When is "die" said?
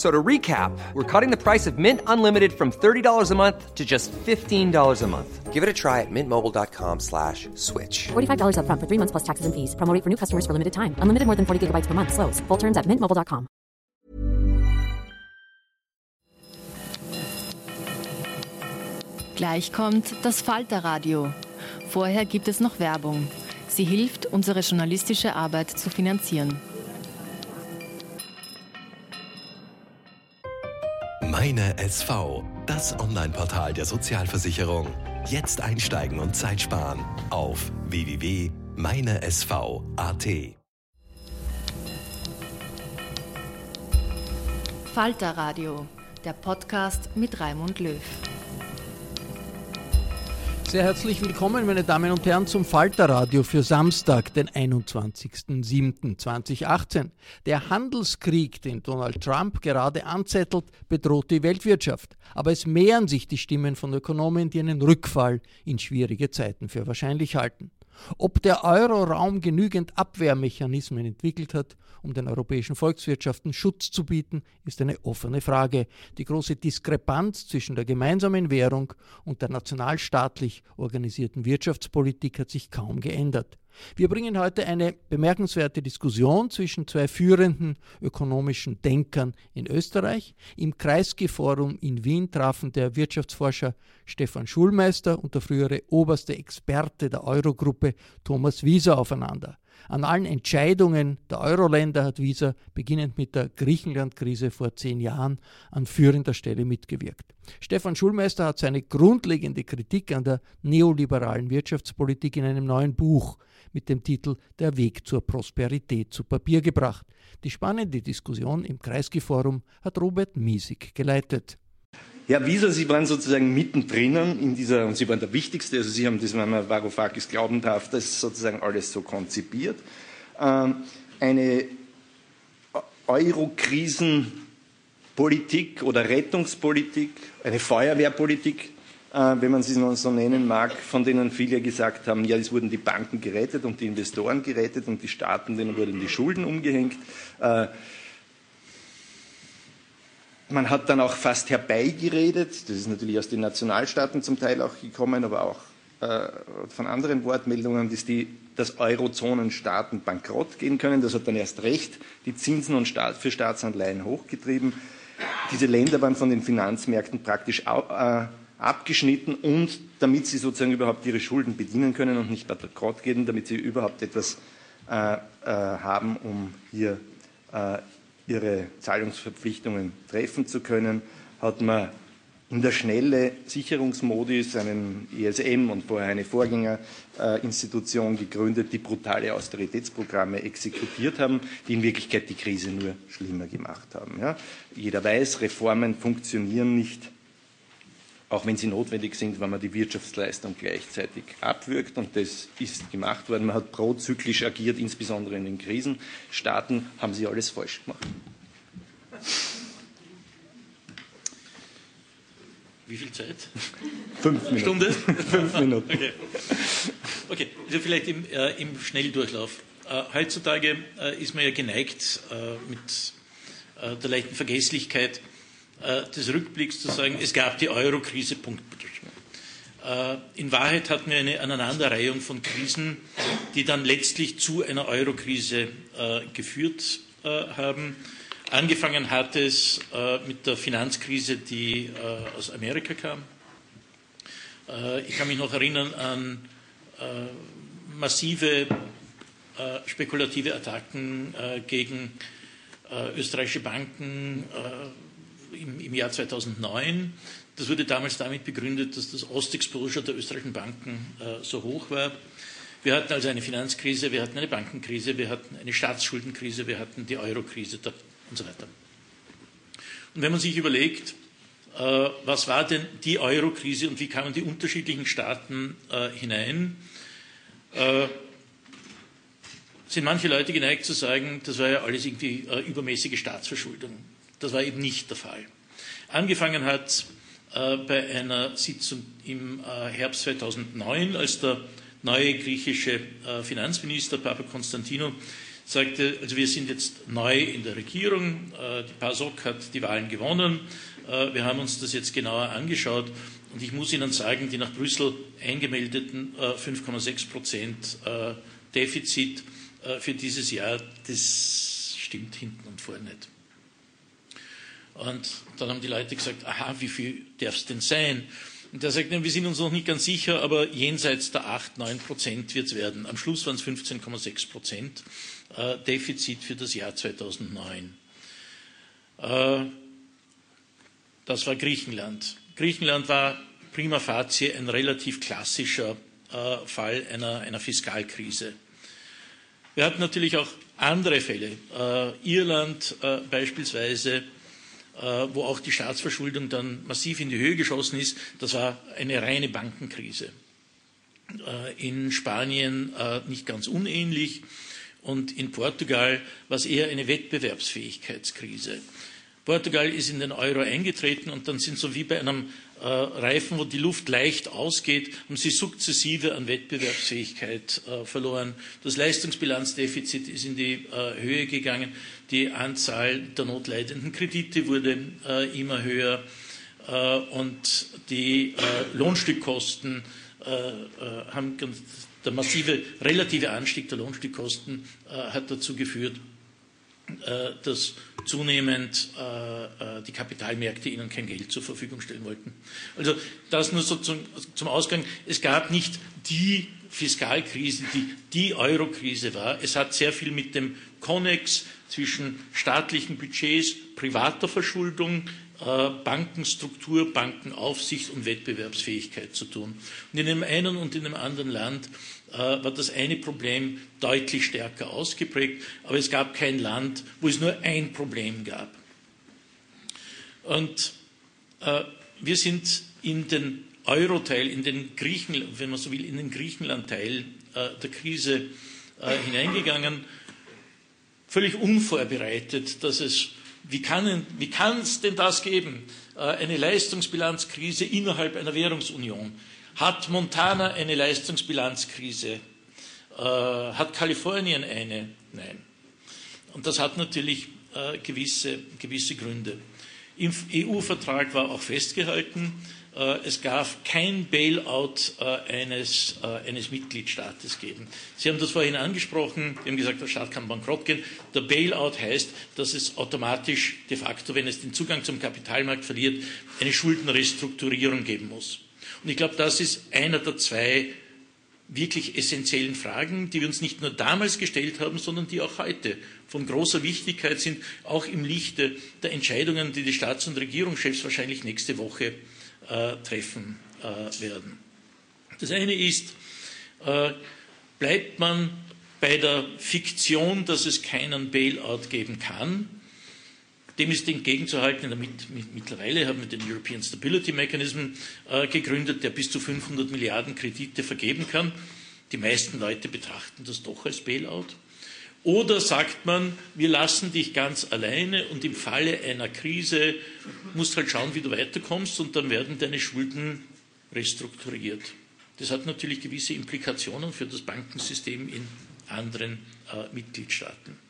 61.32-61.42, 63.26-63.38, 64.48-64.60, 76.18-76.24, 117.44-117.50, 142.70-142.76, 143.80-143.86, 145.02-145.08, 145.98-146.08, 158.04-158.28, 162.26-162.34, 188.72-188.78, 191.68-191.74, 192.28-192.34, 199.60-199.74, 227.58-227.68, 233.54-233.64, 241.38-241.90, 267.04-267.18, 273.04-273.18, 274.32-274.42, 298.82-298.92, 299.74-299.82, 304.50-304.58, 315.80-315.86, 345.60-345.72, 347.30-347.38, 363.64-363.78, 370.56-370.86, 372.30-372.50, 378.08-378.54, 390.06-390.12, 396.28-396.68, 397.94-398.14, 398.32-398.54, 473.30-473.40, 475.28-475.40, 479.72-479.84, 479.84-479.92, 502.12-502.18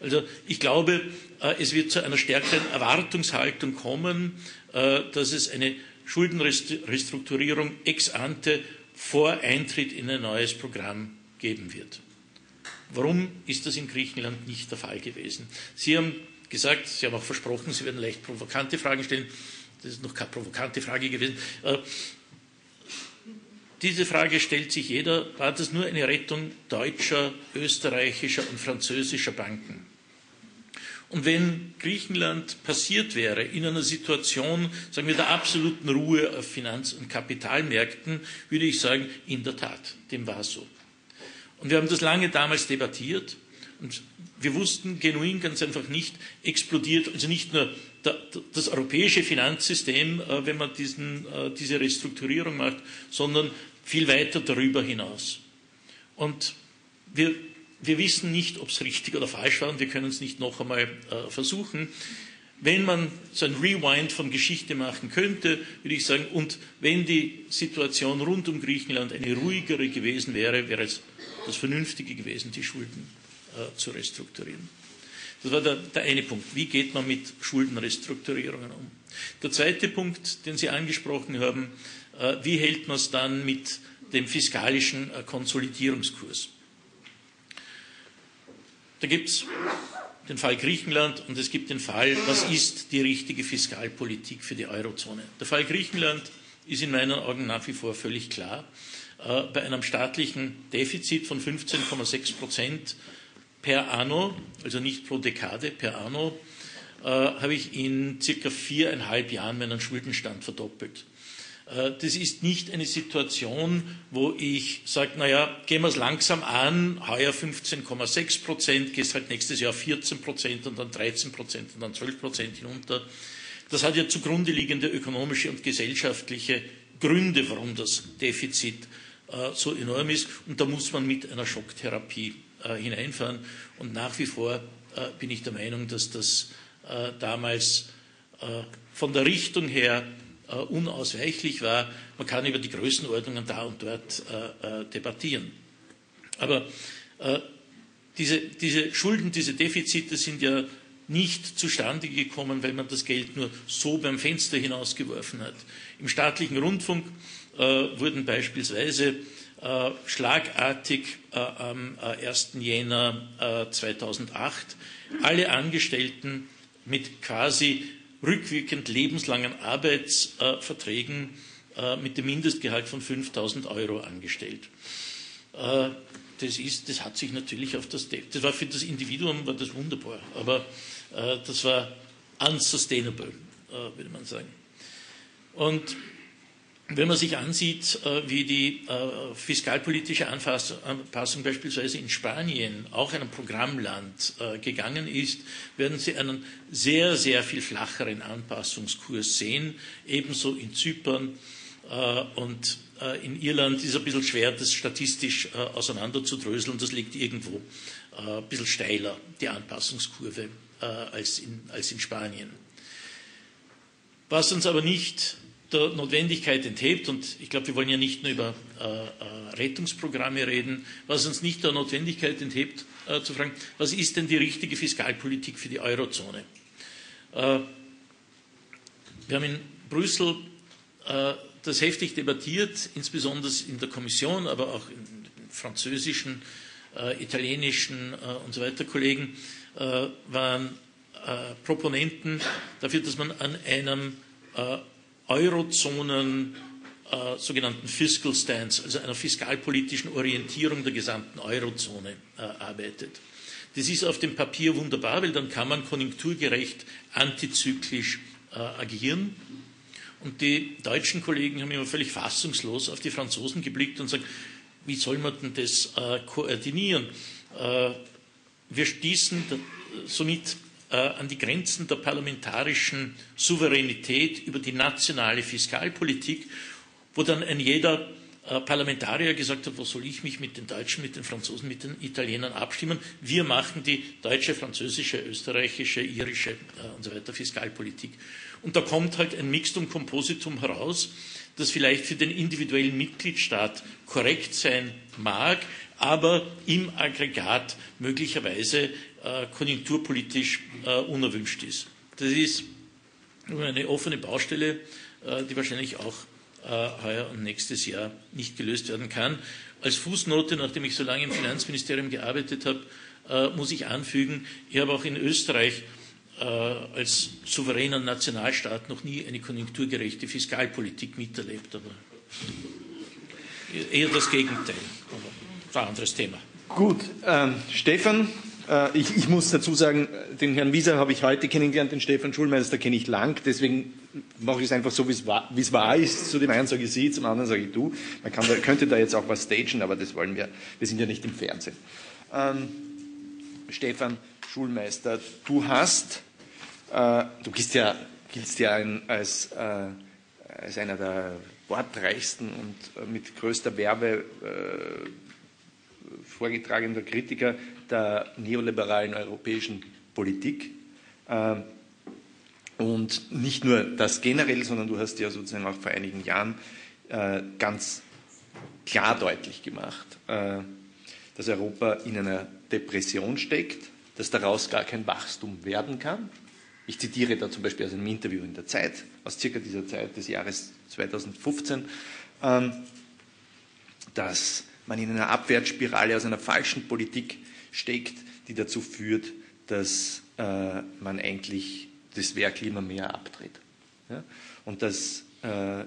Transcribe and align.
Also 0.00 0.22
ich 0.46 0.60
glaube, 0.60 1.00
äh, 1.40 1.54
es 1.60 1.72
wird 1.72 1.90
zu 1.90 2.04
einer 2.04 2.16
stärkeren 2.16 2.70
Erwartungshaltung 2.72 3.74
kommen, 3.74 4.36
äh, 4.72 5.00
dass 5.12 5.32
es 5.32 5.50
eine 5.50 5.74
Schuldenrestrukturierung 6.04 7.72
ex 7.84 8.10
ante 8.10 8.62
vor 8.94 9.40
Eintritt 9.40 9.92
in 9.92 10.08
ein 10.08 10.22
neues 10.22 10.54
Programm 10.54 11.16
geben 11.38 11.74
wird. 11.74 12.00
Warum 12.90 13.28
ist 13.46 13.66
das 13.66 13.76
in 13.76 13.88
Griechenland 13.88 14.46
nicht 14.46 14.70
der 14.70 14.78
Fall 14.78 15.00
gewesen? 15.00 15.48
Sie 15.74 15.96
haben 15.96 16.14
gesagt, 16.48 16.88
Sie 16.88 17.06
haben 17.06 17.14
auch 17.14 17.22
versprochen, 17.22 17.72
Sie 17.72 17.84
werden 17.84 18.00
leicht 18.00 18.22
provokante 18.22 18.78
Fragen 18.78 19.02
stellen. 19.02 19.26
Das 19.82 19.92
ist 19.92 20.02
noch 20.02 20.14
keine 20.14 20.30
provokante 20.30 20.80
Frage 20.80 21.10
gewesen. 21.10 21.36
Diese 23.82 24.06
Frage 24.06 24.40
stellt 24.40 24.72
sich 24.72 24.88
jeder, 24.88 25.26
war 25.38 25.52
das 25.52 25.72
nur 25.72 25.84
eine 25.84 26.08
Rettung 26.08 26.50
deutscher, 26.68 27.34
österreichischer 27.54 28.42
und 28.48 28.58
französischer 28.58 29.32
Banken? 29.32 29.86
Und 31.08 31.24
wenn 31.24 31.74
Griechenland 31.78 32.62
passiert 32.64 33.14
wäre 33.14 33.42
in 33.42 33.64
einer 33.64 33.82
Situation, 33.82 34.70
sagen 34.90 35.06
wir, 35.06 35.14
der 35.14 35.28
absoluten 35.28 35.88
Ruhe 35.88 36.36
auf 36.36 36.50
Finanz- 36.50 36.94
und 36.94 37.08
Kapitalmärkten, 37.08 38.20
würde 38.48 38.64
ich 38.64 38.80
sagen, 38.80 39.06
in 39.26 39.44
der 39.44 39.56
Tat, 39.56 39.94
dem 40.10 40.26
war 40.26 40.42
so. 40.42 40.66
Und 41.58 41.70
wir 41.70 41.76
haben 41.76 41.88
das 41.88 42.00
lange 42.00 42.28
damals 42.28 42.66
debattiert 42.66 43.36
und 43.80 44.02
wir 44.40 44.54
wussten 44.54 44.98
genuin 44.98 45.40
ganz 45.40 45.62
einfach 45.62 45.88
nicht, 45.88 46.16
explodiert, 46.42 47.08
also 47.12 47.28
nicht 47.28 47.52
nur 47.52 47.72
das 48.52 48.68
europäische 48.68 49.22
Finanzsystem, 49.22 50.20
äh, 50.20 50.46
wenn 50.46 50.56
man 50.56 50.72
diesen, 50.74 51.26
äh, 51.26 51.50
diese 51.50 51.80
Restrukturierung 51.80 52.56
macht, 52.56 52.76
sondern 53.10 53.50
viel 53.84 54.08
weiter 54.08 54.40
darüber 54.40 54.82
hinaus. 54.82 55.40
Und 56.16 56.54
wir, 57.14 57.34
wir 57.80 57.98
wissen 57.98 58.32
nicht, 58.32 58.58
ob 58.58 58.68
es 58.68 58.82
richtig 58.82 59.14
oder 59.14 59.28
falsch 59.28 59.60
war 59.60 59.68
und 59.68 59.80
wir 59.80 59.88
können 59.88 60.06
es 60.06 60.20
nicht 60.20 60.40
noch 60.40 60.60
einmal 60.60 60.82
äh, 60.82 61.30
versuchen. 61.30 61.88
Wenn 62.58 62.84
man 62.84 63.10
so 63.32 63.44
ein 63.44 63.54
Rewind 63.54 64.12
von 64.12 64.30
Geschichte 64.30 64.74
machen 64.74 65.10
könnte, 65.10 65.58
würde 65.82 65.94
ich 65.94 66.06
sagen, 66.06 66.26
und 66.32 66.58
wenn 66.80 67.04
die 67.04 67.44
Situation 67.50 68.22
rund 68.22 68.48
um 68.48 68.62
Griechenland 68.62 69.12
eine 69.12 69.34
ruhigere 69.34 69.88
gewesen 69.88 70.32
wäre, 70.32 70.68
wäre 70.68 70.82
es 70.82 71.02
das 71.44 71.56
Vernünftige 71.56 72.14
gewesen, 72.14 72.52
die 72.52 72.62
Schulden 72.62 73.08
zu 73.76 73.90
restrukturieren. 73.90 74.68
Das 75.46 75.52
war 75.52 75.60
der, 75.60 75.76
der, 75.76 76.02
eine 76.02 76.24
Punkt. 76.24 76.56
Wie 76.56 76.64
geht 76.66 76.92
man 76.92 77.06
mit 77.06 77.32
Schuldenrestrukturierungen 77.40 78.72
um? 78.72 78.90
Der 79.44 79.52
zweite 79.52 79.86
Punkt, 79.86 80.44
den 80.44 80.56
Sie 80.56 80.70
angesprochen 80.70 81.38
haben, 81.38 81.70
äh, 82.18 82.34
wie 82.42 82.56
hält 82.56 82.88
man 82.88 82.96
es 82.96 83.12
dann 83.12 83.44
mit 83.44 83.78
dem 84.12 84.26
fiskalischen 84.26 85.08
äh, 85.14 85.22
Konsolidierungskurs? 85.22 86.48
Da 88.98 89.06
gibt 89.06 89.28
es 89.28 89.44
den 90.28 90.36
Fall 90.36 90.56
Griechenland 90.56 91.22
und 91.28 91.38
es 91.38 91.52
gibt 91.52 91.70
den 91.70 91.78
Fall, 91.78 92.16
was 92.26 92.50
ist 92.50 92.90
die 92.90 93.02
richtige 93.02 93.44
Fiskalpolitik 93.44 94.42
für 94.42 94.56
die 94.56 94.66
Eurozone? 94.66 95.22
Der 95.38 95.46
Fall 95.46 95.62
Griechenland 95.62 96.24
ist 96.66 96.82
in 96.82 96.90
meinen 96.90 97.12
Augen 97.12 97.46
nach 97.46 97.64
wie 97.68 97.72
vor 97.72 97.94
völlig 97.94 98.30
klar. 98.30 98.64
Äh, 99.20 99.42
bei 99.42 99.62
einem 99.62 99.84
staatlichen 99.84 100.68
Defizit 100.72 101.24
von 101.28 101.40
15,6 101.40 102.34
Prozent 102.34 102.96
per 103.62 103.92
anno, 103.92 104.34
also 104.64 104.80
nicht 104.80 105.06
pro 105.06 105.18
Dekade, 105.18 105.70
per 105.70 105.98
anno, 105.98 106.38
äh, 107.02 107.08
habe 107.08 107.54
ich 107.54 107.74
in 107.74 108.20
circa 108.20 108.50
viereinhalb 108.50 109.32
Jahren 109.32 109.58
meinen 109.58 109.80
Schuldenstand 109.80 110.44
verdoppelt. 110.44 111.04
Äh, 111.66 111.92
das 112.00 112.16
ist 112.16 112.42
nicht 112.42 112.72
eine 112.72 112.86
Situation, 112.86 113.82
wo 114.10 114.34
ich 114.38 114.82
sage, 114.84 115.18
naja, 115.18 115.54
gehen 115.66 115.82
wir 115.82 115.88
es 115.88 115.96
langsam 115.96 116.42
an, 116.42 117.02
heuer 117.06 117.32
15,6 117.32 118.44
Prozent, 118.44 118.94
geht 118.94 119.12
halt 119.14 119.30
nächstes 119.30 119.60
Jahr 119.60 119.72
14 119.72 120.20
Prozent 120.20 120.66
und 120.66 120.78
dann 120.78 120.90
13 120.90 121.32
Prozent 121.32 121.70
und 121.74 121.80
dann 121.80 121.94
12 121.94 122.20
Prozent 122.20 122.56
hinunter. 122.56 123.02
Das 123.68 123.82
hat 123.82 123.96
ja 123.96 124.08
zugrunde 124.08 124.52
liegende 124.52 124.86
ökonomische 124.88 125.50
und 125.50 125.62
gesellschaftliche 125.62 126.62
Gründe, 127.00 127.48
warum 127.50 127.74
das 127.74 128.04
Defizit 128.20 128.86
äh, 129.28 129.50
so 129.54 129.74
enorm 129.74 130.08
ist. 130.10 130.28
Und 130.46 130.60
da 130.60 130.64
muss 130.64 130.92
man 130.92 131.04
mit 131.06 131.30
einer 131.30 131.46
Schocktherapie 131.46 132.36
hineinfahren. 132.74 133.38
Und 133.78 133.92
nach 133.92 134.18
wie 134.18 134.26
vor 134.26 134.54
äh, 134.54 134.60
bin 135.18 135.30
ich 135.30 135.42
der 135.42 135.52
Meinung, 135.52 135.88
dass 135.88 136.10
das 136.10 136.50
äh, 136.88 137.12
damals 137.18 137.90
äh, 138.40 138.62
von 138.92 139.12
der 139.12 139.24
Richtung 139.24 139.68
her 139.68 140.04
äh, 140.48 140.56
unausweichlich 140.56 141.62
war. 141.62 141.90
Man 142.18 142.26
kann 142.26 142.46
über 142.46 142.58
die 142.58 142.70
Größenordnungen 142.70 143.46
da 143.46 143.62
und 143.62 143.82
dort 143.82 144.22
debattieren. 144.94 145.52
Aber 146.38 146.66
diese, 148.16 148.38
diese 148.38 148.94
Schulden, 148.94 149.32
diese 149.32 149.52
Defizite 149.52 150.16
sind 150.16 150.40
ja 150.40 150.64
nicht 151.08 151.58
zustande 151.58 152.08
gekommen, 152.08 152.62
weil 152.62 152.72
man 152.72 152.88
das 152.88 153.04
Geld 153.04 153.36
nur 153.36 153.50
so 153.66 153.98
beim 153.98 154.18
Fenster 154.18 154.56
hinausgeworfen 154.56 155.40
hat. 155.40 155.54
Im 156.00 156.08
staatlichen 156.08 156.56
Rundfunk 156.56 157.06
äh, 157.58 157.60
wurden 157.60 158.24
beispielsweise 158.24 159.16
äh, 159.60 159.90
schlagartig 160.06 161.16
äh, 161.32 161.38
am 161.38 161.98
1. 161.98 162.52
Jänner 162.60 163.28
2008 163.70 164.76
alle 165.22 165.50
Angestellten 165.50 166.48
mit 166.84 167.22
quasi 167.22 167.84
rückwirkend 168.22 168.88
lebenslangen 168.88 169.58
Arbeitsverträgen 169.60 171.30
mit 172.02 172.16
dem 172.16 172.26
Mindestgehalt 172.26 172.88
von 172.88 173.02
5000 173.02 173.66
Euro 173.66 174.00
angestellt. 174.00 174.68
Das, 175.52 176.58
ist, 176.58 176.88
das 176.88 177.04
hat 177.04 177.18
sich 177.18 177.32
natürlich 177.32 177.76
auf 177.76 177.86
das, 177.86 178.08
das 178.08 178.42
war 178.42 178.52
für 178.54 178.64
das 178.66 178.82
Individuum 178.82 179.46
war 179.46 179.54
das 179.54 179.74
wunderbar, 179.74 180.18
aber 180.34 180.64
das 181.10 181.64
war 181.64 181.92
unsustainable, 182.38 183.32
würde 183.94 184.10
man 184.10 184.24
sagen. 184.24 184.48
Und 185.54 185.96
wenn 186.88 187.08
man 187.08 187.16
sich 187.16 187.36
ansieht, 187.36 187.98
äh, 188.04 188.28
wie 188.28 188.44
die 188.44 188.86
äh, 188.86 189.34
fiskalpolitische 189.34 190.28
Anpassung 190.28 191.42
beispielsweise 191.42 191.98
in 191.98 192.08
Spanien, 192.08 192.86
auch 192.92 193.12
einem 193.12 193.28
Programmland, 193.28 194.34
äh, 194.38 194.58
gegangen 194.58 195.08
ist, 195.08 195.40
werden 195.76 195.98
Sie 195.98 196.16
einen 196.16 196.44
sehr, 196.70 197.16
sehr 197.16 197.42
viel 197.42 197.60
flacheren 197.60 198.22
Anpassungskurs 198.22 199.36
sehen. 199.36 199.74
Ebenso 200.06 200.54
in 200.54 200.74
Zypern 200.74 201.38
und 202.34 202.78
in 203.22 203.40
Irland 203.40 203.76
ist 203.76 203.90
es 203.90 203.96
ein 203.96 204.02
bisschen 204.02 204.24
schwer, 204.24 204.50
das 204.50 204.72
statistisch 204.72 205.54
auseinanderzudröseln. 205.54 206.78
Das 206.78 206.90
liegt 206.90 207.14
irgendwo 207.14 207.60
ein 208.16 208.42
bisschen 208.48 208.66
steiler, 208.66 209.16
die 209.40 209.48
Anpassungskurve, 209.48 210.48
als 211.12 211.38
in, 211.38 211.60
als 211.68 211.92
in 211.92 212.00
Spanien. 212.00 212.50
Was 214.28 214.50
uns 214.50 214.66
aber 214.66 214.82
nicht 214.82 215.36
der 215.72 215.90
Notwendigkeit 215.90 216.64
enthebt, 216.64 217.08
und 217.08 217.36
ich 217.40 217.50
glaube, 217.50 217.66
wir 217.66 217.74
wollen 217.74 217.88
ja 217.88 217.96
nicht 217.96 218.22
nur 218.22 218.32
über 218.32 218.54
äh, 218.80 218.84
äh, 218.84 219.54
Rettungsprogramme 219.56 220.46
reden, 220.46 220.86
was 221.06 221.26
uns 221.26 221.42
nicht 221.42 221.64
der 221.64 221.72
Notwendigkeit 221.72 222.40
enthebt, 222.40 222.84
äh, 223.06 223.20
zu 223.20 223.34
fragen, 223.34 223.52
was 223.78 223.92
ist 223.92 224.16
denn 224.16 224.28
die 224.28 224.36
richtige 224.36 224.76
Fiskalpolitik 224.76 225.58
für 225.58 225.68
die 225.68 225.80
Eurozone? 225.80 226.44
Äh, 227.32 227.60
wir 229.28 229.36
haben 229.36 229.44
in 229.44 229.60
Brüssel 229.90 230.36
äh, 231.06 231.34
das 231.62 231.80
heftig 231.80 232.14
debattiert, 232.14 232.90
insbesondere 232.94 233.52
in 233.68 233.78
der 233.78 233.88
Kommission, 233.88 234.46
aber 234.46 234.72
auch 234.72 234.88
in 234.88 235.26
französischen, 235.50 236.42
äh, 236.96 237.20
italienischen 237.22 238.14
und 238.44 238.54
so 238.54 238.60
weiter 238.60 238.84
Kollegen 238.84 239.36
waren 240.28 240.70
Proponenten 241.64 242.40
dafür, 242.80 243.00
dass 243.00 243.18
man 243.18 243.32
an 243.32 243.58
einem 243.66 244.16
Eurozonen 245.28 246.54
äh, 247.10 247.38
sogenannten 247.38 247.88
Fiscal 247.88 248.34
Stance, 248.34 248.82
also 248.84 248.98
einer 248.98 249.14
fiskalpolitischen 249.14 250.12
Orientierung 250.12 250.82
der 250.82 250.92
gesamten 250.92 251.38
Eurozone 251.38 252.16
äh, 252.38 252.42
arbeitet. 252.42 253.20
Das 253.74 253.88
ist 253.88 254.04
auf 254.04 254.18
dem 254.18 254.34
Papier 254.34 254.74
wunderbar, 254.76 255.22
weil 255.22 255.32
dann 255.32 255.48
kann 255.48 255.68
man 255.68 255.84
konjunkturgerecht 255.84 256.86
antizyklisch 257.12 258.20
äh, 258.52 258.58
agieren. 258.58 259.36
Und 260.20 260.40
die 260.40 260.76
deutschen 260.82 261.22
Kollegen 261.22 261.60
haben 261.60 261.70
immer 261.70 261.84
völlig 261.84 262.10
fassungslos 262.10 262.88
auf 262.88 263.00
die 263.00 263.10
Franzosen 263.10 263.62
geblickt 263.62 264.00
und 264.00 264.08
sagen, 264.08 264.24
wie 264.86 264.96
soll 264.96 265.18
man 265.18 265.34
denn 265.40 265.54
das 265.54 265.92
äh, 265.96 266.20
koordinieren? 266.24 267.06
Äh, 267.58 267.90
wir 268.70 268.86
stießen 268.86 269.44
somit 270.06 270.56
an 270.94 271.28
die 271.28 271.38
Grenzen 271.38 271.88
der 271.88 271.96
parlamentarischen 271.96 273.16
Souveränität 273.34 274.46
über 274.46 274.58
die 274.58 274.72
nationale 274.72 275.42
Fiskalpolitik, 275.42 276.48
wo 277.14 277.22
dann 277.22 277.42
ein 277.42 277.58
jeder 277.58 278.08
äh, 278.48 278.60
Parlamentarier 278.60 279.34
gesagt 279.34 279.66
hat, 279.66 279.76
was 279.76 279.90
soll 279.90 280.06
ich 280.06 280.22
mich 280.22 280.38
mit 280.38 280.56
den 280.56 280.68
Deutschen, 280.68 281.02
mit 281.02 281.16
den 281.16 281.24
Franzosen, 281.24 281.68
mit 281.68 281.82
den 281.82 281.96
Italienern 282.00 282.52
abstimmen? 282.52 283.00
Wir 283.20 283.42
machen 283.42 283.82
die 283.82 284.04
deutsche, 284.22 284.54
französische, 284.54 285.18
österreichische, 285.18 286.00
irische 286.00 286.50
äh, 286.50 286.96
und 286.96 287.02
so 287.02 287.12
weiter 287.12 287.32
Fiskalpolitik. 287.32 288.12
Und 288.62 288.76
da 288.76 288.82
kommt 288.82 289.18
halt 289.18 289.36
ein 289.36 289.50
Mixtum 289.50 289.88
Compositum 289.88 290.60
heraus, 290.60 291.10
das 291.56 291.70
vielleicht 291.70 292.04
für 292.04 292.14
den 292.14 292.30
individuellen 292.30 292.96
Mitgliedstaat 292.96 293.82
korrekt 294.04 294.54
sein 294.54 294.92
mag, 295.16 295.58
aber 295.98 296.46
im 296.66 296.90
Aggregat 296.96 297.76
möglicherweise 297.98 298.84
äh, 298.84 298.90
konjunkturpolitisch 299.56 300.60
äh, 300.84 300.98
unerwünscht 301.00 301.62
ist. 301.62 301.86
Das 302.16 302.30
ist 302.30 302.64
eine 303.48 303.88
offene 303.88 304.18
Baustelle, 304.18 304.80
äh, 305.24 305.42
die 305.48 305.56
wahrscheinlich 305.56 305.98
auch 305.98 306.14
äh, 306.64 306.88
heuer 307.02 307.30
und 307.30 307.42
nächstes 307.42 307.86
Jahr 307.86 308.10
nicht 308.32 308.56
gelöst 308.56 308.88
werden 308.88 309.08
kann. 309.08 309.38
Als 309.82 309.96
Fußnote, 309.96 310.56
nachdem 310.56 310.84
ich 310.84 310.96
so 310.96 311.04
lange 311.04 311.24
im 311.24 311.32
Finanzministerium 311.32 312.10
gearbeitet 312.10 312.66
habe, 312.66 312.82
äh, 313.28 313.48
muss 313.56 313.70
ich 313.70 313.86
anfügen, 313.86 314.46
ich 314.70 314.78
habe 314.78 314.92
auch 314.92 315.04
in 315.04 315.16
Österreich 315.16 315.82
äh, 316.40 316.44
als 316.44 317.30
souveräner 317.44 317.98
Nationalstaat 317.98 318.88
noch 318.88 319.04
nie 319.04 319.24
eine 319.26 319.40
konjunkturgerechte 319.40 320.28
Fiskalpolitik 320.28 321.18
miterlebt, 321.18 321.74
aber 321.74 321.90
eher 323.92 324.08
das 324.08 324.30
Gegenteil. 324.30 324.74
Aber 325.10 325.22
das 325.60 325.70
ist 325.70 325.76
ein 325.76 325.88
anderes 325.88 326.14
Thema. 326.14 326.38
Gut, 326.68 327.00
ähm, 327.24 327.54
Stefan, 327.72 328.22
äh, 328.22 328.45
ich, 328.94 329.16
ich, 329.16 329.28
muss 329.28 329.50
dazu 329.50 329.74
sagen, 329.74 330.08
den 330.40 330.54
Herrn 330.54 330.72
Wieser 330.72 330.96
habe 330.96 331.12
ich 331.12 331.22
heute 331.22 331.46
kennengelernt, 331.48 331.92
den 331.92 332.00
Stefan 332.00 332.32
Schulmeister 332.32 332.78
kenne 332.78 332.96
ich 332.96 333.06
lang, 333.06 333.40
deswegen 333.44 333.94
mache 334.40 334.58
ich 334.58 334.66
es 334.66 334.72
einfach 334.72 334.90
so, 334.90 335.06
wie 335.08 335.12
es 335.12 335.26
wahr, 335.26 335.48
wahr 335.70 335.96
ist. 335.96 336.30
Zu 336.30 336.38
dem 336.38 336.50
einen 336.50 336.66
sage 336.66 336.82
ich 336.82 336.92
Sie, 336.92 337.10
zum 337.10 337.26
anderen 337.26 337.48
sage 337.48 337.62
ich 337.62 337.72
du. 337.72 337.94
Man 338.22 338.32
kann, 338.32 338.44
könnte 338.62 338.86
da 338.86 338.96
jetzt 338.96 339.14
auch 339.14 339.28
was 339.28 339.44
stagen, 339.44 339.82
aber 339.82 339.96
das 339.96 340.14
wollen 340.14 340.36
wir. 340.36 340.48
Wir 340.78 340.88
sind 340.88 341.00
ja 341.00 341.06
nicht 341.06 341.24
im 341.24 341.34
Fernsehen. 341.34 341.76
Ähm, 342.32 342.68
Stefan 343.68 344.16
Schulmeister, 344.48 345.20
du 345.44 345.66
hast, 345.66 346.22
äh, 346.92 347.24
du 347.42 347.50
giltst 347.50 347.74
ja, 347.74 347.94
giltst 348.32 348.58
ja 348.58 348.74
ein, 348.74 349.02
als, 349.06 349.50
äh, 349.52 349.88
als 350.62 350.78
einer 350.78 350.96
der 350.96 351.32
wortreichsten 351.68 352.48
und 352.48 353.02
äh, 353.02 353.06
mit 353.06 353.36
größter 353.36 353.76
Werbe 353.76 354.24
äh, 354.42 355.08
vorgetragener 356.24 357.02
Kritiker 357.02 357.54
der 357.90 358.32
neoliberalen 358.36 359.14
europäischen 359.14 359.82
Politik. 360.14 360.70
Ähm, 361.28 361.62
und 362.78 363.32
nicht 363.32 363.64
nur 363.64 363.84
das 363.84 364.20
generell, 364.20 364.62
sondern 364.64 364.86
du 364.86 364.98
hast 364.98 365.18
ja 365.18 365.30
sozusagen 365.30 365.66
auch 365.66 365.74
vor 365.74 365.92
einigen 365.92 366.22
Jahren 366.24 366.56
äh, 367.08 367.42
ganz 367.58 368.02
klar 368.84 369.18
deutlich 369.18 369.62
gemacht, 369.62 370.06
äh, 370.26 370.58
dass 371.36 371.48
Europa 371.48 371.94
in 372.04 372.18
einer 372.18 372.46
Depression 372.70 373.38
steckt, 373.38 373.90
dass 374.16 374.30
daraus 374.30 374.70
gar 374.70 374.84
kein 374.84 375.06
Wachstum 375.06 375.64
werden 375.64 375.98
kann. 375.98 376.28
Ich 376.86 376.98
zitiere 376.98 377.36
da 377.36 377.50
zum 377.50 377.62
Beispiel 377.62 377.86
aus 377.86 377.92
einem 377.92 378.06
Interview 378.06 378.44
in 378.44 378.54
der 378.54 378.66
Zeit, 378.66 379.04
aus 379.24 379.38
circa 379.38 379.58
dieser 379.58 379.86
Zeit 379.86 380.16
des 380.16 380.28
Jahres 380.28 380.72
2015, 380.88 381.84
ähm, 382.42 382.72
dass 384.14 384.64
man 384.86 384.98
in 384.98 385.10
einer 385.10 385.28
Abwärtsspirale 385.28 386.16
aus 386.16 386.24
einer 386.24 386.38
falschen 386.38 386.86
Politik 386.86 387.38
steckt, 387.76 388.14
die 388.48 388.54
dazu 388.54 388.80
führt, 388.80 389.26
dass 389.66 390.22
äh, 390.38 390.80
man 391.00 391.20
eigentlich 391.20 391.88
das 392.14 392.34
Werk 392.34 392.62
immer 392.62 392.80
mehr 392.80 393.14
abdreht. 393.14 393.60
Ja? 394.08 394.24
Und 394.64 394.80
dass 394.80 395.24
äh, 395.42 395.84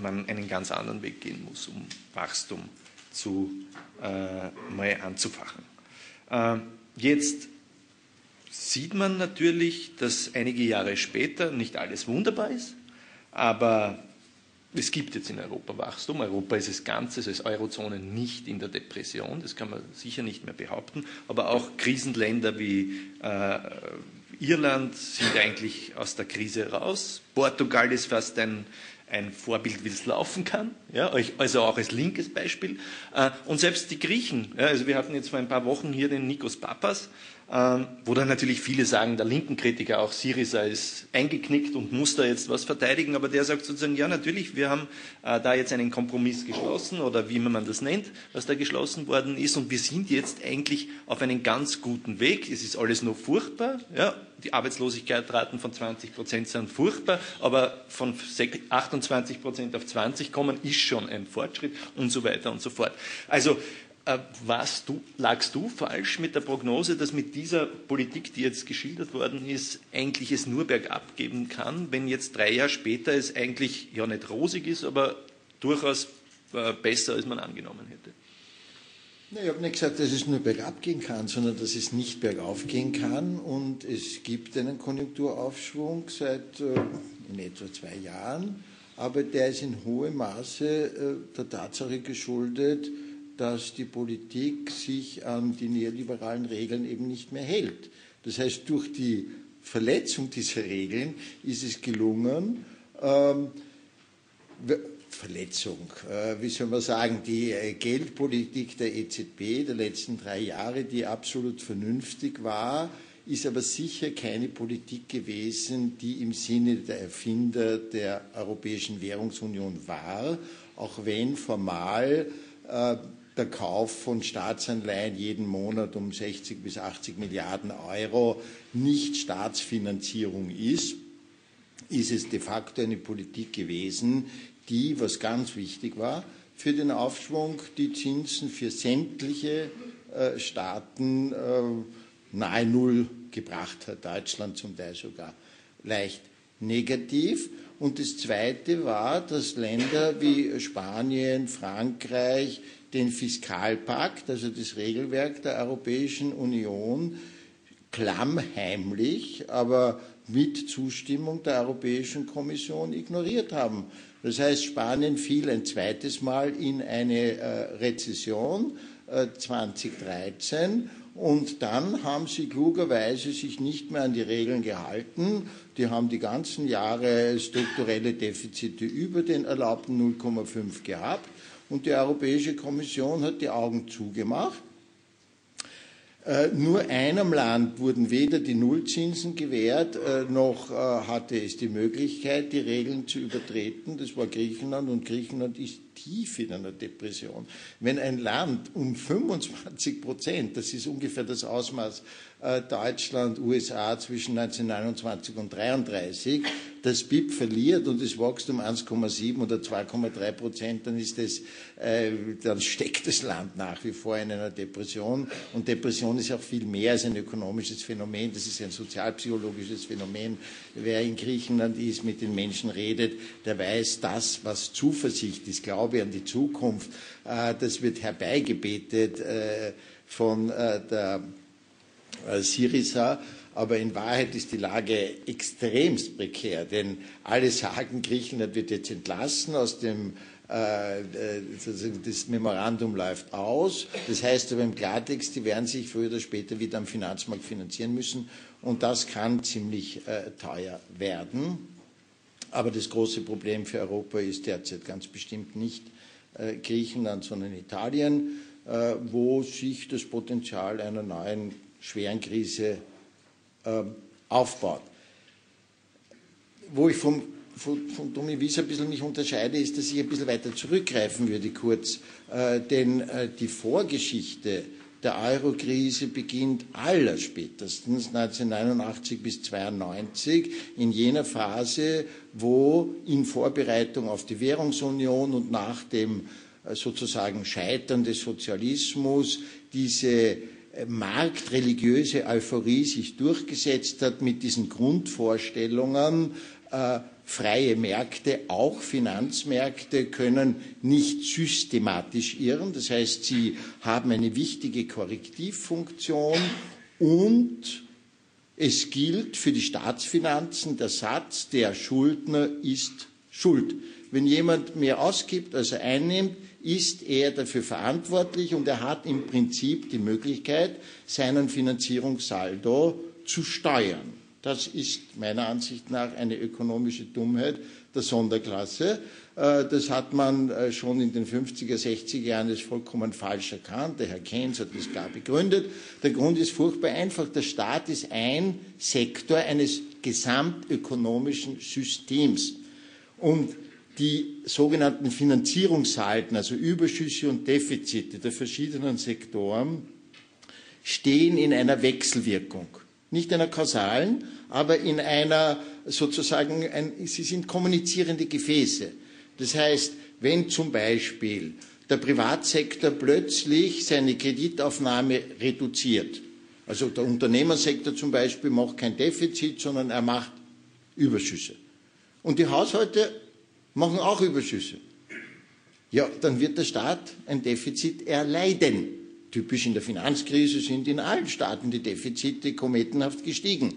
man 0.00 0.28
einen 0.28 0.48
ganz 0.48 0.70
anderen 0.70 1.02
Weg 1.02 1.20
gehen 1.20 1.44
muss, 1.44 1.66
um 1.66 1.84
Wachstum 2.14 2.62
zu, 3.10 3.50
äh, 4.00 4.50
mal 4.70 5.00
anzufachen. 5.02 5.64
Äh, 6.30 6.58
jetzt 6.96 7.48
sieht 8.50 8.94
man 8.94 9.18
natürlich, 9.18 9.96
dass 9.96 10.34
einige 10.34 10.62
Jahre 10.62 10.96
später 10.96 11.50
nicht 11.50 11.76
alles 11.76 12.06
wunderbar 12.06 12.50
ist, 12.50 12.74
aber 13.32 13.98
es 14.74 14.90
gibt 14.90 15.14
jetzt 15.14 15.28
in 15.30 15.38
Europa 15.38 15.76
Wachstum. 15.76 16.20
Europa 16.20 16.56
ist 16.56 16.68
als 16.68 16.84
Ganzes, 16.84 17.28
als 17.28 17.44
Eurozone 17.44 17.98
nicht 17.98 18.48
in 18.48 18.58
der 18.58 18.68
Depression, 18.68 19.40
das 19.42 19.56
kann 19.56 19.70
man 19.70 19.82
sicher 19.92 20.22
nicht 20.22 20.44
mehr 20.44 20.54
behaupten. 20.54 21.04
Aber 21.28 21.50
auch 21.50 21.76
Krisenländer 21.76 22.58
wie 22.58 23.00
äh, 23.22 23.58
Irland 24.40 24.96
sind 24.96 25.36
eigentlich 25.36 25.92
aus 25.96 26.16
der 26.16 26.24
Krise 26.24 26.70
raus. 26.70 27.22
Portugal 27.34 27.92
ist 27.92 28.06
fast 28.06 28.38
ein, 28.38 28.64
ein 29.10 29.30
Vorbild, 29.30 29.84
wie 29.84 29.88
es 29.88 30.06
laufen 30.06 30.44
kann, 30.44 30.70
ja, 30.92 31.12
also 31.36 31.62
auch 31.62 31.76
als 31.76 31.92
linkes 31.92 32.32
Beispiel. 32.32 32.78
Äh, 33.14 33.30
und 33.44 33.60
selbst 33.60 33.90
die 33.90 33.98
Griechen, 33.98 34.54
ja, 34.56 34.66
also 34.66 34.86
wir 34.86 34.96
hatten 34.96 35.14
jetzt 35.14 35.28
vor 35.28 35.38
ein 35.38 35.48
paar 35.48 35.66
Wochen 35.66 35.92
hier 35.92 36.08
den 36.08 36.26
Nikos 36.26 36.56
Papas, 36.56 37.10
wo 38.06 38.14
dann 38.14 38.28
natürlich 38.28 38.62
viele 38.62 38.86
sagen, 38.86 39.18
der 39.18 39.26
linken 39.26 39.58
Kritiker, 39.58 39.98
auch 39.98 40.12
Syriza 40.12 40.62
ist 40.62 41.06
eingeknickt 41.12 41.76
und 41.76 41.92
muss 41.92 42.16
da 42.16 42.24
jetzt 42.24 42.48
was 42.48 42.64
verteidigen, 42.64 43.14
aber 43.14 43.28
der 43.28 43.44
sagt 43.44 43.66
sozusagen, 43.66 43.94
ja 43.94 44.08
natürlich, 44.08 44.56
wir 44.56 44.70
haben 44.70 44.88
äh, 45.22 45.38
da 45.38 45.52
jetzt 45.52 45.70
einen 45.70 45.90
Kompromiss 45.90 46.46
geschlossen 46.46 47.02
oder 47.02 47.28
wie 47.28 47.38
man 47.38 47.66
das 47.66 47.82
nennt, 47.82 48.06
was 48.32 48.46
da 48.46 48.54
geschlossen 48.54 49.06
worden 49.06 49.36
ist 49.36 49.58
und 49.58 49.70
wir 49.70 49.78
sind 49.78 50.08
jetzt 50.08 50.42
eigentlich 50.42 50.88
auf 51.04 51.20
einem 51.20 51.42
ganz 51.42 51.82
guten 51.82 52.20
Weg. 52.20 52.50
Es 52.50 52.62
ist 52.62 52.74
alles 52.74 53.02
noch 53.02 53.16
furchtbar, 53.16 53.80
ja, 53.94 54.14
die 54.42 54.54
Arbeitslosigkeitsraten 54.54 55.58
von 55.58 55.74
20 55.74 56.14
Prozent 56.14 56.48
sind 56.48 56.70
furchtbar, 56.70 57.20
aber 57.38 57.84
von 57.88 58.14
28 58.70 59.42
Prozent 59.42 59.76
auf 59.76 59.84
20 59.84 60.32
kommen 60.32 60.58
ist 60.62 60.80
schon 60.80 61.06
ein 61.06 61.26
Fortschritt 61.26 61.76
und 61.96 62.10
so 62.10 62.24
weiter 62.24 62.50
und 62.50 62.62
so 62.62 62.70
fort. 62.70 62.92
Also 63.28 63.58
äh, 64.04 64.18
was 64.44 64.84
du, 64.84 65.00
lagst 65.16 65.54
du 65.54 65.68
falsch 65.68 66.18
mit 66.18 66.34
der 66.34 66.40
Prognose, 66.40 66.96
dass 66.96 67.12
mit 67.12 67.36
dieser 67.36 67.66
Politik, 67.66 68.34
die 68.34 68.42
jetzt 68.42 68.66
geschildert 68.66 69.14
worden 69.14 69.48
ist, 69.48 69.78
eigentlich 69.92 70.32
es 70.32 70.46
nur 70.46 70.66
bergab 70.66 71.16
geben 71.16 71.48
kann, 71.48 71.88
wenn 71.92 72.08
jetzt 72.08 72.36
drei 72.36 72.52
Jahre 72.52 72.68
später 72.68 73.12
es 73.12 73.36
eigentlich 73.36 73.88
ja 73.94 74.06
nicht 74.08 74.28
rosig 74.28 74.66
ist, 74.66 74.82
aber 74.82 75.16
durchaus 75.60 76.08
äh, 76.52 76.72
besser, 76.72 77.14
als 77.14 77.26
man 77.26 77.38
angenommen 77.38 77.86
hätte? 77.88 78.10
ich 79.40 79.48
habe 79.48 79.62
nicht 79.62 79.74
gesagt, 79.74 79.98
dass 79.98 80.12
es 80.12 80.26
nur 80.26 80.40
bergab 80.40 80.82
gehen 80.82 81.00
kann, 81.00 81.26
sondern 81.26 81.56
dass 81.56 81.74
es 81.74 81.92
nicht 81.92 82.20
bergauf 82.20 82.66
gehen 82.66 82.92
kann. 82.92 83.38
Und 83.38 83.82
es 83.82 84.22
gibt 84.24 84.58
einen 84.58 84.78
Konjunkturaufschwung 84.78 86.08
seit 86.08 86.60
äh, 86.60 86.74
in 87.32 87.38
etwa 87.38 87.72
zwei 87.72 87.96
Jahren, 87.96 88.64
aber 88.96 89.22
der 89.22 89.48
ist 89.48 89.62
in 89.62 89.76
hohem 89.84 90.16
Maße 90.16 91.20
der 91.34 91.48
Tatsache 91.48 92.00
geschuldet, 92.00 92.90
dass 93.42 93.74
die 93.74 93.84
Politik 93.86 94.70
sich 94.70 95.26
an 95.26 95.56
die 95.56 95.68
neoliberalen 95.68 96.44
Regeln 96.44 96.88
eben 96.88 97.08
nicht 97.08 97.32
mehr 97.32 97.42
hält. 97.42 97.90
Das 98.22 98.38
heißt, 98.38 98.62
durch 98.70 98.92
die 98.92 99.26
Verletzung 99.62 100.30
dieser 100.30 100.62
Regeln 100.62 101.14
ist 101.42 101.64
es 101.64 101.80
gelungen, 101.80 102.64
ähm, 103.02 103.48
Verletzung, 105.08 105.90
äh, 106.08 106.36
wie 106.40 106.50
soll 106.50 106.68
man 106.68 106.80
sagen, 106.80 107.22
die 107.26 107.50
äh, 107.50 107.72
Geldpolitik 107.72 108.76
der 108.78 108.94
EZB 108.94 109.66
der 109.66 109.74
letzten 109.74 110.18
drei 110.18 110.38
Jahre, 110.38 110.84
die 110.84 111.04
absolut 111.04 111.60
vernünftig 111.60 112.44
war, 112.44 112.90
ist 113.26 113.44
aber 113.44 113.60
sicher 113.60 114.10
keine 114.10 114.46
Politik 114.50 115.08
gewesen, 115.08 115.98
die 115.98 116.22
im 116.22 116.32
Sinne 116.32 116.76
der 116.76 117.00
Erfinder 117.00 117.78
der 117.78 118.20
Europäischen 118.36 119.00
Währungsunion 119.02 119.80
war, 119.88 120.38
auch 120.76 121.04
wenn 121.04 121.34
formal 121.36 122.26
äh, 122.68 122.96
der 123.36 123.46
Kauf 123.46 124.02
von 124.02 124.22
Staatsanleihen 124.22 125.16
jeden 125.16 125.46
Monat 125.46 125.96
um 125.96 126.12
60 126.12 126.62
bis 126.62 126.78
80 126.78 127.18
Milliarden 127.18 127.70
Euro 127.70 128.40
nicht 128.72 129.16
Staatsfinanzierung 129.16 130.50
ist, 130.50 130.96
ist 131.88 132.10
es 132.10 132.28
de 132.28 132.40
facto 132.40 132.82
eine 132.82 132.96
Politik 132.96 133.52
gewesen, 133.52 134.26
die, 134.68 134.98
was 135.00 135.18
ganz 135.18 135.56
wichtig 135.56 135.98
war, 135.98 136.24
für 136.56 136.72
den 136.72 136.90
Aufschwung 136.90 137.60
die 137.76 137.92
Zinsen 137.92 138.48
für 138.48 138.70
sämtliche 138.70 139.70
äh, 140.14 140.38
Staaten 140.38 141.32
äh, 141.32 141.62
nahe 142.32 142.66
Null 142.66 143.08
gebracht 143.30 143.88
hat, 143.88 144.04
Deutschland 144.04 144.56
zum 144.58 144.76
Teil 144.76 144.94
sogar 144.94 145.34
leicht 145.82 146.20
negativ. 146.60 147.50
Und 147.78 147.98
das 147.98 148.16
Zweite 148.18 148.84
war, 148.84 149.20
dass 149.20 149.56
Länder 149.56 150.20
wie 150.20 150.60
Spanien, 150.60 151.48
Frankreich, 151.48 152.60
den 152.94 153.10
Fiskalpakt, 153.10 154.28
also 154.28 154.48
das 154.48 154.76
Regelwerk 154.76 155.42
der 155.42 155.58
Europäischen 155.58 156.32
Union, 156.32 157.18
klammheimlich, 157.90 159.50
aber 159.50 160.00
mit 160.28 160.68
Zustimmung 160.70 161.42
der 161.42 161.60
Europäischen 161.60 162.26
Kommission 162.26 162.92
ignoriert 162.92 163.52
haben. 163.52 163.84
Das 164.22 164.38
heißt, 164.38 164.64
Spanien 164.64 165.18
fiel 165.18 165.50
ein 165.50 165.64
zweites 165.64 166.22
Mal 166.22 166.50
in 166.50 166.80
eine 166.80 167.32
äh, 167.32 167.76
Rezession 167.76 168.78
äh, 169.08 169.26
2013 169.36 170.88
Und 171.14 171.60
dann 171.60 172.04
haben 172.04 172.26
sie 172.26 172.48
klugerweise 172.48 173.32
sich 173.32 173.60
nicht 173.60 173.90
mehr 173.90 174.02
an 174.02 174.14
die 174.14 174.22
Regeln 174.22 174.62
gehalten. 174.62 175.50
Die 175.76 175.88
haben 175.88 176.08
die 176.08 176.18
ganzen 176.18 176.66
Jahre 176.66 177.38
strukturelle 177.38 178.14
Defizite 178.14 178.86
über 178.86 179.22
den 179.22 179.44
erlaubten 179.44 180.00
0,5 180.18 180.82
gehabt. 180.82 181.28
Und 181.68 181.86
die 181.86 181.92
Europäische 181.92 182.54
Kommission 182.54 183.22
hat 183.22 183.40
die 183.40 183.48
Augen 183.48 183.88
zugemacht 183.88 184.62
äh, 186.24 186.48
nur 186.54 186.88
einem 186.88 187.32
Land 187.32 187.80
wurden 187.80 188.10
weder 188.10 188.38
die 188.38 188.54
Nullzinsen 188.54 189.34
gewährt, 189.34 189.96
äh, 189.96 190.22
noch 190.22 190.70
äh, 190.70 190.74
hatte 190.74 191.36
es 191.36 191.56
die 191.56 191.68
Möglichkeit, 191.68 192.52
die 192.52 192.60
Regeln 192.60 193.08
zu 193.08 193.18
übertreten. 193.18 193.98
Das 193.98 194.16
war 194.16 194.28
Griechenland 194.28 194.88
und 194.88 195.04
Griechenland 195.04 195.58
ist 195.58 195.80
tief 195.96 196.38
in 196.38 196.52
einer 196.52 196.70
Depression. 196.70 197.46
Wenn 197.80 197.98
ein 197.98 198.18
Land 198.18 198.70
um 198.74 198.94
25 198.94 200.00
Prozent, 200.00 200.56
das 200.56 200.72
ist 200.72 200.86
ungefähr 200.86 201.24
das 201.24 201.42
Ausmaß 201.42 202.04
Deutschland, 202.42 203.38
USA 203.38 203.96
zwischen 204.00 204.36
1929 204.36 205.36
und 205.36 205.54
1933, 205.54 206.42
das 206.82 207.04
BIP 207.04 207.32
verliert 207.32 207.86
und 207.86 208.02
es 208.02 208.18
wächst 208.18 208.50
um 208.50 208.60
1,7 208.60 209.38
oder 209.38 209.56
2,3 209.56 210.32
Prozent, 210.32 210.86
dann 210.86 210.98
ist 210.98 211.18
das, 211.18 211.40
äh, 211.80 212.10
dann 212.42 212.60
steckt 212.60 213.06
das 213.06 213.22
Land 213.22 213.56
nach 213.56 213.84
wie 213.84 213.92
vor 213.92 214.18
in 214.18 214.32
einer 214.32 214.50
Depression. 214.50 215.30
Und 215.52 215.68
Depression 215.68 216.18
ist 216.18 216.32
auch 216.32 216.40
viel 216.40 216.64
mehr 216.64 216.92
als 216.92 217.04
ein 217.04 217.16
ökonomisches 217.16 217.82
Phänomen, 217.82 218.32
das 218.32 218.46
ist 218.46 218.60
ein 218.60 218.72
sozialpsychologisches 218.72 219.84
Phänomen. 219.84 220.36
Wer 220.74 221.02
in 221.02 221.14
Griechenland 221.14 221.78
ist, 221.78 222.02
mit 222.02 222.20
den 222.20 222.34
Menschen 222.34 222.70
redet, 222.70 223.12
der 223.44 223.56
weiß, 223.56 224.00
das, 224.00 224.40
was 224.42 224.72
Zuversicht 224.72 225.46
ist, 225.46 225.62
Glaube 225.62 226.02
an 226.02 226.10
die 226.10 226.24
Zukunft, 226.24 226.90
äh, 227.24 227.54
das 227.58 227.80
wird 227.82 228.02
herbeigebetet 228.02 229.20
äh, 229.20 229.72
von 230.06 230.50
äh, 230.50 230.80
der 230.90 231.22
äh, 231.24 231.41
Syriza 232.40 233.20
aber 233.54 233.78
in 233.78 233.94
Wahrheit 233.94 234.34
ist 234.34 234.52
die 234.52 234.56
Lage 234.56 235.26
extremst 235.26 236.16
prekär, 236.16 236.64
denn 236.64 236.98
alle 237.22 237.50
sagen, 237.50 238.00
Griechenland 238.02 238.54
wird 238.54 238.70
jetzt 238.70 238.90
entlassen 238.90 239.54
aus 239.54 239.78
dem 239.78 240.14
äh, 240.48 241.00
äh, 241.00 241.04
das 242.04 242.28
Memorandum 242.28 242.94
läuft 242.94 243.32
aus. 243.32 243.86
Das 244.06 244.22
heißt 244.22 244.52
aber 244.52 244.62
im 244.62 244.74
Klartext, 244.74 245.34
die 245.36 245.44
werden 245.44 245.66
sich 245.66 245.88
früher 245.88 246.08
oder 246.08 246.20
später 246.20 246.58
wieder 246.58 246.78
am 246.78 246.86
Finanzmarkt 246.86 247.44
finanzieren 247.44 247.94
müssen. 247.94 248.28
Und 248.60 248.82
das 248.82 249.06
kann 249.06 249.42
ziemlich 249.44 250.06
äh, 250.06 250.30
teuer 250.40 250.80
werden. 250.98 251.58
Aber 252.50 252.70
das 252.70 252.90
große 252.90 253.22
Problem 253.22 253.64
für 253.64 253.80
Europa 253.80 254.18
ist 254.18 254.46
derzeit 254.46 254.84
ganz 254.84 255.06
bestimmt 255.06 255.56
nicht 255.56 255.84
Griechenland, 256.62 257.24
sondern 257.24 257.54
Italien, 257.54 258.40
wo 259.10 259.42
sich 259.42 259.88
das 259.88 260.04
Potenzial 260.04 260.80
einer 260.82 261.02
neuen 261.02 261.54
schweren 261.82 262.20
Krise 262.20 262.78
ähm, 263.66 263.94
aufbaut. 264.28 264.80
Wo 266.74 266.88
ich 266.88 266.96
vom, 266.96 267.22
von, 267.56 267.88
von 267.90 268.14
Tommy 268.14 268.40
Wies 268.40 268.58
ein 268.58 268.66
bisschen 268.66 268.88
mich 268.88 269.02
unterscheide, 269.02 269.58
ist, 269.58 269.76
dass 269.76 269.90
ich 269.90 269.98
ein 269.98 270.08
bisschen 270.08 270.26
weiter 270.28 270.54
zurückgreifen 270.54 271.28
würde, 271.28 271.50
kurz. 271.50 271.98
Äh, 272.30 272.60
denn 272.60 273.00
äh, 273.00 273.28
die 273.28 273.48
Vorgeschichte 273.48 274.64
der 275.02 275.18
Euro-Krise 275.18 276.06
beginnt 276.06 276.64
allerspätestens 276.72 278.06
1989 278.14 279.20
bis 279.20 279.38
1992 279.38 280.50
in 280.76 280.92
jener 280.92 281.24
Phase, 281.24 282.04
wo 282.32 282.94
in 283.06 283.24
Vorbereitung 283.24 284.08
auf 284.08 284.24
die 284.24 284.38
Währungsunion 284.38 285.34
und 285.34 285.50
nach 285.50 285.82
dem 285.82 286.28
äh, 286.64 286.76
sozusagen 286.76 287.44
Scheitern 287.44 288.04
des 288.04 288.20
Sozialismus 288.20 289.40
diese 289.72 290.38
marktreligiöse 290.86 292.26
Euphorie 292.26 292.84
sich 292.84 293.16
durchgesetzt 293.16 294.02
hat 294.02 294.22
mit 294.22 294.42
diesen 294.42 294.68
Grundvorstellungen, 294.68 296.32
äh, 296.70 297.00
freie 297.24 297.76
Märkte, 297.76 298.40
auch 298.48 298.80
Finanzmärkte 298.80 300.06
können 300.06 300.56
nicht 300.82 301.22
systematisch 301.24 302.38
irren. 302.40 302.72
Das 302.72 302.90
heißt, 302.90 303.24
sie 303.24 303.56
haben 303.80 304.10
eine 304.10 304.34
wichtige 304.34 304.86
Korrektivfunktion 304.86 306.38
und 306.98 307.82
es 308.56 308.90
gilt 308.90 309.36
für 309.36 309.52
die 309.52 309.60
Staatsfinanzen 309.60 310.76
der 310.76 310.88
Satz, 310.88 311.48
der 311.48 311.74
Schuldner 311.74 312.48
ist 312.62 313.08
schuld. 313.30 313.74
Wenn 314.10 314.26
jemand 314.26 314.76
mehr 314.76 315.00
ausgibt, 315.00 315.54
als 315.54 315.72
er 315.72 315.80
einnimmt, 315.80 316.36
ist 316.62 317.02
er 317.02 317.30
dafür 317.30 317.62
verantwortlich 317.62 318.54
und 318.54 318.66
er 318.68 318.80
hat 318.80 319.06
im 319.06 319.26
Prinzip 319.26 319.90
die 319.90 319.98
Möglichkeit, 319.98 320.76
seinen 321.06 321.48
Finanzierungssaldo 321.48 322.98
zu 323.24 323.42
steuern. 323.42 324.22
Das 324.42 324.66
ist 324.66 325.16
meiner 325.16 325.46
Ansicht 325.46 325.90
nach 325.90 326.16
eine 326.16 326.36
ökonomische 326.36 327.04
Dummheit 327.04 327.60
der 327.94 328.02
Sonderklasse. 328.02 329.00
Äh, 329.36 329.64
das 329.68 329.88
hat 329.88 330.12
man 330.12 330.50
äh, 330.50 330.72
schon 330.72 331.00
in 331.00 331.12
den 331.12 331.26
50er, 331.26 331.76
60er 331.76 332.18
Jahren 332.18 332.48
als 332.48 332.60
vollkommen 332.60 333.12
falsch 333.12 333.52
erkannt. 333.52 334.00
Der 334.00 334.08
Herr 334.08 334.18
Keynes 334.18 334.58
hat 334.58 334.68
das 334.76 334.90
klar 334.90 335.08
begründet. 335.08 335.66
Der 336.02 336.10
Grund 336.10 336.38
ist 336.38 336.50
furchtbar 336.50 336.90
einfach. 336.90 337.28
Der 337.28 337.42
Staat 337.42 337.88
ist 337.88 338.10
ein 338.10 338.58
Sektor 338.78 339.38
eines 339.38 339.80
gesamtökonomischen 340.02 341.60
Systems. 341.60 342.54
Und 343.18 343.54
die 343.98 344.42
sogenannten 344.44 345.10
Finanzierungssalden, 345.10 346.36
also 346.36 346.54
Überschüsse 346.54 347.28
und 347.28 347.46
Defizite 347.46 348.18
der 348.18 348.32
verschiedenen 348.32 348.96
Sektoren, 348.96 349.86
stehen 350.82 351.38
in 351.38 351.52
einer 351.52 351.82
Wechselwirkung. 351.82 352.68
Nicht 353.10 353.32
einer 353.32 353.48
kausalen, 353.48 354.24
aber 354.48 354.78
in 354.78 354.98
einer 354.98 355.62
sozusagen, 355.84 356.66
ein, 356.68 357.06
sie 357.06 357.22
sind 357.22 357.46
kommunizierende 357.46 358.26
Gefäße. 358.26 358.92
Das 359.38 359.54
heißt, 359.54 359.92
wenn 360.20 360.48
zum 360.48 360.72
Beispiel 360.72 361.54
der 361.90 361.98
Privatsektor 361.98 362.90
plötzlich 362.90 363.84
seine 363.84 364.16
Kreditaufnahme 364.16 365.20
reduziert, 365.40 366.20
also 366.66 366.88
der 366.88 367.04
Unternehmersektor 367.04 367.94
zum 367.94 368.10
Beispiel 368.10 368.50
macht 368.50 368.78
kein 368.78 368.96
Defizit, 368.96 369.60
sondern 369.60 369.90
er 369.90 370.00
macht 370.00 370.32
Überschüsse. 370.96 371.54
Und 372.22 372.38
die 372.38 372.46
Haushalte 372.46 373.21
machen 373.74 373.98
auch 373.98 374.20
Überschüsse. 374.20 374.76
Ja, 375.90 376.08
dann 376.20 376.40
wird 376.40 376.56
der 376.56 376.64
Staat 376.64 377.12
ein 377.26 377.42
Defizit 377.42 378.06
erleiden. 378.06 378.88
Typisch 379.30 379.66
in 379.66 379.74
der 379.74 379.82
Finanzkrise 379.82 380.60
sind 380.60 380.88
in 380.88 381.00
allen 381.00 381.28
Staaten 381.28 381.70
die 381.70 381.82
Defizite 381.82 382.54
kometenhaft 382.54 383.24
gestiegen. 383.24 383.74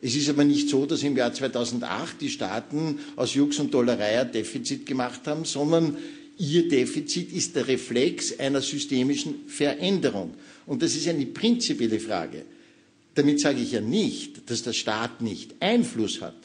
Es 0.00 0.14
ist 0.14 0.28
aber 0.28 0.44
nicht 0.44 0.68
so, 0.68 0.84
dass 0.84 1.02
im 1.02 1.16
Jahr 1.16 1.32
2008 1.32 2.20
die 2.20 2.28
Staaten 2.28 2.98
aus 3.16 3.34
Jux 3.34 3.58
und 3.58 3.72
Dollerei 3.72 4.20
ein 4.20 4.32
Defizit 4.32 4.84
gemacht 4.84 5.26
haben, 5.26 5.44
sondern 5.44 5.96
ihr 6.38 6.68
Defizit 6.68 7.32
ist 7.32 7.56
der 7.56 7.66
Reflex 7.68 8.38
einer 8.38 8.60
systemischen 8.60 9.46
Veränderung. 9.46 10.34
Und 10.66 10.82
das 10.82 10.94
ist 10.94 11.08
eine 11.08 11.26
prinzipielle 11.26 12.00
Frage. 12.00 12.44
Damit 13.14 13.40
sage 13.40 13.60
ich 13.62 13.72
ja 13.72 13.80
nicht, 13.80 14.50
dass 14.50 14.62
der 14.62 14.72
Staat 14.72 15.22
nicht 15.22 15.54
Einfluss 15.60 16.20
hat. 16.20 16.36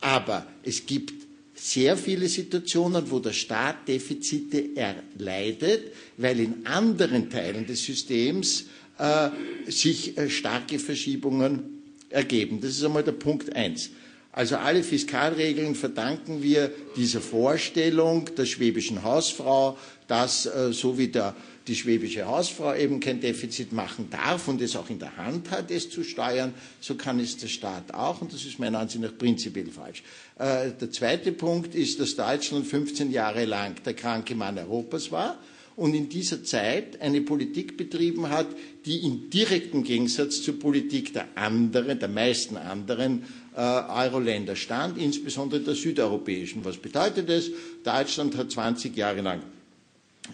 Aber 0.00 0.46
es 0.62 0.86
gibt 0.86 1.17
sehr 1.60 1.96
viele 1.96 2.28
Situationen, 2.28 3.10
wo 3.10 3.18
der 3.18 3.32
Staat 3.32 3.88
Defizite 3.88 4.76
erleidet, 4.76 5.92
weil 6.16 6.40
in 6.40 6.66
anderen 6.66 7.30
Teilen 7.30 7.66
des 7.66 7.84
Systems 7.84 8.66
äh, 8.98 9.30
sich 9.66 10.16
äh, 10.16 10.30
starke 10.30 10.78
Verschiebungen 10.78 11.82
ergeben. 12.10 12.60
Das 12.60 12.70
ist 12.70 12.84
einmal 12.84 13.02
der 13.04 13.12
Punkt 13.12 13.54
eins. 13.54 13.90
Also 14.30 14.56
alle 14.56 14.84
Fiskalregeln 14.84 15.74
verdanken 15.74 16.42
wir 16.42 16.70
dieser 16.96 17.20
Vorstellung 17.20 18.30
der 18.36 18.44
schwäbischen 18.46 19.02
Hausfrau, 19.02 19.76
dass 20.06 20.46
äh, 20.46 20.72
so 20.72 20.96
wie 20.96 21.08
der 21.08 21.34
die 21.68 21.76
schwäbische 21.76 22.26
Hausfrau 22.26 22.74
eben 22.74 22.98
kein 22.98 23.20
Defizit 23.20 23.72
machen 23.72 24.08
darf 24.10 24.48
und 24.48 24.60
es 24.60 24.74
auch 24.74 24.88
in 24.90 24.98
der 24.98 25.16
Hand 25.16 25.50
hat, 25.50 25.70
es 25.70 25.90
zu 25.90 26.02
steuern, 26.02 26.54
so 26.80 26.94
kann 26.94 27.20
es 27.20 27.36
der 27.36 27.48
Staat 27.48 27.94
auch. 27.94 28.20
Und 28.22 28.32
das 28.32 28.44
ist 28.44 28.58
meiner 28.58 28.78
Ansicht 28.80 29.02
nach 29.02 29.16
prinzipiell 29.16 29.68
falsch. 29.70 30.02
Äh, 30.38 30.70
der 30.80 30.90
zweite 30.90 31.32
Punkt 31.32 31.74
ist, 31.74 32.00
dass 32.00 32.16
Deutschland 32.16 32.66
15 32.66 33.10
Jahre 33.12 33.44
lang 33.44 33.74
der 33.84 33.94
kranke 33.94 34.34
Mann 34.34 34.58
Europas 34.58 35.12
war 35.12 35.38
und 35.76 35.94
in 35.94 36.08
dieser 36.08 36.42
Zeit 36.42 37.00
eine 37.00 37.20
Politik 37.20 37.76
betrieben 37.76 38.30
hat, 38.30 38.48
die 38.86 38.98
in 39.04 39.30
direktem 39.30 39.84
Gegensatz 39.84 40.42
zur 40.42 40.58
Politik 40.58 41.12
der 41.12 41.26
anderen, 41.36 41.98
der 42.00 42.08
meisten 42.08 42.56
anderen 42.56 43.24
äh, 43.54 43.60
Euro-Länder 43.60 44.56
stand, 44.56 44.96
insbesondere 44.98 45.60
der 45.60 45.74
südeuropäischen. 45.74 46.64
Was 46.64 46.78
bedeutet 46.78 47.28
das? 47.28 47.50
Deutschland 47.84 48.36
hat 48.36 48.50
20 48.50 48.96
Jahre 48.96 49.20
lang 49.20 49.42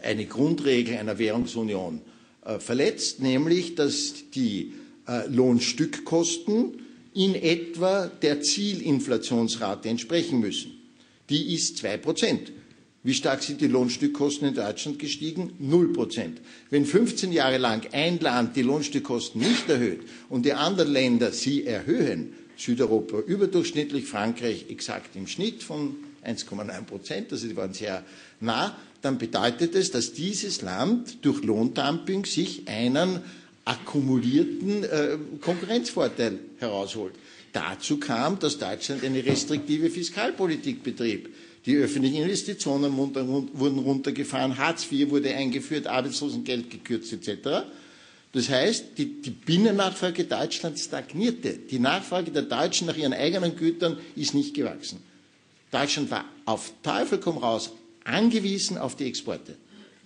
eine 0.02 0.26
Grundregel 0.26 0.96
einer 0.96 1.18
Währungsunion 1.18 2.00
äh, 2.44 2.58
verletzt, 2.58 3.20
nämlich 3.20 3.74
dass 3.74 4.30
die 4.34 4.74
äh, 5.06 5.26
Lohnstückkosten 5.28 6.80
in 7.14 7.34
etwa 7.34 8.06
der 8.06 8.40
Zielinflationsrate 8.40 9.88
entsprechen 9.88 10.40
müssen. 10.40 10.72
Die 11.30 11.54
ist 11.54 11.78
zwei 11.78 11.96
Prozent. 11.96 12.52
Wie 13.02 13.14
stark 13.14 13.42
sind 13.42 13.60
die 13.60 13.66
Lohnstückkosten 13.66 14.48
in 14.48 14.54
Deutschland 14.54 14.98
gestiegen? 14.98 15.52
Null 15.58 15.92
Prozent. 15.92 16.40
Wenn 16.70 16.86
15 16.86 17.32
Jahre 17.32 17.58
lang 17.58 17.86
ein 17.92 18.18
Land 18.18 18.56
die 18.56 18.62
Lohnstückkosten 18.62 19.42
nicht 19.42 19.68
erhöht 19.68 20.00
und 20.30 20.46
die 20.46 20.54
anderen 20.54 20.90
Länder 20.90 21.30
sie 21.30 21.66
erhöhen, 21.66 22.32
Südeuropa 22.56 23.18
überdurchschnittlich, 23.18 24.06
Frankreich 24.06 24.66
exakt 24.70 25.16
im 25.16 25.26
Schnitt 25.26 25.62
von 25.62 25.96
1,9 26.24 26.82
Prozent, 26.84 27.32
also 27.32 27.46
die 27.46 27.56
waren 27.56 27.74
sehr 27.74 28.04
nah, 28.40 28.76
dann 29.04 29.18
bedeutet 29.18 29.74
es, 29.74 29.90
dass 29.90 30.14
dieses 30.14 30.62
Land 30.62 31.24
durch 31.24 31.42
Lohndumping 31.42 32.24
sich 32.24 32.66
einen 32.66 33.20
akkumulierten 33.66 34.84
äh, 34.84 35.18
Konkurrenzvorteil 35.40 36.38
herausholt. 36.58 37.14
Dazu 37.52 37.98
kam, 37.98 38.38
dass 38.38 38.58
Deutschland 38.58 39.04
eine 39.04 39.24
restriktive 39.24 39.90
Fiskalpolitik 39.90 40.82
betrieb. 40.82 41.34
Die 41.66 41.76
öffentlichen 41.76 42.22
Investitionen 42.22 42.96
wurden 42.96 43.78
runtergefahren, 43.78 44.56
Hartz 44.58 44.90
IV 44.90 45.10
wurde 45.10 45.34
eingeführt, 45.34 45.86
Arbeitslosengeld 45.86 46.70
gekürzt 46.70 47.12
etc. 47.12 47.66
Das 48.32 48.48
heißt, 48.48 48.98
die, 48.98 49.22
die 49.22 49.30
Binnennachfrage 49.30 50.24
Deutschlands 50.24 50.84
stagnierte. 50.84 51.52
Die 51.52 51.78
Nachfrage 51.78 52.30
der 52.30 52.42
Deutschen 52.42 52.86
nach 52.86 52.96
ihren 52.96 53.12
eigenen 53.12 53.56
Gütern 53.56 53.98
ist 54.16 54.34
nicht 54.34 54.54
gewachsen. 54.54 55.02
Deutschland 55.70 56.10
war 56.10 56.24
auf 56.44 56.72
Teufel 56.82 57.18
komm 57.18 57.38
raus 57.38 57.70
angewiesen 58.04 58.78
auf 58.78 58.96
die 58.96 59.06
Exporte. 59.06 59.56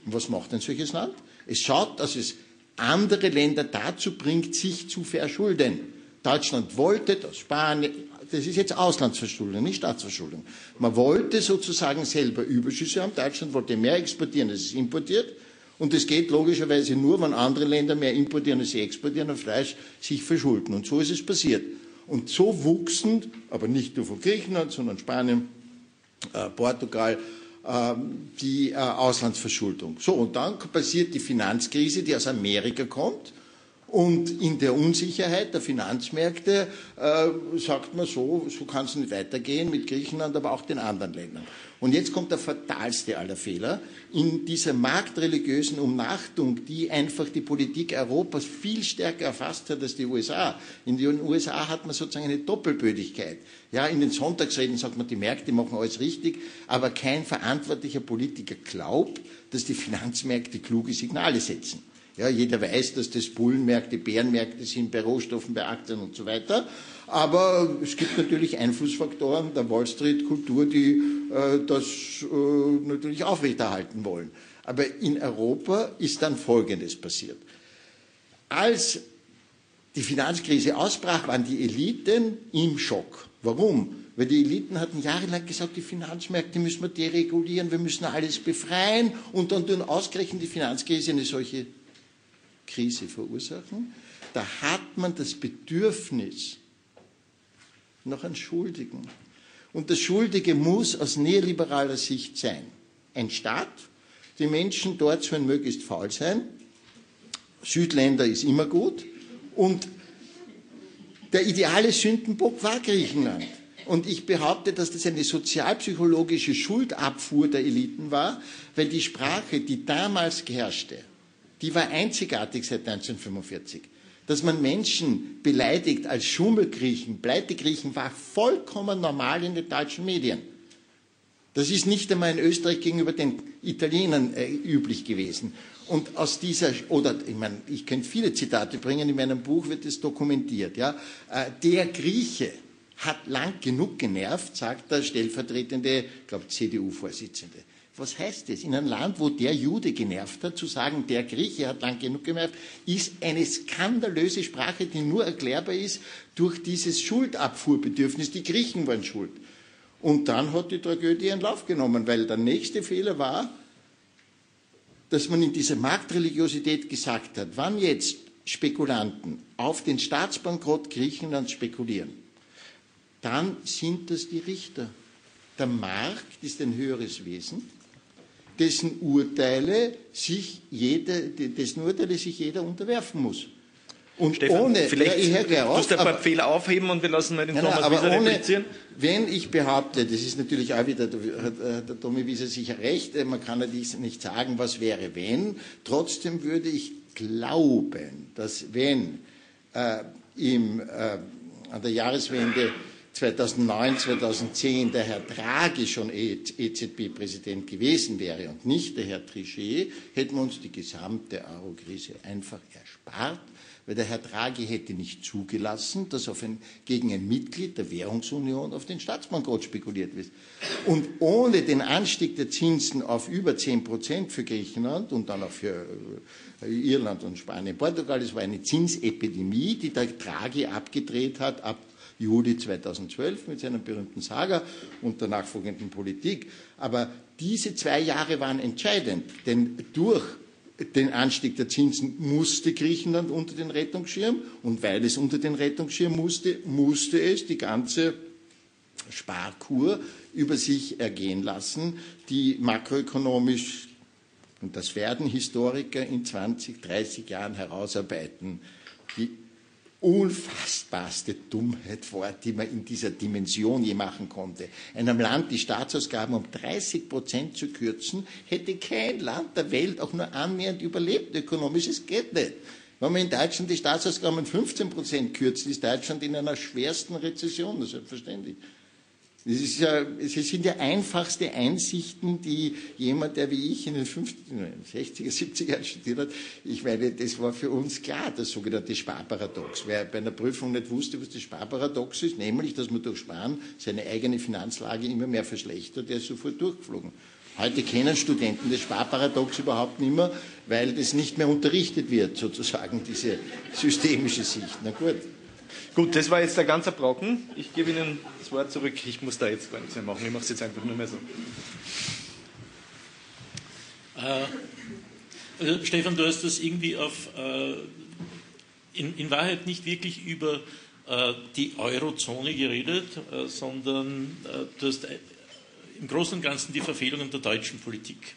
Und 0.06 0.14
was 0.14 0.28
macht 0.28 0.54
ein 0.54 0.60
solches 0.60 0.92
Land? 0.92 1.14
Es 1.46 1.58
schaut, 1.58 2.00
dass 2.00 2.16
es 2.16 2.34
andere 2.76 3.28
Länder 3.28 3.64
dazu 3.64 4.16
bringt, 4.16 4.54
sich 4.54 4.88
zu 4.88 5.04
verschulden. 5.04 5.80
Deutschland 6.22 6.76
wollte, 6.76 7.16
das 7.16 7.38
Spanien, 7.38 7.92
das 8.30 8.46
ist 8.46 8.56
jetzt 8.56 8.76
Auslandsverschuldung, 8.76 9.62
nicht 9.62 9.76
Staatsverschuldung. 9.76 10.44
Man 10.78 10.94
wollte 10.96 11.40
sozusagen 11.40 12.04
selber 12.04 12.42
Überschüsse 12.42 13.02
haben. 13.02 13.12
Deutschland 13.14 13.52
wollte 13.54 13.76
mehr 13.76 13.96
exportieren, 13.96 14.50
als 14.50 14.60
es 14.60 14.72
importiert. 14.72 15.32
Und 15.78 15.92
das 15.92 16.06
geht 16.06 16.30
logischerweise 16.30 16.96
nur, 16.96 17.20
wenn 17.20 17.32
andere 17.32 17.64
Länder 17.64 17.94
mehr 17.94 18.12
importieren, 18.12 18.60
als 18.60 18.70
sie 18.70 18.80
exportieren 18.80 19.30
und 19.30 19.38
Fleisch 19.38 19.76
sich 20.00 20.22
verschulden. 20.22 20.74
Und 20.74 20.86
so 20.86 21.00
ist 21.00 21.10
es 21.10 21.24
passiert. 21.24 21.62
Und 22.06 22.28
so 22.28 22.64
wuchsen, 22.64 23.30
aber 23.50 23.68
nicht 23.68 23.96
nur 23.96 24.06
von 24.06 24.20
Griechenland, 24.20 24.72
sondern 24.72 24.98
Spanien, 24.98 25.48
äh, 26.32 26.50
Portugal, 26.50 27.18
die 28.40 28.72
äh, 28.72 28.76
Auslandsverschuldung. 28.76 29.96
So, 30.00 30.14
und 30.14 30.36
dann 30.36 30.58
passiert 30.58 31.12
die 31.14 31.18
Finanzkrise, 31.20 32.02
die 32.02 32.16
aus 32.16 32.26
Amerika 32.26 32.84
kommt 32.84 33.32
und 33.88 34.42
in 34.42 34.58
der 34.58 34.74
Unsicherheit 34.74 35.54
der 35.54 35.62
Finanzmärkte 35.62 36.66
äh, 36.96 37.58
sagt 37.58 37.94
man 37.94 38.06
so, 38.06 38.46
so 38.48 38.66
kann 38.66 38.84
es 38.84 38.96
nicht 38.96 39.10
weitergehen 39.10 39.70
mit 39.70 39.86
Griechenland, 39.86 40.36
aber 40.36 40.52
auch 40.52 40.62
den 40.62 40.78
anderen 40.78 41.14
Ländern. 41.14 41.46
Und 41.80 41.94
jetzt 41.94 42.12
kommt 42.12 42.30
der 42.30 42.38
fatalste 42.38 43.16
aller 43.16 43.36
Fehler. 43.36 43.80
In 44.12 44.44
dieser 44.44 44.74
marktreligiösen 44.74 45.78
Umnachtung, 45.78 46.64
die 46.66 46.90
einfach 46.90 47.28
die 47.28 47.40
Politik 47.40 47.94
Europas 47.94 48.44
viel 48.44 48.82
stärker 48.82 49.26
erfasst 49.26 49.70
hat 49.70 49.80
als 49.80 49.96
die 49.96 50.04
USA. 50.04 50.58
In 50.84 50.98
den 50.98 51.22
USA 51.22 51.68
hat 51.68 51.86
man 51.86 51.94
sozusagen 51.94 52.26
eine 52.26 52.38
Doppelbödigkeit. 52.38 53.38
Ja, 53.72 53.86
in 53.86 54.00
den 54.00 54.10
Sonntagsreden 54.10 54.76
sagt 54.76 54.98
man, 54.98 55.06
die 55.06 55.16
Märkte 55.16 55.52
machen 55.52 55.78
alles 55.78 56.00
richtig, 56.00 56.40
aber 56.66 56.90
kein 56.90 57.24
verantwortlicher 57.24 58.00
Politiker 58.00 58.56
glaubt, 58.56 59.20
dass 59.50 59.64
die 59.64 59.74
Finanzmärkte 59.74 60.58
kluge 60.58 60.92
Signale 60.92 61.40
setzen. 61.40 61.87
Ja, 62.18 62.28
jeder 62.28 62.60
weiß, 62.60 62.94
dass 62.94 63.10
das 63.10 63.28
Bullenmärkte, 63.28 63.96
Bärenmärkte 63.96 64.64
sind 64.64 64.90
bei 64.90 65.02
Rohstoffen, 65.02 65.54
bei 65.54 65.64
Aktien 65.64 66.00
und 66.00 66.16
so 66.16 66.26
weiter. 66.26 66.66
Aber 67.06 67.76
es 67.80 67.96
gibt 67.96 68.18
natürlich 68.18 68.58
Einflussfaktoren 68.58 69.54
der 69.54 69.70
Wall 69.70 69.86
Street-Kultur, 69.86 70.66
die 70.66 71.00
äh, 71.30 71.64
das 71.64 71.84
äh, 72.22 72.86
natürlich 72.86 73.22
aufrechterhalten 73.22 74.04
wollen. 74.04 74.32
Aber 74.64 74.84
in 75.00 75.22
Europa 75.22 75.92
ist 76.00 76.20
dann 76.20 76.36
Folgendes 76.36 76.96
passiert. 76.96 77.38
Als 78.48 78.98
die 79.94 80.02
Finanzkrise 80.02 80.76
ausbrach, 80.76 81.28
waren 81.28 81.44
die 81.44 81.62
Eliten 81.62 82.36
im 82.52 82.78
Schock. 82.78 83.28
Warum? 83.42 83.94
Weil 84.16 84.26
die 84.26 84.42
Eliten 84.42 84.80
hatten 84.80 85.00
jahrelang 85.00 85.46
gesagt, 85.46 85.76
die 85.76 85.80
Finanzmärkte 85.80 86.58
müssen 86.58 86.82
wir 86.82 86.88
deregulieren, 86.88 87.70
wir 87.70 87.78
müssen 87.78 88.04
alles 88.04 88.40
befreien 88.40 89.12
und 89.32 89.52
dann 89.52 89.68
tun 89.68 89.82
ausgerechnet 89.82 90.42
die 90.42 90.48
Finanzkrise 90.48 91.12
eine 91.12 91.24
solche 91.24 91.66
Krise 92.68 93.08
verursachen, 93.08 93.94
da 94.34 94.46
hat 94.60 94.96
man 94.96 95.14
das 95.14 95.34
Bedürfnis 95.34 96.58
nach 98.04 98.24
einem 98.24 98.36
Schuldigen. 98.36 99.02
Und 99.72 99.90
der 99.90 99.96
Schuldige 99.96 100.54
muss 100.54 100.96
aus 100.96 101.16
neoliberaler 101.16 101.96
Sicht 101.96 102.38
sein. 102.38 102.64
Ein 103.14 103.30
Staat, 103.30 103.68
die 104.38 104.46
Menschen 104.46 104.98
dort 104.98 105.24
sollen 105.24 105.46
möglichst 105.46 105.82
faul 105.82 106.10
sein, 106.10 106.42
Südländer 107.62 108.24
ist 108.24 108.44
immer 108.44 108.66
gut 108.66 109.04
und 109.56 109.88
der 111.32 111.46
ideale 111.46 111.92
Sündenbock 111.92 112.62
war 112.62 112.80
Griechenland. 112.80 113.44
Und 113.84 114.06
ich 114.06 114.26
behaupte, 114.26 114.72
dass 114.72 114.90
das 114.90 115.06
eine 115.06 115.24
sozialpsychologische 115.24 116.54
Schuldabfuhr 116.54 117.48
der 117.48 117.60
Eliten 117.60 118.10
war, 118.10 118.40
weil 118.76 118.88
die 118.88 119.00
Sprache, 119.00 119.60
die 119.60 119.84
damals 119.84 120.44
geherrschte, 120.44 120.98
die 121.62 121.74
war 121.74 121.88
einzigartig 121.88 122.64
seit 122.64 122.80
1945. 122.88 123.82
Dass 124.26 124.42
man 124.42 124.60
Menschen 124.60 125.40
beleidigt 125.42 126.06
als 126.06 126.24
Schummelgriechen, 126.24 127.20
Pleitegriechen, 127.20 127.96
war 127.96 128.10
vollkommen 128.10 129.00
normal 129.00 129.42
in 129.44 129.54
den 129.54 129.68
deutschen 129.68 130.04
Medien. 130.04 130.40
Das 131.54 131.70
ist 131.70 131.86
nicht 131.86 132.12
einmal 132.12 132.32
in 132.32 132.38
Österreich 132.38 132.80
gegenüber 132.80 133.12
den 133.12 133.42
Italienern 133.62 134.34
äh, 134.34 134.48
üblich 134.48 135.04
gewesen. 135.04 135.54
Und 135.88 136.16
aus 136.16 136.38
dieser, 136.38 136.72
oder 136.90 137.16
ich 137.26 137.34
meine, 137.34 137.62
ich 137.66 137.86
könnte 137.86 138.06
viele 138.06 138.32
Zitate 138.34 138.78
bringen, 138.78 139.08
in 139.08 139.16
meinem 139.16 139.42
Buch 139.42 139.68
wird 139.68 139.86
es 139.86 140.00
dokumentiert. 140.00 140.76
Ja, 140.76 140.94
äh, 141.30 141.46
der 141.62 141.86
Grieche 141.86 142.52
hat 142.98 143.26
lang 143.26 143.54
genug 143.60 143.98
genervt, 143.98 144.56
sagt 144.56 144.90
der 144.90 145.02
stellvertretende, 145.02 146.00
ich 146.00 146.26
glaube 146.26 146.46
CDU-Vorsitzende. 146.48 147.58
Was 147.98 148.16
heißt 148.16 148.48
das? 148.48 148.62
In 148.62 148.74
einem 148.76 148.86
Land, 148.86 149.18
wo 149.18 149.28
der 149.28 149.52
Jude 149.52 149.92
genervt 149.92 150.44
hat, 150.44 150.56
zu 150.56 150.66
sagen, 150.66 151.06
der 151.08 151.24
Grieche 151.24 151.66
hat 151.66 151.82
lang 151.82 151.98
genug 151.98 152.22
genervt, 152.22 152.54
ist 152.86 153.14
eine 153.20 153.44
skandalöse 153.44 154.44
Sprache, 154.44 154.86
die 154.86 155.00
nur 155.00 155.24
erklärbar 155.24 155.74
ist 155.74 156.00
durch 156.36 156.62
dieses 156.62 157.00
Schuldabfuhrbedürfnis. 157.00 158.30
Die 158.30 158.44
Griechen 158.44 158.86
waren 158.86 159.02
schuld. 159.02 159.32
Und 160.00 160.28
dann 160.28 160.52
hat 160.52 160.70
die 160.70 160.80
Tragödie 160.80 161.32
einen 161.32 161.40
Lauf 161.40 161.66
genommen, 161.66 162.06
weil 162.06 162.28
der 162.28 162.36
nächste 162.36 162.84
Fehler 162.84 163.18
war, 163.18 163.52
dass 165.10 165.28
man 165.28 165.42
in 165.42 165.52
dieser 165.52 165.74
Marktreligiosität 165.74 166.88
gesagt 166.88 167.36
hat, 167.36 167.48
wann 167.56 167.78
jetzt 167.78 168.16
Spekulanten 168.44 169.42
auf 169.56 169.82
den 169.82 169.98
Staatsbankrott 169.98 170.90
Griechenlands 170.90 171.50
spekulieren, 171.50 172.10
dann 173.22 173.56
sind 173.64 174.10
das 174.10 174.28
die 174.28 174.38
Richter. 174.38 174.88
Der 175.58 175.66
Markt 175.66 176.44
ist 176.44 176.60
ein 176.60 176.76
höheres 176.76 177.24
Wesen 177.24 177.77
dessen 178.58 179.00
Urteile 179.00 179.92
sich 180.12 180.60
jeder, 180.70 181.20
dessen 181.20 181.82
Urteile 181.82 182.18
sich 182.18 182.38
jeder 182.38 182.62
unterwerfen 182.62 183.22
muss. 183.22 183.46
Und 184.18 184.34
Stefan, 184.34 184.62
ohne, 184.62 184.78
vielleicht 184.88 185.16
ja, 185.48 185.78
ich 185.78 185.90
ein 185.90 185.96
paar 185.96 186.18
Fehler 186.18 186.48
aufheben 186.48 186.90
und 186.90 187.02
wir 187.02 187.08
lassen 187.08 187.36
mal 187.36 187.46
den 187.46 187.54
nein, 187.54 187.64
Thomas 187.64 187.90
Wieser 187.90 188.18
ohne, 188.18 188.64
Wenn 188.96 189.28
ich 189.28 189.50
behaupte, 189.50 190.04
das 190.04 190.20
ist 190.22 190.38
natürlich 190.38 190.74
auch 190.74 190.86
wieder, 190.86 191.04
hat 191.04 191.88
der 191.88 192.00
Tommy 192.00 192.26
Wieser 192.26 192.48
sicher 192.48 192.78
recht, 192.80 193.14
äh, 193.14 193.24
man 193.24 193.40
kann 193.40 193.60
natürlich 193.60 193.96
nicht 193.98 194.20
sagen, 194.20 194.54
was 194.56 194.80
wäre 194.80 195.14
wenn, 195.14 195.56
trotzdem 195.84 196.42
würde 196.42 196.68
ich 196.68 196.92
glauben, 197.14 198.32
dass 198.34 198.66
wenn 198.72 199.20
äh, 199.72 199.98
im, 200.36 200.80
äh, 200.80 201.18
an 201.70 201.82
der 201.82 201.92
Jahreswende 201.92 202.72
2009, 203.18 203.98
2010 203.98 204.92
der 204.92 205.02
Herr 205.02 205.18
Draghi 205.18 205.88
schon 205.88 206.08
EZB-Präsident 206.08 207.66
gewesen 207.66 208.20
wäre 208.20 208.48
und 208.48 208.64
nicht 208.64 208.96
der 208.96 209.06
Herr 209.06 209.26
Trichet, 209.26 209.90
hätten 210.14 210.36
wir 210.36 210.42
uns 210.42 210.60
die 210.60 210.70
gesamte 210.70 211.44
Euro-Krise 211.44 212.14
einfach 212.22 212.60
erspart, 212.72 213.40
weil 213.86 213.96
der 213.96 214.04
Herr 214.04 214.18
Draghi 214.18 214.66
hätte 214.66 214.94
nicht 214.94 215.24
zugelassen, 215.24 216.08
dass 216.10 216.28
ein, 216.44 216.58
gegen 216.84 217.12
ein 217.12 217.26
Mitglied 217.26 217.76
der 217.76 217.90
Währungsunion 217.90 218.72
auf 218.72 218.84
den 218.84 219.00
Staatsbankrott 219.00 219.64
spekuliert 219.64 220.14
wird. 220.14 220.30
Und 220.86 221.08
ohne 221.18 221.62
den 221.62 221.80
Anstieg 221.80 222.36
der 222.36 222.50
Zinsen 222.50 223.02
auf 223.02 223.28
über 223.28 223.56
10 223.56 223.82
Prozent 223.82 224.30
für 224.30 224.44
Griechenland 224.44 225.10
und 225.10 225.28
dann 225.28 225.42
auch 225.42 225.50
für 225.50 225.86
äh, 226.62 226.70
Irland 226.70 227.24
und 227.24 227.36
Spanien, 227.36 227.76
Portugal, 227.76 228.22
es 228.22 228.32
war 228.32 228.42
eine 228.42 228.62
Zinsepidemie, 228.62 229.74
die 229.74 229.90
der 229.90 230.06
Draghi 230.06 230.66
abgedreht 230.66 231.40
hat 231.40 231.64
ab 231.64 231.87
Juli 232.18 232.56
2012 232.56 233.46
mit 233.48 233.60
seiner 233.60 233.78
berühmten 233.78 234.20
Saga 234.20 234.62
und 235.02 235.20
der 235.20 235.28
nachfolgenden 235.28 235.88
Politik. 235.90 236.46
Aber 236.76 237.10
diese 237.38 237.74
zwei 237.74 238.00
Jahre 238.00 238.40
waren 238.40 238.58
entscheidend, 238.58 239.24
denn 239.46 239.76
durch 239.92 240.24
den 240.94 241.12
Anstieg 241.12 241.56
der 241.56 241.68
Zinsen 241.68 242.16
musste 242.18 242.72
Griechenland 242.72 243.30
unter 243.30 243.54
den 243.54 243.70
Rettungsschirm 243.70 244.36
und 244.62 244.82
weil 244.82 245.04
es 245.04 245.16
unter 245.16 245.38
den 245.38 245.54
Rettungsschirm 245.54 246.14
musste, 246.14 246.58
musste 246.64 247.20
es 247.20 247.46
die 247.46 247.58
ganze 247.58 248.14
Sparkur 249.10 250.00
über 250.34 250.56
sich 250.56 251.00
ergehen 251.00 251.42
lassen, 251.42 251.94
die 252.28 252.58
makroökonomisch, 252.60 253.88
und 254.60 254.76
das 254.76 254.94
werden 254.96 255.26
Historiker 255.26 256.04
in 256.04 256.24
20, 256.24 256.80
30 256.80 257.28
Jahren 257.28 257.54
herausarbeiten, 257.54 258.60
die 259.16 259.30
unfassbarste 260.00 261.34
Dummheit 261.34 262.12
war, 262.12 262.32
die 262.32 262.52
man 262.52 262.70
in 262.70 262.84
dieser 262.84 263.10
Dimension 263.10 263.82
je 263.82 263.94
machen 263.94 264.28
konnte. 264.28 264.68
Einem 264.94 265.18
Land 265.18 265.50
die 265.50 265.58
Staatsausgaben 265.58 266.34
um 266.34 266.44
30 266.50 267.08
Prozent 267.08 267.56
zu 267.56 267.68
kürzen, 267.68 268.26
hätte 268.46 268.76
kein 268.76 269.20
Land 269.20 269.56
der 269.56 269.70
Welt 269.72 270.00
auch 270.00 270.12
nur 270.12 270.32
annähernd 270.32 270.82
überlebt 270.82 271.34
ökonomisch. 271.34 271.88
Es 271.88 272.06
geht 272.06 272.32
nicht. 272.32 272.52
Wenn 273.00 273.12
man 273.12 273.22
in 273.22 273.30
Deutschland 273.30 273.70
die 273.70 273.76
Staatsausgaben 273.76 274.38
um 274.38 274.46
15 274.46 274.90
Prozent 274.90 275.34
kürzt, 275.34 275.66
ist 275.66 275.82
Deutschland 275.82 276.22
in 276.22 276.34
einer 276.34 276.56
schwersten 276.56 277.16
Rezession, 277.16 277.76
das 277.76 277.86
ist 277.86 277.92
selbstverständlich. 277.92 278.56
Es, 279.44 279.78
ja, 279.78 280.02
es, 280.18 280.34
sind 280.34 280.64
ja 280.64 280.76
einfachste 280.76 281.52
Einsichten, 281.52 282.42
die 282.42 282.74
jemand, 282.98 283.36
der 283.36 283.50
wie 283.50 283.72
ich 283.72 283.86
in 283.86 283.94
den 283.94 284.04
50, 284.04 284.36
60er, 284.92 285.30
70er 285.30 285.70
Jahren 285.70 285.84
studiert 285.84 286.18
hat, 286.18 286.28
ich 286.64 286.82
meine, 286.82 287.12
das 287.12 287.38
war 287.38 287.52
für 287.52 287.70
uns 287.70 288.02
klar, 288.02 288.32
das 288.36 288.50
sogenannte 288.50 288.94
Sparparadox. 288.94 289.84
Wer 289.86 290.04
bei 290.04 290.18
einer 290.18 290.32
Prüfung 290.32 290.72
nicht 290.72 290.90
wusste, 290.90 291.20
was 291.20 291.30
das 291.30 291.40
Sparparadox 291.42 292.24
ist, 292.24 292.36
nämlich, 292.36 292.74
dass 292.74 292.90
man 292.90 293.02
durch 293.02 293.20
Sparen 293.20 293.58
seine 293.78 294.04
eigene 294.06 294.38
Finanzlage 294.38 295.06
immer 295.06 295.28
mehr 295.28 295.44
verschlechtert, 295.44 296.08
der 296.08 296.16
ist 296.16 296.26
sofort 296.26 296.60
durchgeflogen. 296.60 297.12
Heute 297.58 297.82
kennen 297.82 298.16
Studenten 298.16 298.70
das 298.70 298.80
Sparparadox 298.80 299.60
überhaupt 299.60 300.00
nicht 300.00 300.14
mehr, 300.14 300.32
weil 300.66 300.92
das 300.92 301.14
nicht 301.14 301.38
mehr 301.38 301.48
unterrichtet 301.48 302.10
wird, 302.10 302.36
sozusagen, 302.36 303.02
diese 303.06 303.38
systemische 303.72 304.44
Sicht. 304.44 304.78
Na 304.82 304.90
gut. 304.90 305.16
Gut, 305.98 306.14
das 306.14 306.30
war 306.30 306.40
jetzt 306.40 306.56
der 306.56 306.64
ganze 306.64 306.92
Brocken. 306.92 307.50
Ich 307.56 307.74
gebe 307.74 307.90
Ihnen 307.90 308.20
das 308.38 308.52
Wort 308.52 308.70
zurück. 308.70 308.94
Ich 309.04 309.20
muss 309.20 309.36
da 309.36 309.48
jetzt 309.48 309.72
gar 309.72 309.80
nichts 309.80 309.96
mehr 309.96 310.04
machen. 310.04 310.24
Ich 310.24 310.30
mache 310.30 310.44
es 310.44 310.48
jetzt 310.48 310.62
einfach 310.62 310.84
nur 310.84 310.94
mehr 310.94 311.08
so. 311.08 311.16
Äh, 314.16 314.44
also 315.58 315.84
Stefan, 315.84 316.14
du 316.14 316.24
hast 316.24 316.44
das 316.44 316.60
irgendwie 316.60 316.96
auf, 316.96 317.36
äh, 317.36 317.72
in, 318.92 319.16
in, 319.16 319.28
Wahrheit 319.32 319.66
nicht 319.66 319.86
wirklich 319.86 320.24
über 320.24 320.60
äh, 321.08 321.32
die 321.56 321.72
Eurozone 321.78 322.54
geredet, 322.54 323.08
äh, 323.32 323.48
sondern 323.48 324.36
äh, 324.44 324.66
du 324.78 324.86
hast 324.86 325.02
äh, 325.02 325.18
im 325.98 326.06
Großen 326.06 326.34
und 326.34 326.42
Ganzen 326.42 326.72
die 326.72 326.80
Verfehlungen 326.80 327.28
der 327.32 327.40
deutschen 327.40 327.80
Politik 327.80 328.36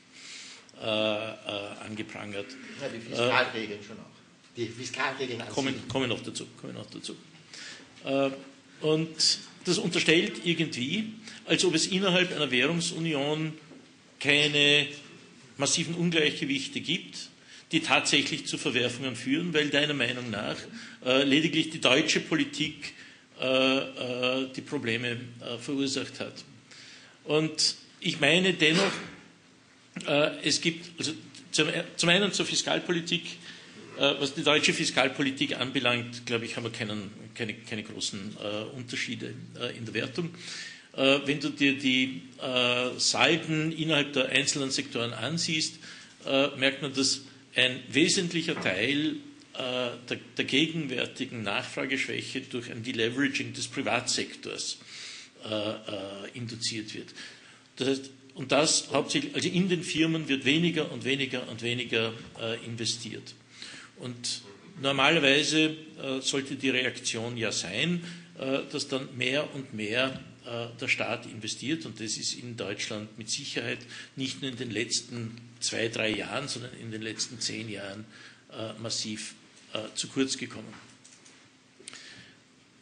angeprangert. 0.80 2.48
Ja, 2.82 2.90
die 2.90 3.00
Fiskalregeln 3.02 3.84
schon 3.84 3.98
auch. 3.98 4.56
Die 4.58 4.66
Fiskalregeln 4.66 5.44
kommen, 5.50 5.88
kommen 5.88 6.10
noch 6.10 6.24
dazu. 6.24 6.48
Kommen 6.60 6.74
noch 6.74 6.90
dazu. 6.90 7.16
Äh, 8.06 8.30
und 8.82 9.40
das 9.66 9.78
unterstellt 9.78 10.42
irgendwie, 10.44 11.14
als 11.46 11.64
ob 11.66 11.76
es 11.76 11.88
innerhalb 11.88 12.36
einer 12.36 12.50
Währungsunion 12.50 13.54
keine 14.20 14.88
massiven 15.58 15.96
Ungleichgewichte 15.96 16.82
gibt, 16.82 17.30
die 17.72 17.82
tatsächlich 17.82 18.48
zu 18.48 18.58
Verwerfungen 18.58 19.16
führen, 19.16 19.54
weil 19.54 19.70
deiner 19.70 19.94
Meinung 19.94 20.30
nach 20.30 20.58
äh, 21.06 21.24
lediglich 21.24 21.70
die 21.70 21.80
deutsche 21.80 22.20
Politik 22.20 22.94
äh, 23.40 24.46
die 24.56 24.62
Probleme 24.62 25.18
verursacht 25.60 26.20
hat. 26.20 26.44
Und 27.24 27.76
ich 28.00 28.20
meine 28.20 28.54
dennoch, 28.54 28.92
es 30.44 30.62
gibt, 30.62 30.90
also 30.98 31.14
zum 31.52 32.10
einen 32.10 32.32
zur 32.32 32.46
Fiskalpolitik, 32.46 33.24
was 34.20 34.34
die 34.34 34.44
deutsche 34.44 34.74
Fiskalpolitik 34.74 35.60
anbelangt, 35.60 36.26
glaube 36.26 36.46
ich, 36.46 36.56
haben 36.56 36.64
wir 36.64 36.72
keinen, 36.72 37.12
keine, 37.36 37.54
keine, 37.54 37.84
großen 37.84 38.36
äh, 38.42 38.76
Unterschiede 38.76 39.34
äh, 39.60 39.78
in 39.78 39.86
der 39.86 39.94
Wertung. 39.94 40.32
Äh, 40.94 41.20
wenn 41.26 41.40
du 41.40 41.50
dir 41.50 41.78
die 41.78 42.24
äh, 42.42 42.90
Salden 42.98 43.72
innerhalb 43.72 44.14
der 44.14 44.30
einzelnen 44.30 44.72
Sektoren 44.72 45.14
ansiehst, 45.14 45.76
äh, 46.26 46.48
merkt 46.58 46.82
man, 46.82 46.94
dass 46.94 47.22
ein 47.56 47.80
wesentlicher 47.90 48.60
Teil 48.60 49.18
der, 49.54 50.18
der, 50.38 50.46
gegenwärtigen 50.46 51.44
Nachfrageschwäche 51.44 52.40
durch 52.40 52.72
ein 52.72 52.84
Deleveraging 52.84 53.52
des 53.52 53.68
Privatsektors 53.68 54.78
induziert 56.34 56.96
wird. 56.96 57.10
Das 57.76 57.90
heißt, 57.90 58.10
und 58.36 58.54
das 58.54 58.88
hauptsächlich, 58.94 59.36
also 59.36 59.50
in 59.50 59.68
den 59.68 59.84
Firmen 59.84 60.30
wird 60.30 60.46
weniger 60.46 60.90
und 60.90 61.04
weniger 61.04 61.48
und 61.50 61.62
weniger 61.62 62.14
investiert. 62.66 63.36
Und 64.02 64.42
normalerweise 64.82 65.78
äh, 66.02 66.22
sollte 66.22 66.56
die 66.56 66.70
Reaktion 66.70 67.38
ja 67.38 67.52
sein, 67.52 68.04
äh, 68.40 68.60
dass 68.72 68.88
dann 68.88 69.16
mehr 69.16 69.54
und 69.54 69.76
mehr 69.76 70.20
äh, 70.46 70.68
der 70.80 70.88
Staat 70.88 71.28
investiert. 71.28 71.86
Und 71.86 72.00
das 72.00 72.18
ist 72.18 72.34
in 72.34 72.58
Deutschland 72.58 73.16
mit 73.20 73.30
Sicherheit 73.30 73.80
nicht 74.16 74.42
nur 74.42 74.50
in 74.50 74.58
den 74.58 74.72
letzten 74.72 75.38
zwei, 75.60 75.88
drei 75.88 76.10
Jahren, 76.10 76.48
sondern 76.48 76.74
in 76.82 76.92
den 76.92 77.02
letzten 77.02 77.40
zehn 77.40 77.70
Jahren 77.70 78.06
massiv 78.80 79.36
zu 79.96 80.10
kurz 80.10 80.38
gekommen. 80.38 80.74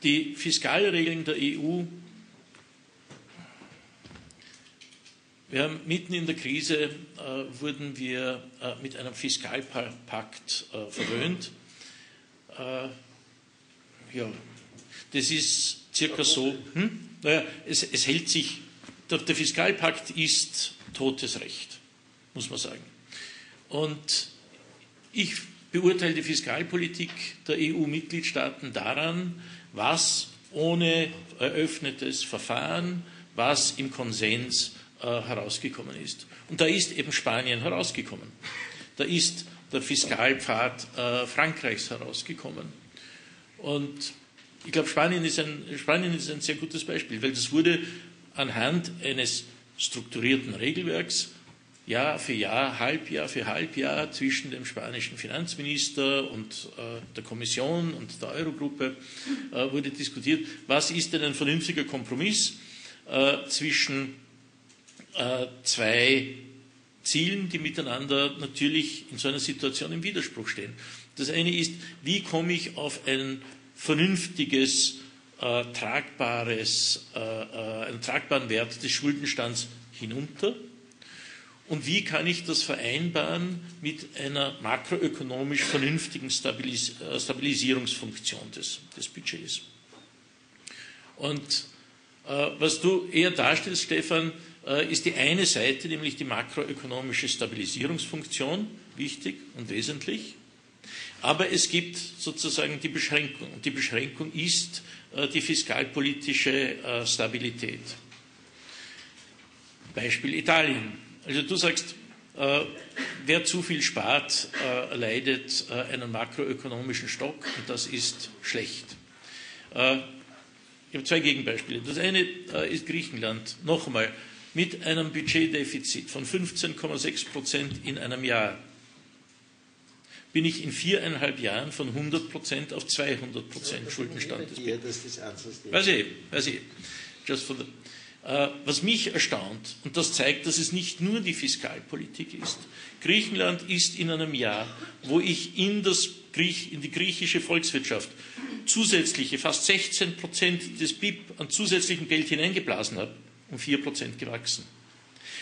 Die 0.01 0.33
Fiskalregeln 0.33 1.23
der 1.23 1.35
EU 1.37 1.83
Wir 5.51 5.63
haben 5.63 5.79
mitten 5.87 6.13
in 6.13 6.27
der 6.27 6.35
Krise 6.35 6.83
äh, 6.83 6.89
wurden 7.59 7.97
wir 7.97 8.43
äh, 8.61 8.75
mit 8.83 8.95
einem 8.95 9.15
Fiskalpakt 9.15 10.65
äh, 10.71 10.91
verwöhnt. 10.91 11.49
Äh, 12.55 12.89
ja, 14.15 14.31
das 15.11 15.31
ist 15.31 15.95
circa 15.95 16.23
so. 16.23 16.55
Hm? 16.73 16.99
Naja, 17.23 17.43
es, 17.65 17.81
es 17.81 18.05
hält 18.05 18.29
sich. 18.29 18.61
Der, 19.09 19.17
der 19.17 19.35
Fiskalpakt 19.35 20.11
ist 20.11 20.75
totes 20.93 21.39
Recht, 21.39 21.79
muss 22.35 22.51
man 22.51 22.59
sagen. 22.59 22.83
Und 23.69 24.27
ich 25.13 25.33
beurteile 25.71 26.13
die 26.13 26.21
Fiskalpolitik 26.21 27.09
der 27.47 27.55
EU-Mitgliedstaaten 27.57 28.71
daran, 28.71 29.41
was 29.73 30.27
ohne 30.51 31.11
eröffnetes 31.39 32.23
Verfahren, 32.23 33.01
was 33.35 33.73
im 33.77 33.89
Konsens 33.89 34.73
herausgekommen 35.01 35.95
ist. 36.01 36.27
Und 36.49 36.61
da 36.61 36.65
ist 36.65 36.91
eben 36.97 37.11
Spanien 37.11 37.61
herausgekommen. 37.61 38.27
Da 38.97 39.03
ist 39.05 39.45
der 39.71 39.81
Fiskalpfad 39.81 40.87
äh, 40.97 41.25
Frankreichs 41.25 41.89
herausgekommen. 41.89 42.65
Und 43.59 44.13
ich 44.65 44.71
glaube, 44.71 44.89
Spanien 44.89 45.23
ist, 45.23 45.39
ein, 45.39 45.63
Spanien 45.77 46.15
ist 46.15 46.29
ein 46.29 46.41
sehr 46.41 46.55
gutes 46.55 46.83
Beispiel, 46.83 47.21
weil 47.21 47.31
das 47.31 47.51
wurde 47.51 47.79
anhand 48.35 48.91
eines 49.03 49.45
strukturierten 49.77 50.53
Regelwerks 50.53 51.31
Jahr 51.85 52.19
für 52.19 52.33
Jahr, 52.33 52.77
Halbjahr 52.77 53.27
für 53.27 53.47
Halbjahr 53.47 54.11
zwischen 54.11 54.51
dem 54.51 54.63
spanischen 54.63 55.17
Finanzminister 55.17 56.29
und 56.29 56.69
äh, 56.77 57.01
der 57.15 57.23
Kommission 57.23 57.95
und 57.95 58.21
der 58.21 58.29
Eurogruppe 58.29 58.95
äh, 59.51 59.71
wurde 59.71 59.89
diskutiert, 59.89 60.45
was 60.67 60.91
ist 60.91 61.13
denn 61.13 61.23
ein 61.23 61.33
vernünftiger 61.33 61.85
Kompromiss 61.85 62.57
äh, 63.07 63.37
zwischen 63.47 64.13
äh, 65.15 65.47
zwei 65.63 66.35
Zielen, 67.03 67.49
die 67.49 67.59
miteinander 67.59 68.37
natürlich 68.39 69.05
in 69.11 69.17
so 69.17 69.27
einer 69.29 69.39
Situation 69.39 69.91
im 69.91 70.03
Widerspruch 70.03 70.47
stehen. 70.47 70.73
Das 71.15 71.29
eine 71.29 71.53
ist, 71.53 71.73
wie 72.03 72.21
komme 72.21 72.53
ich 72.53 72.77
auf 72.77 73.07
ein 73.07 73.41
vernünftiges, 73.75 74.99
äh, 75.41 75.63
tragbares, 75.73 77.07
äh, 77.15 77.19
äh, 77.19 77.85
einen 77.87 78.01
tragbaren 78.01 78.49
Wert 78.49 78.81
des 78.83 78.91
Schuldenstands 78.91 79.67
hinunter? 79.91 80.55
Und 81.67 81.85
wie 81.85 82.03
kann 82.03 82.25
ich 82.25 82.45
das 82.45 82.63
vereinbaren 82.63 83.59
mit 83.81 84.15
einer 84.19 84.55
makroökonomisch 84.61 85.63
vernünftigen 85.63 86.29
Stabilis 86.29 86.99
äh, 86.99 87.19
Stabilisierungsfunktion 87.19 88.51
des, 88.55 88.79
des 88.97 89.07
Budgets? 89.07 89.61
Und 91.15 91.65
äh, 92.27 92.47
was 92.59 92.81
du 92.81 93.07
eher 93.11 93.31
darstellst, 93.31 93.83
Stefan, 93.83 94.31
ist 94.89 95.05
die 95.05 95.13
eine 95.15 95.45
Seite, 95.45 95.87
nämlich 95.87 96.15
die 96.15 96.25
makroökonomische 96.25 97.27
Stabilisierungsfunktion, 97.27 98.67
wichtig 98.97 99.37
und 99.57 99.69
wesentlich. 99.69 100.35
Aber 101.21 101.51
es 101.51 101.69
gibt 101.69 101.97
sozusagen 101.97 102.79
die 102.79 102.89
Beschränkung. 102.89 103.51
Und 103.53 103.65
die 103.65 103.71
Beschränkung 103.71 104.31
ist 104.33 104.83
äh, 105.15 105.27
die 105.27 105.41
fiskalpolitische 105.41 106.75
äh, 106.83 107.05
Stabilität. 107.05 107.81
Beispiel 109.93 110.35
Italien. 110.35 110.93
Also 111.25 111.41
du 111.41 111.55
sagst, 111.55 111.95
wer 113.25 113.43
zu 113.43 113.61
viel 113.61 113.81
spart, 113.81 114.49
leidet 114.93 115.65
einen 115.91 116.11
makroökonomischen 116.11 117.09
Stock 117.09 117.35
und 117.57 117.67
das 117.67 117.87
ist 117.87 118.29
schlecht. 118.41 118.85
Ich 119.71 119.75
habe 119.75 121.03
zwei 121.03 121.19
Gegenbeispiele. 121.19 121.81
Das 121.81 121.97
eine 121.97 122.21
ist 122.21 122.85
Griechenland. 122.85 123.57
Noch 123.65 123.87
einmal, 123.87 124.13
mit 124.53 124.83
einem 124.83 125.11
Budgetdefizit 125.11 126.09
von 126.09 126.25
15,6 126.25 127.29
Prozent 127.29 127.85
in 127.85 127.97
einem 127.97 128.23
Jahr 128.23 128.57
bin 130.31 130.45
ich 130.45 130.63
in 130.63 130.71
viereinhalb 130.71 131.39
Jahren 131.39 131.71
von 131.71 131.89
100 131.89 132.29
Prozent 132.29 132.73
auf 132.73 132.85
200 132.85 133.49
Prozent 133.49 133.91
Schuldenstand. 133.91 134.47
Das 134.83 135.03
das 135.03 135.71
weiß 135.71 135.87
ich, 135.87 136.05
weiß 136.31 136.47
ich. 136.47 136.59
just 137.29 137.43
for 137.43 137.55
the, 137.55 137.63
äh, 138.27 138.49
was 138.65 138.83
mich 138.83 139.13
erstaunt, 139.13 139.77
und 139.83 139.95
das 139.95 140.13
zeigt, 140.13 140.45
dass 140.45 140.57
es 140.57 140.71
nicht 140.71 140.99
nur 140.99 141.21
die 141.21 141.33
Fiskalpolitik 141.33 142.33
ist. 142.41 142.59
Griechenland 143.01 143.69
ist 143.69 143.97
in 143.97 144.09
einem 144.09 144.33
Jahr, 144.33 144.67
wo 145.03 145.19
ich 145.19 145.57
in, 145.57 145.83
das 145.83 146.09
Griech, 146.33 146.73
in 146.73 146.81
die 146.81 146.91
griechische 146.91 147.39
Volkswirtschaft 147.39 148.09
zusätzliche, 148.65 149.37
fast 149.37 149.65
16 149.65 150.17
Prozent 150.17 150.81
des 150.81 150.93
BIP 150.93 151.39
an 151.39 151.49
zusätzlichem 151.49 152.07
Geld 152.07 152.27
hineingeblasen 152.27 152.97
habe, 152.97 153.13
um 153.51 153.59
4 153.59 153.83
Prozent 153.83 154.19
gewachsen. 154.19 154.65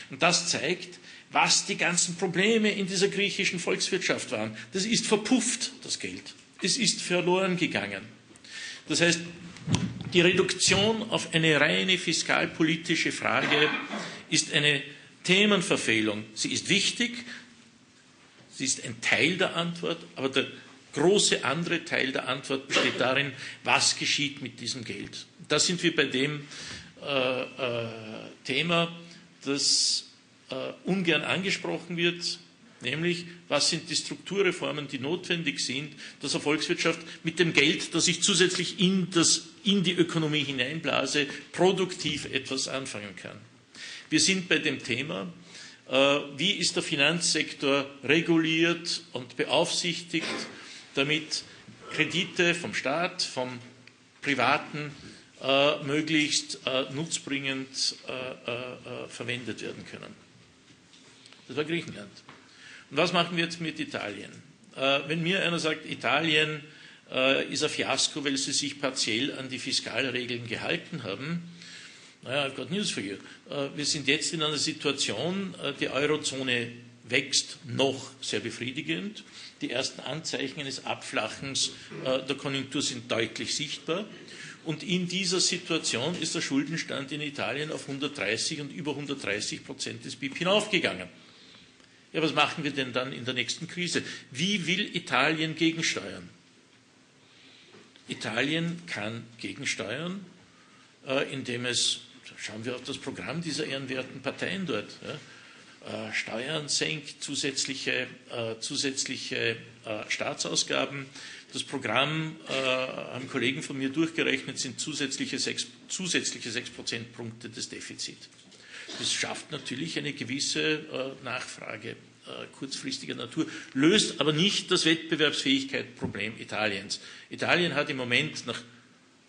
Und 0.09 0.21
das 0.21 0.47
zeigt, 0.49 0.99
was 1.31 1.65
die 1.65 1.75
ganzen 1.75 2.15
Probleme 2.15 2.71
in 2.71 2.87
dieser 2.87 3.09
griechischen 3.09 3.59
Volkswirtschaft 3.59 4.31
waren. 4.31 4.55
Das 4.73 4.85
ist 4.85 5.05
verpufft, 5.05 5.71
das 5.83 5.99
Geld. 5.99 6.33
Es 6.61 6.77
ist 6.77 7.01
verloren 7.01 7.57
gegangen. 7.57 8.01
Das 8.87 9.01
heißt, 9.01 9.19
die 10.13 10.21
Reduktion 10.21 11.09
auf 11.09 11.33
eine 11.33 11.59
reine 11.59 11.97
fiskalpolitische 11.97 13.11
Frage 13.11 13.69
ist 14.29 14.53
eine 14.53 14.81
Themenverfehlung. 15.23 16.23
Sie 16.33 16.53
ist 16.53 16.69
wichtig, 16.69 17.25
sie 18.53 18.63
ist 18.63 18.85
ein 18.85 19.01
Teil 19.01 19.37
der 19.37 19.57
Antwort, 19.57 19.99
aber 20.15 20.29
der 20.29 20.47
große 20.93 21.43
andere 21.43 21.83
Teil 21.83 22.13
der 22.13 22.27
Antwort 22.29 22.69
besteht 22.69 22.99
darin, 22.99 23.33
was 23.63 23.97
geschieht 23.97 24.41
mit 24.41 24.61
diesem 24.61 24.83
Geld. 24.85 25.25
Da 25.47 25.59
sind 25.59 25.83
wir 25.83 25.95
bei 25.95 26.05
dem 26.05 26.47
äh, 27.03 27.41
äh, 27.41 27.87
Thema, 28.43 28.91
das 29.43 30.05
äh, 30.49 30.55
ungern 30.85 31.23
angesprochen 31.23 31.97
wird, 31.97 32.39
nämlich 32.81 33.25
was 33.47 33.69
sind 33.69 33.89
die 33.89 33.95
Strukturreformen, 33.95 34.87
die 34.87 34.99
notwendig 34.99 35.59
sind, 35.59 35.93
dass 36.21 36.33
eine 36.33 36.43
Volkswirtschaft 36.43 36.99
mit 37.23 37.39
dem 37.39 37.53
Geld, 37.53 37.93
das 37.95 38.07
ich 38.07 38.21
zusätzlich 38.21 38.79
in, 38.79 39.09
das, 39.11 39.47
in 39.63 39.83
die 39.83 39.93
Ökonomie 39.93 40.43
hineinblase, 40.43 41.27
produktiv 41.51 42.25
etwas 42.25 42.67
anfangen 42.67 43.15
kann. 43.15 43.37
Wir 44.09 44.19
sind 44.19 44.47
bei 44.47 44.59
dem 44.59 44.81
Thema, 44.83 45.31
äh, 45.89 46.19
wie 46.37 46.51
ist 46.51 46.75
der 46.75 46.83
Finanzsektor 46.83 47.89
reguliert 48.03 49.03
und 49.13 49.35
beaufsichtigt, 49.37 50.25
damit 50.95 51.43
Kredite 51.91 52.53
vom 52.53 52.73
Staat, 52.73 53.21
vom 53.21 53.59
Privaten 54.21 54.91
äh, 55.41 55.83
möglichst 55.83 56.59
äh, 56.65 56.85
nutzbringend 56.93 57.95
äh, 58.07 58.11
äh, 58.11 59.07
verwendet 59.07 59.61
werden 59.61 59.85
können. 59.85 60.15
Das 61.47 61.57
war 61.57 61.63
Griechenland. 61.63 62.11
Und 62.89 62.97
was 62.97 63.13
machen 63.13 63.37
wir 63.37 63.43
jetzt 63.43 63.61
mit 63.61 63.79
Italien? 63.79 64.31
Äh, 64.75 65.01
wenn 65.07 65.21
mir 65.21 65.43
einer 65.43 65.59
sagt, 65.59 65.85
Italien 65.89 66.63
ist 67.49 67.63
ein 67.63 67.69
Fiasko, 67.69 68.25
weil 68.25 68.35
sie 68.35 68.51
sich 68.51 68.81
partiell 68.81 69.31
an 69.39 69.47
die 69.47 69.59
Fiskalregeln 69.59 70.45
gehalten 70.45 71.03
haben, 71.03 71.41
naja, 72.21 72.45
I've 72.45 72.55
got 72.55 72.69
news 72.69 72.91
for 72.91 73.01
you. 73.01 73.15
wir 73.77 73.85
sind 73.85 74.09
jetzt 74.09 74.33
in 74.33 74.43
einer 74.43 74.57
Situation, 74.57 75.55
die 75.79 75.87
Eurozone 75.87 76.73
wächst 77.07 77.59
noch 77.65 78.11
sehr 78.19 78.41
befriedigend. 78.41 79.23
Die 79.61 79.71
ersten 79.71 80.01
Anzeichen 80.01 80.59
eines 80.59 80.85
Abflachens 80.85 81.71
der 82.03 82.35
Konjunktur 82.35 82.81
sind 82.81 83.09
deutlich 83.09 83.55
sichtbar. 83.55 84.03
Und 84.67 84.83
in 84.83 85.07
dieser 85.07 85.39
Situation 85.39 86.21
ist 86.21 86.35
der 86.35 86.41
Schuldenstand 86.41 87.13
in 87.13 87.21
Italien 87.21 87.71
auf 87.71 87.83
130 87.87 88.59
und 88.59 88.73
über 88.73 88.91
130 88.91 89.63
Prozent 89.63 90.03
des 90.03 90.17
BIP 90.17 90.39
hinaufgegangen. 90.39 91.07
Ja, 92.11 92.21
was 92.21 92.33
machen 92.33 92.65
wir 92.65 92.71
denn 92.71 92.91
dann 92.91 93.13
in 93.13 93.23
der 93.23 93.33
nächsten 93.33 93.69
Krise? 93.69 94.03
Wie 94.29 94.67
will 94.67 94.93
Italien 94.93 95.55
gegensteuern? 95.55 96.27
Italien 98.09 98.81
kann 98.87 99.23
gegensteuern, 99.39 100.25
äh, 101.07 101.31
indem 101.31 101.65
es, 101.65 102.01
schauen 102.35 102.65
wir 102.65 102.75
auf 102.75 102.83
das 102.83 102.97
Programm 102.97 103.41
dieser 103.41 103.67
ehrenwerten 103.67 104.21
Parteien 104.21 104.65
dort, 104.65 104.89
äh, 105.01 106.11
Steuern 106.11 106.67
senkt, 106.67 107.23
zusätzliche, 107.23 108.07
äh, 108.31 108.59
zusätzliche 108.59 109.55
Staatsausgaben. 110.09 111.05
Das 111.53 111.63
Programm, 111.63 112.35
äh, 112.49 112.51
haben 112.51 113.29
Kollegen 113.29 113.63
von 113.63 113.77
mir 113.77 113.89
durchgerechnet, 113.89 114.59
sind 114.59 114.79
zusätzliche 114.79 115.39
sechs, 115.39 115.67
zusätzliche 115.87 116.51
sechs 116.51 116.69
Prozentpunkte 116.69 117.49
des 117.49 117.69
Defizits. 117.69 118.29
Das 118.99 119.13
schafft 119.13 119.51
natürlich 119.51 119.97
eine 119.97 120.13
gewisse 120.13 120.61
äh, 120.61 121.23
Nachfrage 121.23 121.91
äh, 121.91 122.47
kurzfristiger 122.57 123.15
Natur, 123.15 123.45
löst 123.73 124.19
aber 124.19 124.33
nicht 124.33 124.71
das 124.71 124.85
Wettbewerbsfähigkeitsproblem 124.85 126.37
Italiens. 126.39 126.99
Italien 127.29 127.75
hat 127.75 127.89
im 127.89 127.97
Moment 127.97 128.45
nach 128.45 128.61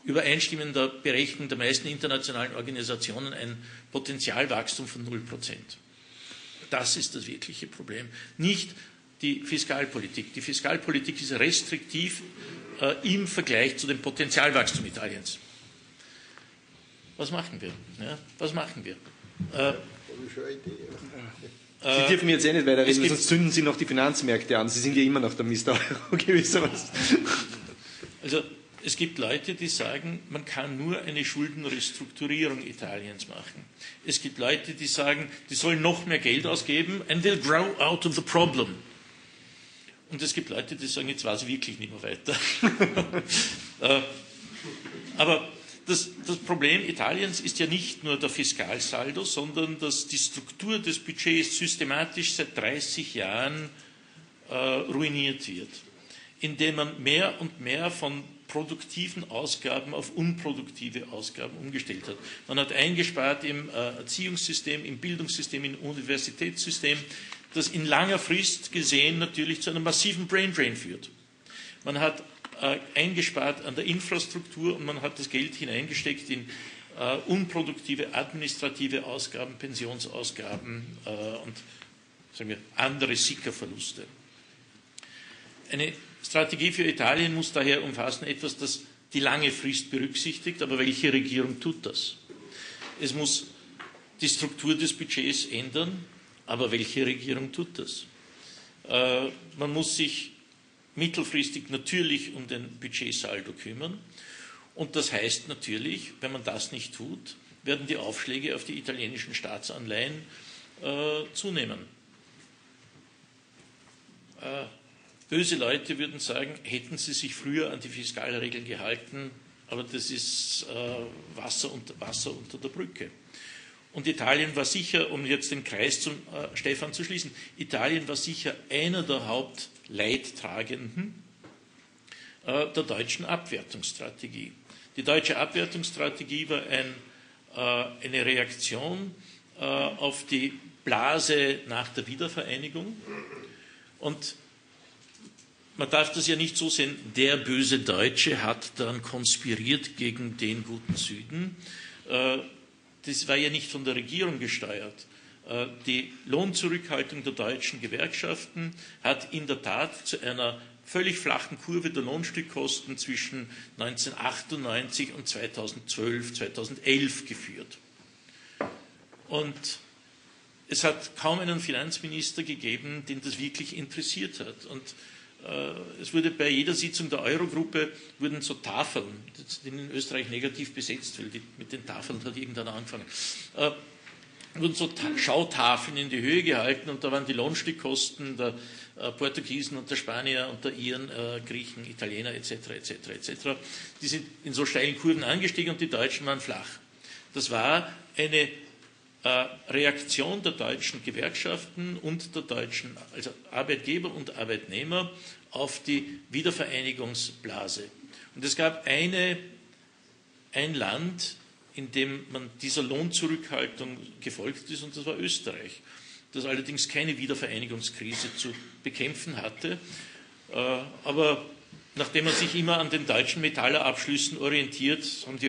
übereinstimmender 0.05 0.89
Berechnung 0.89 1.49
der 1.49 1.59
meisten 1.59 1.87
internationalen 1.87 2.55
Organisationen 2.57 3.33
ein 3.33 3.57
Potenzialwachstum 3.93 4.89
von 4.89 5.05
0 5.05 5.21
Prozent. 5.21 5.77
Das 6.71 6.97
ist 6.97 7.15
das 7.15 7.27
wirkliche 7.27 7.67
Problem. 7.67 8.09
Nicht 8.37 8.71
die 9.23 9.41
Fiskalpolitik. 9.41 10.33
Die 10.35 10.41
Fiskalpolitik 10.41 11.21
ist 11.21 11.33
restriktiv 11.33 12.23
äh, 12.81 12.95
im 13.15 13.27
Vergleich 13.27 13.77
zu 13.77 13.87
dem 13.87 13.99
Potenzialwachstum 13.99 14.87
Italiens. 14.87 15.39
Was 17.17 17.31
machen 17.33 17.61
wir? 17.61 17.73
Ja, 18.01 18.19
was 18.39 18.55
machen 18.55 18.85
wir? 18.85 18.97
Äh, 19.53 19.75
Sie 21.81 22.09
dürfen 22.09 22.29
jetzt 22.29 22.45
eh 22.45 22.53
nicht 22.53 22.67
weiterreden, 22.67 23.09
sonst 23.09 23.29
zünden 23.29 23.51
Sie 23.53 23.63
noch 23.63 23.77
die 23.77 23.85
Finanzmärkte 23.85 24.59
an. 24.59 24.69
Sie 24.69 24.81
sind 24.81 24.97
ja 24.97 25.03
immer 25.03 25.21
noch 25.21 25.35
der 25.35 25.45
Mr. 25.45 25.69
Euro 25.69 26.17
gewissermaßen. 26.17 26.89
Also 28.23 28.43
es 28.85 28.97
gibt 28.97 29.19
Leute, 29.19 29.55
die 29.55 29.69
sagen, 29.69 30.21
man 30.29 30.45
kann 30.45 30.77
nur 30.77 31.01
eine 31.03 31.25
Schuldenrestrukturierung 31.25 32.67
Italiens 32.67 33.29
machen. 33.29 33.65
Es 34.07 34.23
gibt 34.23 34.39
Leute, 34.39 34.75
die 34.75 34.87
sagen, 34.87 35.29
die 35.51 35.55
sollen 35.55 35.83
noch 35.83 36.07
mehr 36.07 36.19
Geld 36.19 36.47
ausgeben 36.47 37.03
and 37.09 37.25
they'll 37.25 37.41
grow 37.41 37.79
out 37.81 38.07
of 38.07 38.15
the 38.15 38.23
problem. 38.23 38.75
Und 40.11 40.23
es 40.23 40.33
gibt 40.33 40.49
Leute, 40.49 40.75
die 40.75 40.87
sagen, 40.87 41.09
jetzt 41.09 41.25
weiß 41.25 41.43
ich 41.43 41.49
wirklich 41.49 41.79
nicht 41.79 41.93
mehr 41.93 42.03
weiter. 42.03 42.35
Äh, 43.81 44.01
aber 45.17 45.49
das, 45.87 46.11
das, 46.27 46.37
Problem 46.39 46.83
Italiens 46.89 47.39
ist 47.39 47.61
ja 47.61 47.67
nicht 47.69 48.03
nur 48.03 48.19
der 48.19 48.29
Fiskalsaldo, 48.29 49.23
sondern 49.23 49.79
dass 49.79 50.09
die 50.09 50.19
Struktur 50.19 50.81
des 50.81 50.99
Budgets 50.99 51.57
systematisch 51.57 52.33
seit 52.33 52.57
30 52.57 53.15
Jahren 53.15 53.71
äh, 54.51 54.55
ruiniert 54.55 55.47
wird, 55.47 55.69
indem 56.41 56.75
man 56.75 57.01
mehr 57.01 57.41
und 57.41 57.61
mehr 57.61 57.89
von 57.93 58.25
produktiven 58.49 59.31
Ausgaben 59.31 59.95
auf 59.95 60.11
unproduktive 60.17 61.07
Ausgaben 61.13 61.57
umgestellt 61.59 62.09
hat. 62.09 62.17
Man 62.49 62.59
hat 62.59 62.73
eingespart 62.73 63.45
im 63.45 63.69
äh, 63.69 63.73
Erziehungssystem, 63.73 64.85
im 64.85 64.99
Bildungssystem, 64.99 65.65
im 65.65 65.75
Universitätssystem, 65.77 66.99
das 67.55 67.69
in 67.69 67.87
langer 67.87 68.19
Frist 68.19 68.73
gesehen 68.73 69.19
natürlich 69.19 69.63
zu 69.63 69.71
einem 69.71 69.83
massiven 69.83 70.27
Braindrain 70.27 70.77
führt. 70.77 71.11
Man 71.85 72.01
hat 72.01 72.23
äh, 72.61 72.79
eingespart 72.95 73.65
an 73.65 73.75
der 73.75 73.85
Infrastruktur 73.85 74.77
und 74.77 74.85
man 74.85 75.01
hat 75.01 75.19
das 75.19 75.31
Geld 75.31 75.55
hineingesteckt 75.55 76.29
in 76.31 76.49
äh, 76.99 77.17
unproduktive 77.27 78.15
administrative 78.15 79.05
Ausgaben, 79.05 79.55
Pensionsausgaben 79.59 80.85
äh, 81.05 81.11
und 81.45 81.57
sagen 82.33 82.51
wir, 82.51 82.59
andere 82.77 83.17
Sickerverluste. 83.17 84.05
Eine 85.71 85.93
Strategie 86.23 86.73
für 86.73 86.85
Italien 86.85 87.35
muss 87.35 87.53
daher 87.53 87.83
umfassen 87.85 88.27
etwas, 88.27 88.57
das 88.57 88.81
die 89.13 89.21
lange 89.21 89.51
Frist 89.51 89.91
berücksichtigt, 89.91 90.61
aber 90.63 90.79
welche 90.79 91.13
Regierung 91.13 91.61
tut 91.61 91.87
das? 91.87 92.17
Es 93.01 93.15
muss 93.15 93.47
die 94.21 94.29
Struktur 94.29 94.75
des 94.77 94.93
Budgets 94.93 95.47
ändern, 95.47 96.05
aber 96.49 96.73
welche 96.73 97.05
Regierung 97.05 97.53
tut 97.53 97.79
das? 97.79 98.07
Äh, 98.89 99.29
man 99.59 99.71
muss 99.71 99.97
sich 99.97 100.33
mittelfristig 100.97 101.69
natürlich 101.69 102.35
um 102.35 102.49
den 102.49 102.71
Budgetsaldo 102.81 103.53
kümmern. 103.53 103.99
Und 104.75 104.97
das 104.97 105.13
heißt 105.13 105.49
natürlich, 105.49 106.13
wenn 106.21 106.33
man 106.33 106.43
das 106.45 106.73
nicht 106.73 106.95
tut, 106.95 107.37
werden 107.65 107.87
die 107.87 107.99
Aufschläge 107.99 108.55
auf 108.55 108.65
die 108.65 108.79
italienischen 108.79 109.35
Staatsanleihen 109.35 110.23
äh, 110.83 111.25
zunehmen. 111.35 111.81
Äh, 114.41 114.65
böse 115.29 115.57
Leute 115.57 115.99
würden 115.99 116.19
sagen, 116.19 116.55
hätten 116.63 116.97
sie 116.97 117.13
sich 117.13 117.35
früher 117.35 117.71
an 117.71 117.81
die 117.81 117.89
Fiskalregeln 117.89 118.65
gehalten, 118.65 119.31
aber 119.67 119.83
das 119.83 120.11
ist 120.11 120.67
Wasser, 121.35 121.71
unter, 121.71 122.01
Wasser 122.01 122.31
unter 122.31 122.57
der 122.57 122.71
Brücke. 122.71 123.11
Und 123.99 124.07
Italien 124.07 124.55
war 124.55 124.65
sicher, 124.65 125.11
um 125.11 125.27
jetzt 125.27 125.51
den 125.51 125.65
Kreis 125.65 126.01
zum 126.01 126.13
äh, 126.13 126.57
Stefan 126.57 126.93
zu 126.93 127.03
schließen, 127.03 127.33
Italien 127.57 128.07
war 128.07 128.15
sicher 128.15 128.55
einer 128.71 129.03
der 129.03 129.27
Hauptleidtragenden 129.27 131.21
äh, 132.47 132.67
der 132.73 132.85
deutschen 132.85 133.25
Abwertungsstrategie. 133.25 134.53
Die 134.97 135.03
deutsche 135.03 135.37
Abwertungsstrategie 135.37 136.49
war 136.49 136.63
ein, 136.69 136.95
äh, 137.57 138.07
eine 138.07 138.25
Reaktion 138.25 139.17
äh, 139.59 139.65
auf 139.65 140.25
die 140.27 140.53
Blase 140.85 141.59
nach 141.67 141.89
der 141.89 142.07
Wiedervereinigung. 142.07 142.97
Und 143.99 144.37
man 145.77 145.91
darf 145.91 146.13
das 146.13 146.29
ja 146.29 146.37
nicht 146.37 146.57
so 146.57 146.71
sehen, 146.71 146.95
der 147.17 147.37
böse 147.37 147.81
Deutsche 147.81 148.45
hat 148.45 148.71
dann 148.77 149.03
konspiriert 149.03 149.97
gegen 149.97 150.37
den 150.37 150.63
guten 150.63 150.95
Süden, 150.95 151.57
das 153.03 153.29
war 153.29 153.37
ja 153.37 153.51
nicht 153.51 153.71
von 153.71 153.85
der 153.85 153.95
Regierung 153.95 154.39
gesteuert. 154.39 155.07
Die 155.87 156.13
Lohnzurückhaltung 156.27 157.25
der 157.25 157.33
deutschen 157.33 157.81
Gewerkschaften 157.81 158.75
hat 159.03 159.33
in 159.33 159.47
der 159.47 159.63
Tat 159.63 160.07
zu 160.07 160.21
einer 160.21 160.61
völlig 160.85 161.19
flachen 161.19 161.59
Kurve 161.59 161.91
der 161.91 162.03
Lohnstückkosten 162.03 162.99
zwischen 162.99 163.49
1998 163.79 165.15
und 165.15 165.27
2012, 165.27 166.35
2011 166.35 167.27
geführt. 167.27 167.79
Und 169.29 169.79
es 170.69 170.85
hat 170.85 171.17
kaum 171.17 171.39
einen 171.39 171.61
Finanzminister 171.61 172.43
gegeben, 172.43 173.05
den 173.09 173.23
das 173.23 173.39
wirklich 173.39 173.77
interessiert 173.77 174.41
hat. 174.41 174.67
Und 174.67 174.83
äh, 174.83 175.18
es 176.01 176.13
wurde 176.13 176.31
bei 176.31 176.51
jeder 176.51 176.75
Sitzung 176.75 177.09
der 177.11 177.23
Eurogruppe 177.23 177.93
wurden 178.19 178.43
so 178.43 178.55
Tafeln, 178.55 179.07
die 179.65 179.69
in 179.69 179.91
Österreich 179.93 180.29
negativ 180.29 180.75
besetzt, 180.75 181.19
weil 181.19 181.27
die, 181.27 181.41
mit 181.57 181.73
den 181.73 181.87
Tafeln 181.87 182.23
hat 182.25 182.37
irgendeiner 182.37 182.75
angefangen, 182.75 183.05
äh, 183.57 183.71
wurden 184.55 184.75
so 184.75 184.91
Schautafeln 185.17 185.97
in 185.97 186.11
die 186.11 186.21
Höhe 186.21 186.43
gehalten 186.43 186.91
und 186.91 187.05
da 187.05 187.13
waren 187.13 187.27
die 187.27 187.33
Lohnstückkosten 187.33 188.37
der 188.37 188.55
äh, 188.97 189.13
Portugiesen 189.13 189.79
und 189.79 189.91
der 189.91 189.97
Spanier 189.97 190.49
und 190.51 190.65
der 190.65 190.75
Iren, 190.75 191.09
äh, 191.09 191.41
Griechen, 191.47 191.89
Italiener 191.89 192.35
etc. 192.35 192.71
etc. 192.71 192.91
etc. 193.11 193.31
Die 194.03 194.09
sind 194.09 194.27
in 194.45 194.53
so 194.53 194.67
steilen 194.67 194.99
Kurven 194.99 195.25
angestiegen 195.25 195.73
und 195.73 195.81
die 195.81 195.91
Deutschen 195.91 196.27
waren 196.27 196.41
flach. 196.41 196.69
Das 197.35 197.51
war 197.51 197.93
eine 198.17 198.37
äh, 198.37 198.49
Reaktion 199.69 200.43
der 200.43 200.53
deutschen 200.53 201.05
Gewerkschaften 201.05 201.99
und 201.99 202.35
der 202.35 202.43
deutschen 202.43 202.97
also 203.15 203.31
Arbeitgeber 203.51 204.15
und 204.15 204.37
Arbeitnehmer 204.37 205.11
auf 205.51 205.83
die 205.83 206.21
Wiedervereinigungsblase. 206.31 207.91
Und 208.35 208.45
es 208.45 208.57
gab 208.57 208.87
eine, 208.87 209.39
ein 210.53 210.75
Land, 210.75 211.37
in 211.75 211.91
dem 211.93 212.27
man 212.31 212.51
dieser 212.63 212.83
Lohnzurückhaltung 212.83 213.99
gefolgt 214.21 214.71
ist, 214.71 214.83
und 214.83 214.97
das 214.97 215.07
war 215.07 215.19
Österreich, 215.19 215.81
das 216.33 216.45
allerdings 216.45 216.89
keine 216.89 217.19
Wiedervereinigungskrise 217.19 218.35
zu 218.37 218.53
bekämpfen 218.83 219.37
hatte. 219.37 219.79
Äh, 220.53 220.57
aber 221.05 221.45
nachdem 221.95 222.27
man 222.27 222.35
sich 222.35 222.55
immer 222.55 222.79
an 222.79 222.91
den 222.91 223.07
deutschen 223.07 223.43
Metallerabschlüssen 223.43 224.39
orientiert, 224.39 225.05
haben 225.27 225.39
die 225.39 225.49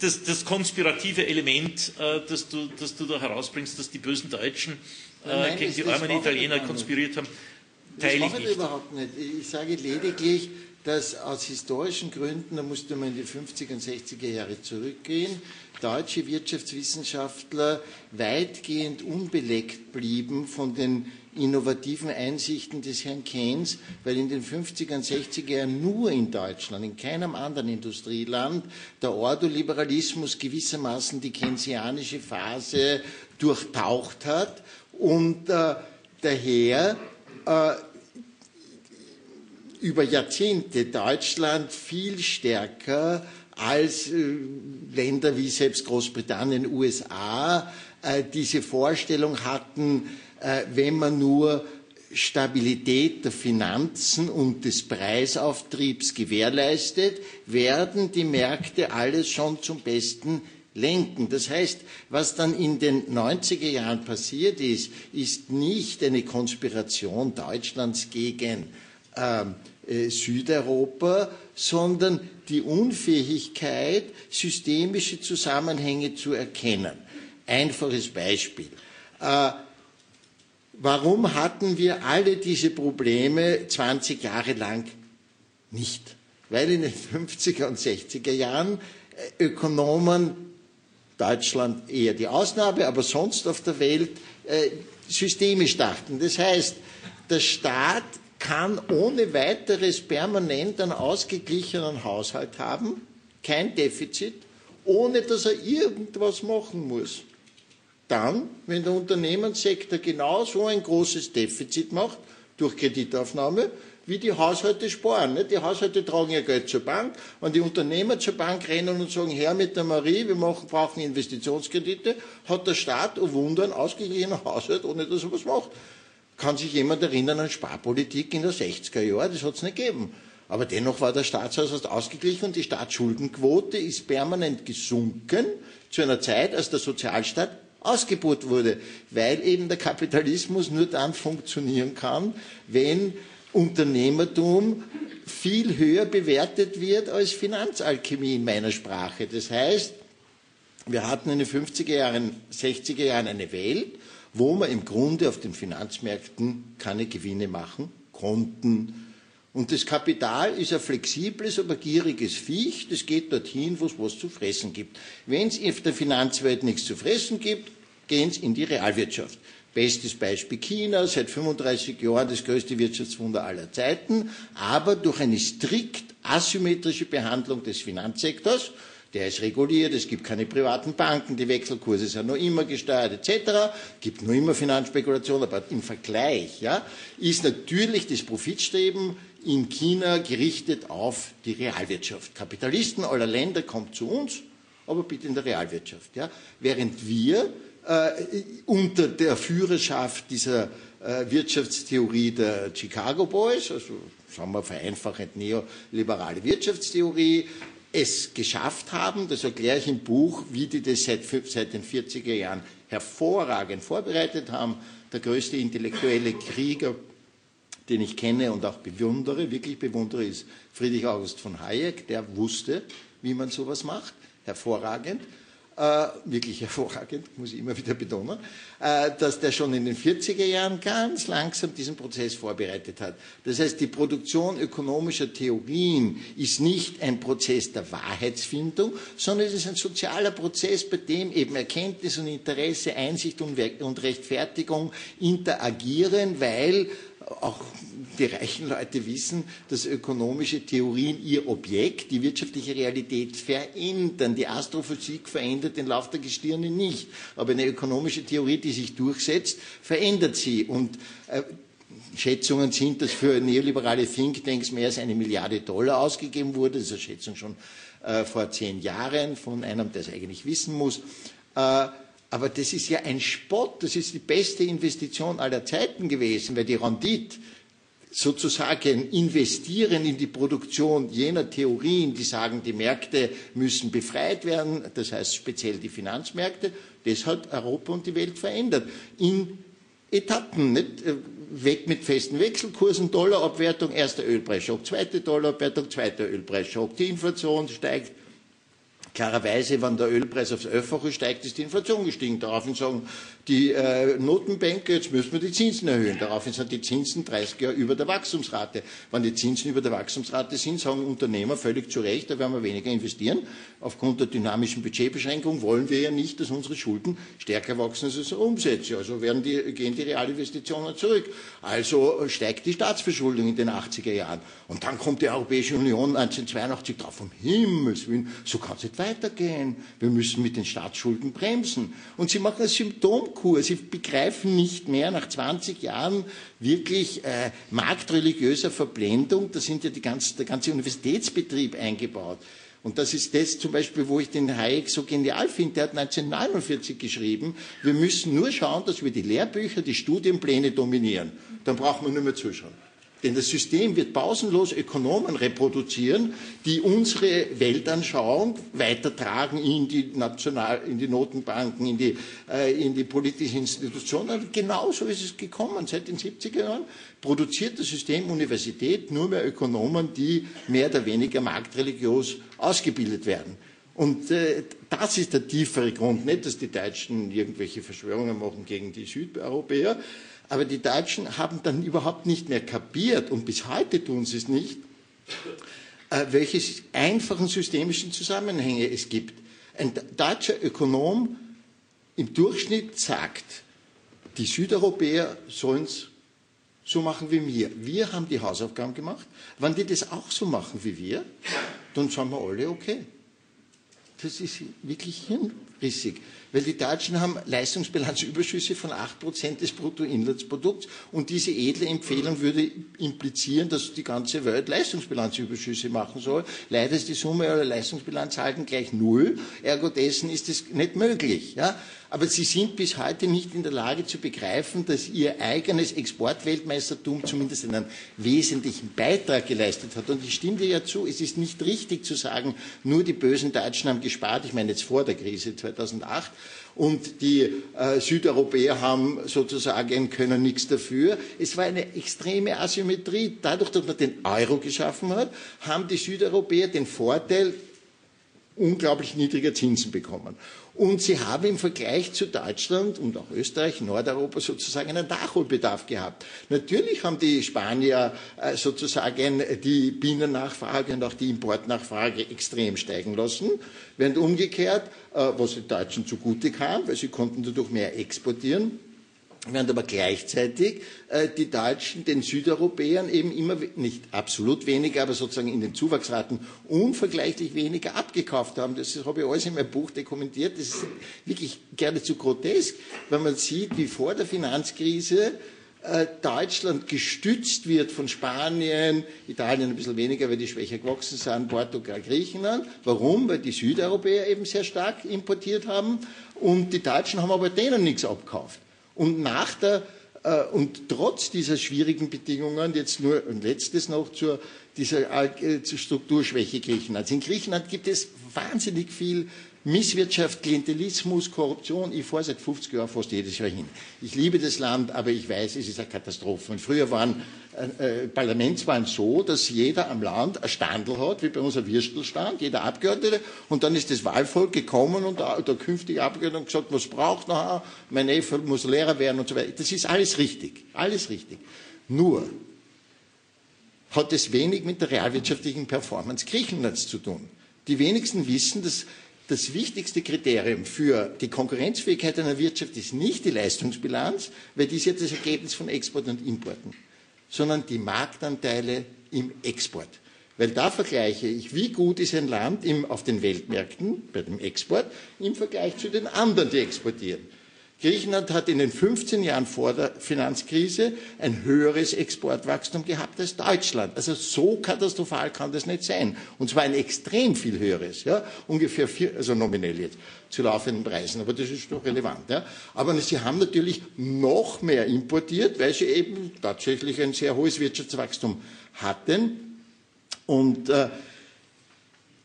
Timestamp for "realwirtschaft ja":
195.44-196.28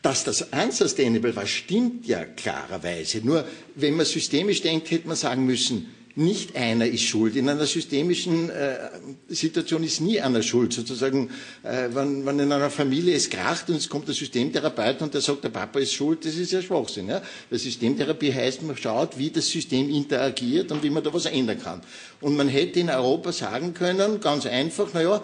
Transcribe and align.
dass 0.02 0.24
das 0.24 0.44
unsustainable 0.44 1.36
war, 1.36 1.46
stimmt 1.46 2.08
ja 2.08 2.24
klarerweise. 2.24 3.20
Nur 3.24 3.46
wenn 3.76 3.96
man 3.96 4.06
systemisch 4.06 4.62
denkt, 4.62 4.92
hätte 4.92 5.08
man 5.08 5.18
sagen 5.18 5.46
müssen, 5.46 5.88
nicht 6.16 6.56
einer 6.56 6.86
ist 6.86 7.04
schuld. 7.04 7.36
In 7.36 7.48
einer 7.48 7.66
systemischen 7.66 8.50
äh, 8.50 8.90
Situation 9.30 9.84
ist 9.84 10.02
nie 10.02 10.20
einer 10.20 10.42
schuld. 10.42 10.74
Sozusagen, 10.74 11.30
äh, 11.64 11.90
wenn, 11.94 12.26
wenn, 12.26 12.40
in 12.40 12.52
einer 12.52 12.70
Familie 12.70 13.16
es 13.16 13.30
kracht 13.30 13.70
und 13.70 13.76
es 13.78 13.88
kommt 13.88 14.08
der 14.08 14.16
Systemtherapeut 14.16 15.02
und 15.02 15.14
der 15.14 15.22
sagt, 15.22 15.44
der 15.46 15.50
Papa 15.50 15.80
ist 15.80 15.94
schuld, 15.94 16.26
das 16.26 16.36
ist 16.36 16.52
ja 16.52 16.62
Schwachsinn. 16.62 17.08
Ja? 17.08 17.22
Weil 17.50 17.60
Systemtherapie 17.60 18.34
heißt, 18.34 18.64
man 18.64 18.76
schaut, 18.76 19.18
wie 19.18 19.30
das 19.30 19.48
System 19.48 19.90
interagiert 19.90 20.72
und 20.72 20.84
wie 20.84 20.90
man 20.90 21.04
da 21.04 21.14
was 21.14 21.26
ändern 21.26 21.62
kann. 21.62 21.82
Und 22.22 22.36
man 22.36 22.50
hätte 22.50 22.80
in 22.82 22.90
Europa 22.90 23.32
sagen 23.32 23.74
können, 23.74 24.20
ganz 24.20 24.46
einfach, 24.46 24.90
na 24.94 25.02
ja, 25.02 25.22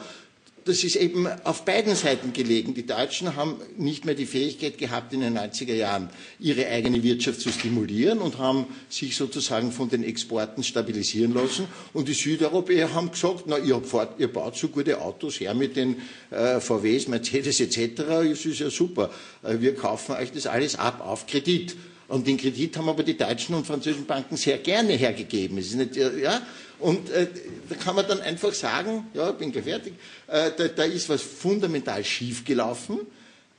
das 0.65 0.83
ist 0.83 0.95
eben 0.95 1.27
auf 1.43 1.63
beiden 1.63 1.95
Seiten 1.95 2.33
gelegen. 2.33 2.73
Die 2.73 2.87
Deutschen 2.87 3.35
haben 3.35 3.57
nicht 3.77 4.03
mehr 4.03 4.15
die 4.15 4.25
Fähigkeit 4.25 4.79
gehabt, 4.79 5.13
in 5.13 5.21
den 5.21 5.37
90er 5.37 5.75
Jahren 5.75 6.09
ihre 6.39 6.67
eigene 6.67 7.03
Wirtschaft 7.03 7.39
zu 7.39 7.51
stimulieren 7.51 8.17
und 8.17 8.39
haben 8.39 8.65
sich 8.89 9.15
sozusagen 9.15 9.71
von 9.71 9.89
den 9.89 10.03
Exporten 10.03 10.63
stabilisieren 10.63 11.35
lassen. 11.35 11.67
Und 11.93 12.07
die 12.07 12.13
Südeuropäer 12.13 12.95
haben 12.95 13.11
gesagt, 13.11 13.43
na, 13.45 13.59
ihr, 13.59 13.79
fahrt, 13.83 14.19
ihr 14.19 14.33
baut 14.33 14.57
so 14.57 14.69
gute 14.69 14.99
Autos 14.99 15.39
her 15.39 15.53
mit 15.53 15.75
den 15.75 15.97
äh, 16.31 16.59
VWs, 16.59 17.07
Mercedes 17.09 17.59
etc. 17.59 18.01
Das 18.07 18.45
ist 18.45 18.59
ja 18.59 18.71
super. 18.71 19.11
Äh, 19.43 19.59
wir 19.59 19.75
kaufen 19.75 20.15
euch 20.15 20.31
das 20.31 20.47
alles 20.47 20.75
ab 20.77 20.99
auf 21.05 21.27
Kredit. 21.27 21.75
Und 22.07 22.25
den 22.25 22.37
Kredit 22.37 22.75
haben 22.77 22.89
aber 22.89 23.03
die 23.03 23.17
deutschen 23.17 23.55
und 23.55 23.67
französischen 23.67 24.05
Banken 24.05 24.35
sehr 24.35 24.57
gerne 24.59 24.93
hergegeben. 24.93 25.59
Es 25.59 25.67
ist 25.67 25.75
nicht, 25.75 25.95
ja, 25.95 26.41
und 26.79 27.09
äh, 27.09 27.27
da 27.69 27.75
kann 27.75 27.95
man 27.95 28.07
dann 28.07 28.21
einfach 28.21 28.53
sagen, 28.53 29.07
ja, 29.13 29.31
bin 29.31 29.51
gleich 29.51 29.65
fertig, 29.65 29.93
äh, 30.27 30.51
da, 30.55 30.67
da 30.67 30.83
ist 30.83 31.09
was 31.09 31.21
fundamental 31.21 32.03
schiefgelaufen, 32.03 32.99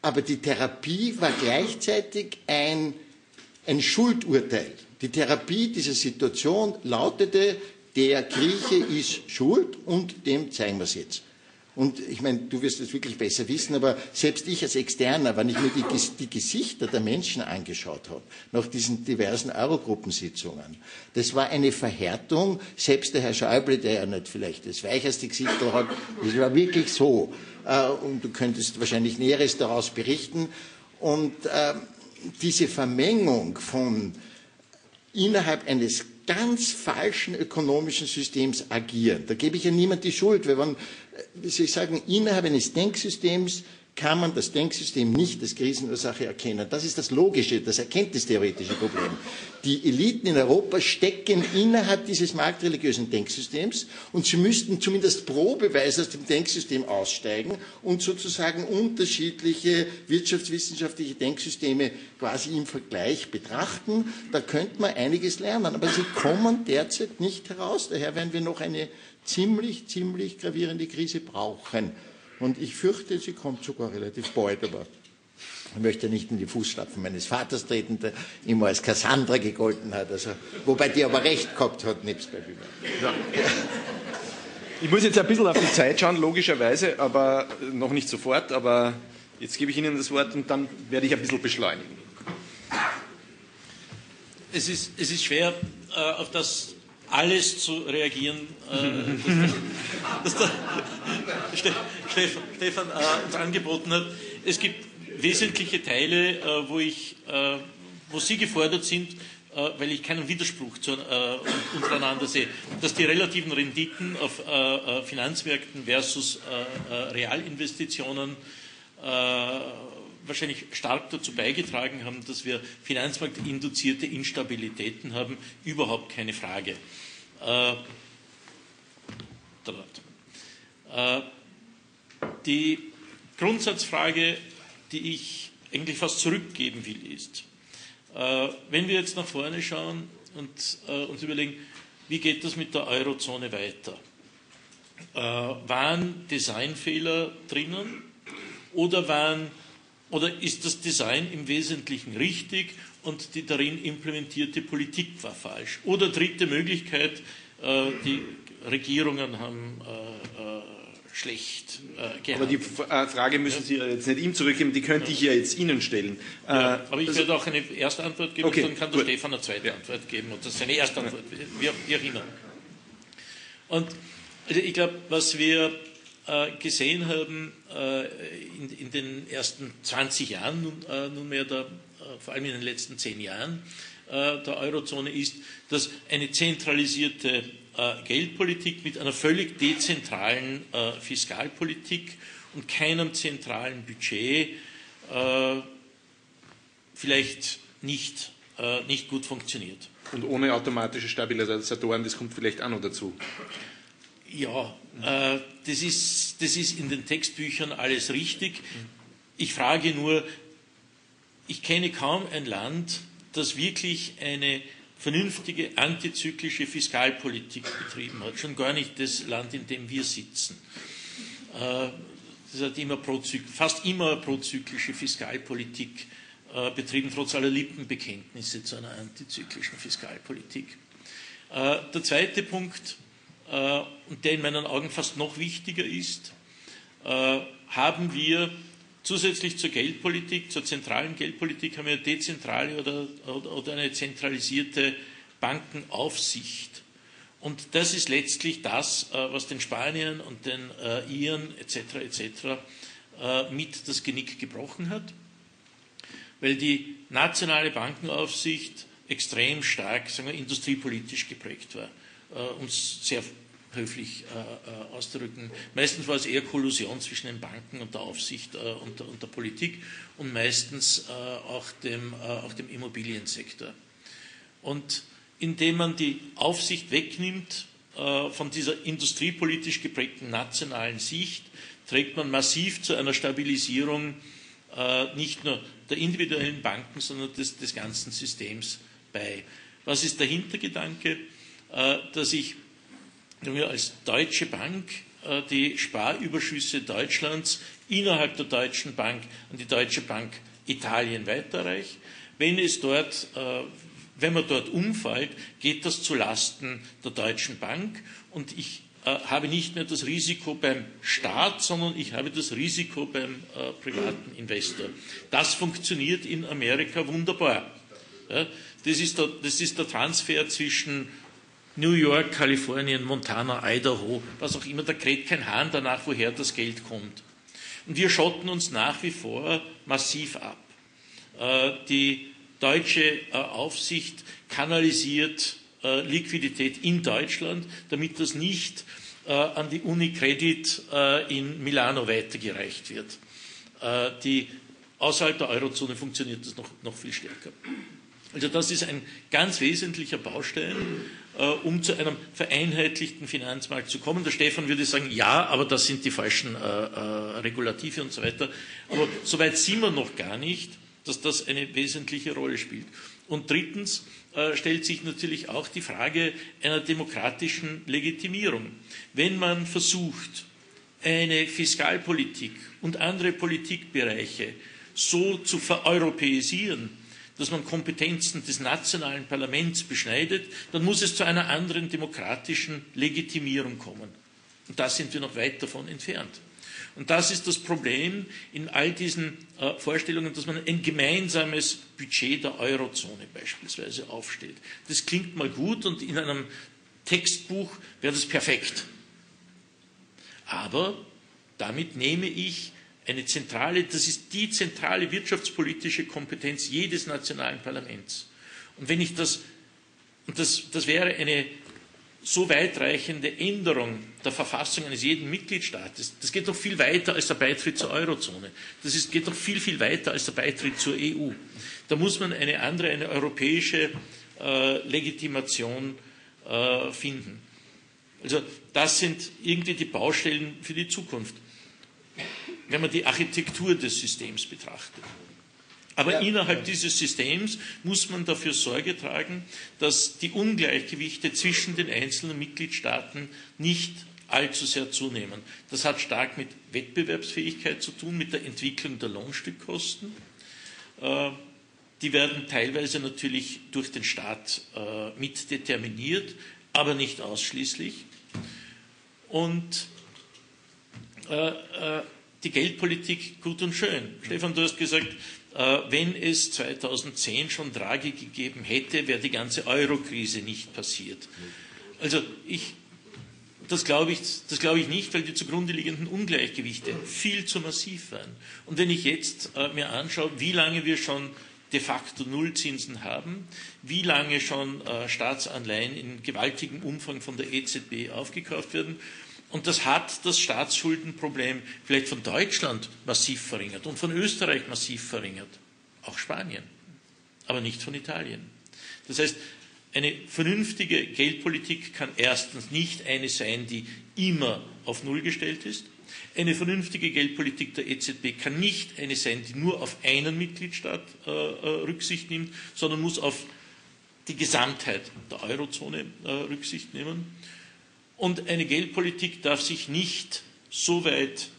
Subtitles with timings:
[0.03, 2.95] aber die Therapie war gleichzeitig ein,
[3.67, 4.73] ein Schuldurteil.
[5.01, 7.57] Die Therapie dieser Situation lautete,
[7.97, 11.23] der Grieche ist schuld und dem zeigen wir es jetzt.
[11.77, 15.51] Und ich meine, du wirst es wirklich besser wissen, aber selbst ich als Externer, wenn
[15.51, 15.85] ich mir die,
[16.19, 20.79] die Gesichter der Menschen angeschaut habe, nach diesen diversen Eurogruppensitzungen,
[21.13, 22.61] das war eine Verhärtung.
[22.77, 25.87] Selbst der Herr Schäuble, der ja nicht vielleicht das weicheste Gesicht hat,
[26.25, 27.31] das war wirklich so.
[27.67, 30.49] Äh, und du könntest wahrscheinlich Näheres daraus berichten.
[30.99, 31.75] Und äh,
[32.41, 34.15] diese Vermengung von
[35.13, 39.25] innerhalb eines ganz falschen ökonomischen Systems agieren.
[39.27, 40.77] Da gebe ich ja niemand die Schuld, weil wenn
[41.35, 43.63] wie soll ich sagen, innerhalb eines Denksystems
[43.97, 46.67] kann man das Denksystem nicht als Krisenursache erkennen.
[46.69, 49.11] Das ist das logische, das erkenntnistheoretische Problem.
[49.65, 56.11] Die Eliten in Europa stecken innerhalb dieses marktreligiösen Denksystems und sie müssten zumindest probeweise aus
[56.11, 64.13] dem Denksystem aussteigen und sozusagen unterschiedliche wirtschaftswissenschaftliche Denksysteme quasi im Vergleich betrachten.
[64.31, 67.89] Da könnte man einiges lernen, aber sie kommen derzeit nicht heraus.
[67.89, 68.89] Daher werden wir noch eine
[69.27, 71.93] ziemlich, ziemlich gravierende Krise brauchen.
[72.39, 74.87] Und ich fürchte, sie kommt sogar relativ bald, aber
[75.75, 78.13] ich möchte nicht in die Fußstapfen meines Vaters treten, der
[78.47, 80.31] immer als Cassandra gegolten hat, also,
[80.65, 82.39] wobei die aber recht gehabt hat, nebst bei
[83.03, 83.13] ja.
[84.83, 88.95] Ich muss jetzt ein bisschen auf die Zeit schauen, logischerweise, aber noch nicht sofort, aber
[89.41, 91.97] jetzt gebe ich Ihnen das Wort und dann werde ich ein bisschen beschleunigen.
[94.53, 95.53] Es ist, es ist schwer,
[95.95, 96.76] äh, auf das
[97.11, 98.75] alles zu reagieren, äh,
[100.25, 100.51] das, das
[101.63, 101.75] der
[102.11, 104.07] Stefan, Stefan äh, uns angeboten hat.
[104.45, 104.85] Es gibt
[105.19, 107.57] wesentliche Teile, äh, wo, ich, äh,
[108.11, 109.13] wo Sie gefordert sind,
[109.55, 110.97] äh, weil ich keinen Widerspruch zu, äh,
[111.75, 112.49] untereinander sehe,
[112.81, 114.43] dass die relativen Renditen auf
[115.07, 116.41] Finanzmärkten versus
[117.13, 118.37] Realinvestitionen
[120.27, 126.77] wahrscheinlich stark dazu beigetragen haben, dass wir finanzmarktinduzierte Instabilitäten haben, überhaupt keine Frage.
[127.45, 127.75] Äh,
[130.97, 131.21] Äh,
[132.47, 132.79] die
[133.39, 134.39] Grundsatzfrage,
[134.93, 137.45] die ich eigentlich fast zurückgeben will, ist,
[138.15, 140.51] äh, wenn wir jetzt nach vorne schauen und
[140.89, 141.55] äh, uns überlegen,
[142.09, 143.99] wie geht das mit der Eurozone weiter?
[145.15, 148.03] Äh, waren Designfehler drinnen
[148.73, 149.51] oder, waren,
[150.11, 155.81] oder ist das Design im Wesentlichen richtig und die darin implementierte Politik war falsch?
[155.85, 157.23] Oder dritte Möglichkeit,
[157.63, 158.23] äh, die
[158.71, 160.63] Regierungen haben äh, äh,
[161.13, 162.37] schlecht äh, gehandelt.
[162.37, 165.59] Aber die äh, Frage müssen Sie jetzt nicht ihm zurückgeben, die könnte ich ja jetzt
[165.59, 166.19] Ihnen stellen.
[166.47, 169.01] Ja, aber ich also, werde auch eine erste Antwort geben okay, und dann kann der
[169.01, 169.75] Stefan eine zweite ja.
[169.75, 172.23] Antwort geben und das ist eine erste Antwort, wie, wie auch immer.
[173.69, 173.87] Und
[174.49, 175.71] also ich glaube, was wir äh,
[176.59, 178.07] gesehen haben äh,
[178.59, 181.65] in, in, den ersten 20 Jahren äh, nunmehr, der, äh,
[182.19, 183.63] vor allem in den letzten 10 Jahren
[184.09, 185.37] äh, der Eurozone, ist,
[185.69, 187.45] dass eine zentralisierte
[187.77, 190.65] äh, Geldpolitik mit einer völlig dezentralen
[191.01, 192.15] Fiskalpolitik
[192.55, 194.57] und keinem zentralen Budget
[196.95, 198.33] vielleicht nicht,
[198.89, 199.89] nicht gut funktioniert.
[200.13, 203.13] Und ohne automatische Stabilisatoren, das kommt vielleicht auch noch dazu.
[204.37, 208.61] Ja, äh, das, ist, das ist in den Textbüchern alles richtig.
[209.39, 210.23] Ich frage nur,
[211.49, 213.01] ich kenne kaum ein Land,
[213.33, 214.61] das wirklich eine
[214.99, 218.39] vernünftige antizyklische Fiskalpolitik betrieben hat.
[218.39, 220.59] Schon gar nicht das Land, in dem wir sitzen.
[221.55, 221.89] Äh,
[222.53, 222.99] das hat immer
[223.55, 226.09] fast immer prozyklische Fiskalpolitik
[226.55, 230.77] äh, betrieben, trotz aller Lippenbekenntnisse zu einer antizyklischen Fiskalpolitik.
[231.51, 232.97] Äh, der zweite Punkt,
[233.49, 236.33] und der in meinen Augen fast noch wichtiger ist,
[237.05, 238.51] äh, haben wir
[239.03, 243.07] zusätzlich zur Geldpolitik, zur zentralen Geldpolitik, haben wir eine dezentrale oder,
[243.53, 244.95] oder eine zentralisierte
[245.41, 246.83] Bankenaufsicht.
[247.41, 250.71] Und das ist letztlich das, äh, was den Spaniern und den
[251.09, 251.77] Iren etc.
[251.97, 253.51] etc.
[253.51, 255.15] mit das Genick gebrochen hat,
[256.41, 261.89] weil die nationale Bankenaufsicht extrem stark sagen wir, industriepolitisch geprägt war
[262.35, 263.23] äh, um es sehr
[263.77, 265.51] höflich äh, äh, auszudrücken.
[265.75, 269.23] Meistens war es eher Kollusion zwischen den Banken und der Aufsicht äh, und, der, und,
[269.23, 269.83] der, Politik
[270.17, 273.73] und meistens äh, auch, dem, äh, auch dem Immobiliensektor.
[274.63, 275.03] Und
[275.39, 281.45] indem man die Aufsicht wegnimmt von dieser industriepolitisch geprägten nationalen Sicht,
[281.87, 284.15] trägt man massiv zu einer Stabilisierung
[285.15, 288.81] nicht nur der individuellen Banken, sondern des, des ganzen Systems
[289.15, 289.45] bei.
[289.87, 291.17] Was ist der Hintergedanke?
[291.73, 292.55] Äh, dass ich
[293.69, 294.85] als Deutsche Bank
[295.25, 300.33] äh, die Sparüberschüsse Deutschlands innerhalb der Deutschen Bank an die Deutsche Bank
[300.67, 301.97] Italien weiterreiche.
[302.39, 303.63] Wenn es dort äh,
[304.19, 305.29] wenn man dort umfällt,
[305.61, 310.87] geht das zu Lasten der Deutschen Bank und ich habe nicht mehr das Risiko beim
[311.03, 313.43] Staat, sondern ich habe das Risiko beim
[313.83, 314.87] privaten Investor.
[315.31, 317.71] Das funktioniert in Amerika wunderbar.
[318.29, 321.09] das, ist der, das ist der Transfer zwischen
[321.77, 326.55] New York, Kalifornien, Montana, Idaho, was auch immer, da kräht kein Hahn danach, woher das
[326.55, 327.23] Geld kommt.
[327.87, 330.57] Und wir schotten uns nach wie vor massiv ab.
[331.39, 332.29] Äh, die
[332.61, 338.85] deutsche äh, Aufsicht kanalisiert äh, Liquidität in Deutschland, damit das nicht
[339.29, 340.83] an die Unicredit
[341.31, 343.19] in Milano weitergereicht wird.
[344.23, 344.47] Die,
[345.01, 347.51] außerhalb der Eurozone funktioniert das noch, noch viel stärker.
[348.33, 349.03] Also das ist ein
[349.33, 350.77] ganz wesentlicher Baustein,
[351.45, 354.25] um zu einem vereinheitlichten Finanzmarkt zu kommen.
[354.25, 358.23] Der Stefan würde sagen, ja, aber das sind die falschen äh, äh, Regulative und so
[358.23, 358.49] weiter.
[358.89, 360.73] Aber soweit sind wir noch gar nicht,
[361.05, 362.87] dass das eine wesentliche Rolle spielt.
[363.29, 366.33] Und drittens äh, stellt sich natürlich auch die Frage
[366.63, 368.71] einer demokratischen Legitimierung.
[369.13, 370.45] Wenn man versucht,
[371.03, 374.55] eine Fiskalpolitik und andere Politikbereiche
[374.95, 376.91] so zu vereuropäisieren,
[377.39, 383.79] dass man Kompetenzen des nationalen Parlaments beschneidet, dann muss es zu einer anderen demokratischen Legitimierung
[383.79, 384.09] kommen.
[384.69, 386.41] Und da sind wir noch weit davon entfernt.
[386.97, 388.25] Und das ist das Problem
[388.55, 394.57] in all diesen äh, Vorstellungen, dass man ein gemeinsames Budget der Eurozone beispielsweise aufstellt.
[394.89, 396.47] Das klingt mal gut und in einem
[397.05, 397.71] Textbuch
[398.01, 398.87] wäre das perfekt.
[400.47, 400.97] Aber
[401.59, 402.73] damit nehme ich
[403.07, 408.29] eine zentrale, das ist die zentrale wirtschaftspolitische Kompetenz jedes nationalen Parlaments.
[408.77, 409.41] Und wenn ich das,
[410.27, 411.47] und das, das wäre eine
[412.23, 417.35] so weitreichende Änderung der Verfassung eines jeden Mitgliedstaates, das geht doch viel weiter als der
[417.35, 418.51] Beitritt zur Eurozone.
[418.83, 421.31] Das ist, geht doch viel, viel weiter als der Beitritt zur EU.
[421.87, 423.91] Da muss man eine andere, eine europäische
[424.41, 425.97] äh, Legitimation
[426.49, 427.41] äh, finden.
[428.25, 428.43] Also
[428.73, 431.37] das sind irgendwie die Baustellen für die Zukunft,
[432.69, 435.05] wenn man die Architektur des Systems betrachtet.
[435.97, 436.21] Aber ja.
[436.21, 439.45] innerhalb dieses Systems muss man dafür Sorge tragen,
[439.79, 443.95] dass die Ungleichgewichte zwischen den einzelnen Mitgliedstaaten nicht
[444.29, 445.41] allzu sehr zunehmen.
[445.71, 450.13] Das hat stark mit Wettbewerbsfähigkeit zu tun, mit der Entwicklung der Lohnstückkosten.
[451.01, 451.31] Äh,
[452.03, 456.35] die werden teilweise natürlich durch den Staat äh, mit determiniert,
[456.75, 458.05] aber nicht ausschließlich.
[459.29, 459.87] Und
[461.31, 461.53] äh,
[462.47, 464.15] die Geldpolitik gut und schön.
[464.23, 465.09] Stefan, du hast gesagt,
[465.89, 471.29] wenn es 2010 schon Draghi gegeben hätte, wäre die ganze Euro-Krise nicht passiert.
[472.01, 472.75] Also ich
[473.69, 478.31] das glaube ich, das ich nicht, weil die zugrunde liegenden Ungleichgewichte viel zu massiv waren.
[478.65, 481.31] Und wenn ich jetzt äh, mir anschaue, wie lange wir schon
[481.73, 483.49] de facto Nullzinsen haben,
[483.83, 489.01] wie lange schon äh, Staatsanleihen in gewaltigem Umfang von der EZB aufgekauft werden,
[489.51, 495.49] und das hat das Staatsschuldenproblem vielleicht von Deutschland massiv verringert und von Österreich massiv verringert,
[496.03, 496.65] auch Spanien,
[497.47, 498.51] aber nicht von Italien.
[499.09, 499.37] Das heißt,
[499.95, 505.87] eine vernünftige Geldpolitik kann erstens nicht eine sein, die immer auf Null gestellt ist.
[506.37, 511.31] Eine vernünftige Geldpolitik der EZB kann nicht eine sein, die nur auf einen Mitgliedstaat äh,
[511.31, 513.47] äh, Rücksicht nimmt, sondern muss auf
[514.29, 517.36] die Gesamtheit der Eurozone äh, Rücksicht nehmen.
[518.17, 521.51] Und eine Geldpolitik darf sich nicht so weit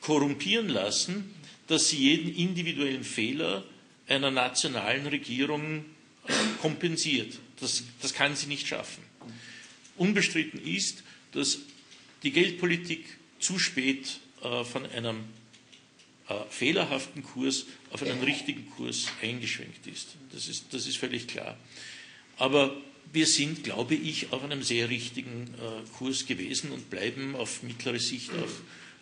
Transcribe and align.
korrumpieren 0.00 0.68
lassen, 0.68 1.34
dass 1.66 1.88
sie 1.88 1.98
jeden 1.98 2.34
individuellen 2.34 3.04
Fehler 3.04 3.64
einer 4.06 4.30
nationalen 4.30 5.06
Regierung 5.06 5.84
kompensiert. 6.60 7.38
Das, 7.60 7.84
das 8.00 8.14
kann 8.14 8.36
sie 8.36 8.46
nicht 8.46 8.66
schaffen. 8.68 9.02
Unbestritten 9.96 10.60
ist, 10.64 11.02
dass 11.32 11.58
die 12.22 12.32
Geldpolitik 12.32 13.04
zu 13.38 13.58
spät 13.58 14.18
äh, 14.42 14.64
von 14.64 14.86
einem 14.86 15.24
äh, 16.28 16.34
fehlerhaften 16.48 17.22
Kurs 17.22 17.66
auf 17.90 18.02
einen 18.02 18.22
richtigen 18.22 18.68
Kurs 18.70 19.08
eingeschwenkt 19.22 19.86
ist. 19.86 20.16
Das, 20.32 20.48
ist. 20.48 20.72
das 20.72 20.86
ist 20.86 20.96
völlig 20.96 21.28
klar. 21.28 21.56
Aber 22.36 22.76
wir 23.12 23.26
sind, 23.26 23.64
glaube 23.64 23.94
ich, 23.94 24.32
auf 24.32 24.42
einem 24.42 24.62
sehr 24.62 24.88
richtigen 24.90 25.54
äh, 25.54 25.96
Kurs 25.98 26.26
gewesen 26.26 26.72
und 26.72 26.90
bleiben 26.90 27.36
auf 27.36 27.62
mittlere 27.62 27.98
Sicht 27.98 28.30
auch 28.30 28.50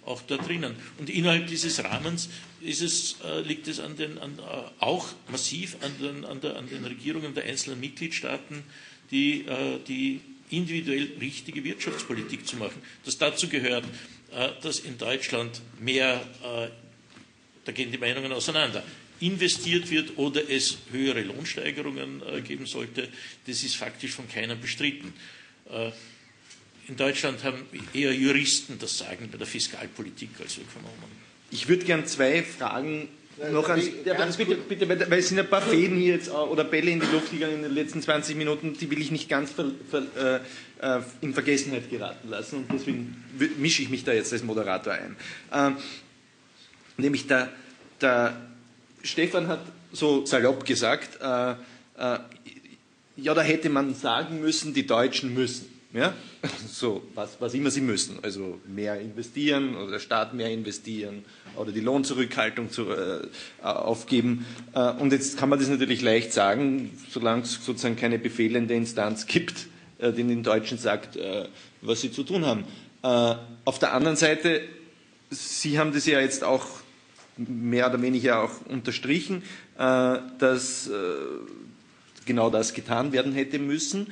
auch 0.04 0.22
da 0.22 0.36
drinnen. 0.36 0.74
Und 0.98 1.10
innerhalb 1.10 1.46
dieses 1.46 1.82
Rahmens 1.82 2.28
es, 2.64 3.16
äh, 3.24 3.40
liegt 3.40 3.68
es 3.68 3.80
an 3.80 3.96
den, 3.96 4.18
an, 4.18 4.38
äh, 4.38 4.42
auch 4.80 5.08
massiv 5.30 5.76
an 5.82 5.92
den, 6.00 6.24
an, 6.24 6.40
der, 6.40 6.56
an 6.56 6.68
den, 6.68 6.84
Regierungen 6.84 7.34
der 7.34 7.44
einzelnen 7.44 7.80
Mitgliedstaaten, 7.80 8.62
die, 9.10 9.46
äh, 9.46 9.78
die 9.86 10.20
individuell 10.50 11.12
richtige 11.20 11.64
Wirtschaftspolitik 11.64 12.46
zu 12.46 12.56
machen. 12.56 12.80
Das 13.04 13.16
dazu 13.16 13.48
gehört, 13.48 13.84
dass 14.62 14.80
in 14.80 14.98
Deutschland 14.98 15.62
mehr, 15.80 16.22
da 17.64 17.72
gehen 17.72 17.90
die 17.90 17.96
Meinungen 17.96 18.32
auseinander, 18.32 18.82
investiert 19.22 19.90
wird 19.90 20.18
oder 20.18 20.50
es 20.50 20.78
höhere 20.90 21.22
Lohnsteigerungen 21.22 22.22
äh, 22.22 22.40
geben 22.42 22.66
sollte, 22.66 23.08
das 23.46 23.62
ist 23.62 23.76
faktisch 23.76 24.12
von 24.12 24.28
keinem 24.28 24.60
bestritten. 24.60 25.12
In 26.88 26.96
Deutschland 26.96 27.42
haben 27.44 27.64
eher 27.94 28.12
Juristen 28.12 28.78
das 28.78 28.98
Sagen 28.98 29.28
bei 29.30 29.38
der 29.38 29.46
Fiskalpolitik 29.46 30.30
als 30.40 30.58
Ökonomen. 30.58 31.22
Ich 31.50 31.68
würde 31.68 31.84
gern 31.84 32.06
zwei 32.06 32.42
Fragen 32.42 33.08
noch 33.50 33.68
an 33.68 33.80
ja, 34.04 34.14
bitte, 34.36 34.56
bitte, 34.56 34.88
weil 35.10 35.18
es 35.18 35.28
sind 35.28 35.38
ein 35.38 35.48
paar 35.48 35.62
Fäden 35.62 35.96
hier 35.96 36.14
jetzt 36.14 36.30
oder 36.30 36.64
Bälle 36.64 36.90
in 36.90 37.00
die 37.00 37.06
Luft 37.06 37.30
gegangen 37.30 37.56
in 37.56 37.62
den 37.62 37.74
letzten 37.74 38.02
20 38.02 38.36
Minuten, 38.36 38.76
die 38.78 38.90
will 38.90 39.00
ich 39.00 39.10
nicht 39.10 39.28
ganz 39.28 39.52
ver, 39.52 39.70
ver, 39.90 40.42
äh, 40.82 40.96
äh, 40.98 41.02
in 41.22 41.32
Vergessenheit 41.32 41.88
geraten 41.88 42.28
lassen 42.28 42.56
und 42.56 42.72
deswegen 42.72 43.24
mische 43.58 43.82
ich 43.82 43.88
mich 43.88 44.04
da 44.04 44.12
jetzt 44.12 44.32
als 44.32 44.42
Moderator 44.42 44.92
ein. 44.92 45.16
Ähm, 45.52 45.76
nämlich 46.98 47.26
der, 47.26 47.50
der, 48.00 48.36
Stefan 49.02 49.48
hat 49.48 49.60
so 49.92 50.24
salopp 50.24 50.64
gesagt, 50.64 51.20
äh, 51.20 51.52
äh 51.52 52.18
ja, 53.16 53.34
da 53.34 53.42
hätte 53.42 53.68
man 53.68 53.94
sagen 53.94 54.40
müssen, 54.40 54.72
die 54.72 54.86
Deutschen 54.86 55.34
müssen. 55.34 55.66
Ja? 55.92 56.14
So, 56.66 57.02
was, 57.14 57.36
was 57.38 57.54
immer 57.54 57.70
sie 57.70 57.80
müssen. 57.80 58.18
Also 58.22 58.58
mehr 58.66 58.98
investieren 59.00 59.76
oder 59.76 59.92
der 59.92 59.98
Staat 60.00 60.34
mehr 60.34 60.50
investieren 60.50 61.24
oder 61.56 61.70
die 61.70 61.80
Lohnzurückhaltung 61.80 62.70
zu, 62.70 62.90
äh, 62.90 63.28
aufgeben. 63.62 64.44
Äh, 64.74 64.90
und 64.92 65.12
jetzt 65.12 65.38
kann 65.38 65.48
man 65.48 65.60
das 65.60 65.68
natürlich 65.68 66.02
leicht 66.02 66.32
sagen, 66.32 66.98
solange 67.10 67.42
es 67.42 67.64
sozusagen 67.64 67.96
keine 67.96 68.18
befehlende 68.18 68.74
Instanz 68.74 69.26
gibt, 69.26 69.68
äh, 69.98 70.12
die 70.12 70.24
den 70.24 70.42
Deutschen 70.42 70.78
sagt, 70.78 71.16
äh, 71.16 71.46
was 71.80 72.00
sie 72.00 72.10
zu 72.10 72.24
tun 72.24 72.44
haben. 72.44 72.64
Äh, 73.02 73.36
auf 73.64 73.78
der 73.78 73.92
anderen 73.92 74.16
Seite, 74.16 74.62
Sie 75.30 75.78
haben 75.78 75.94
das 75.94 76.04
ja 76.04 76.20
jetzt 76.20 76.44
auch 76.44 76.66
mehr 77.36 77.88
oder 77.88 78.00
weniger 78.02 78.42
auch 78.42 78.66
unterstrichen, 78.66 79.42
äh, 79.78 80.18
dass 80.38 80.90
genau 82.24 82.50
das 82.50 82.72
getan 82.72 83.12
werden 83.12 83.32
hätte 83.32 83.58
müssen. 83.58 84.06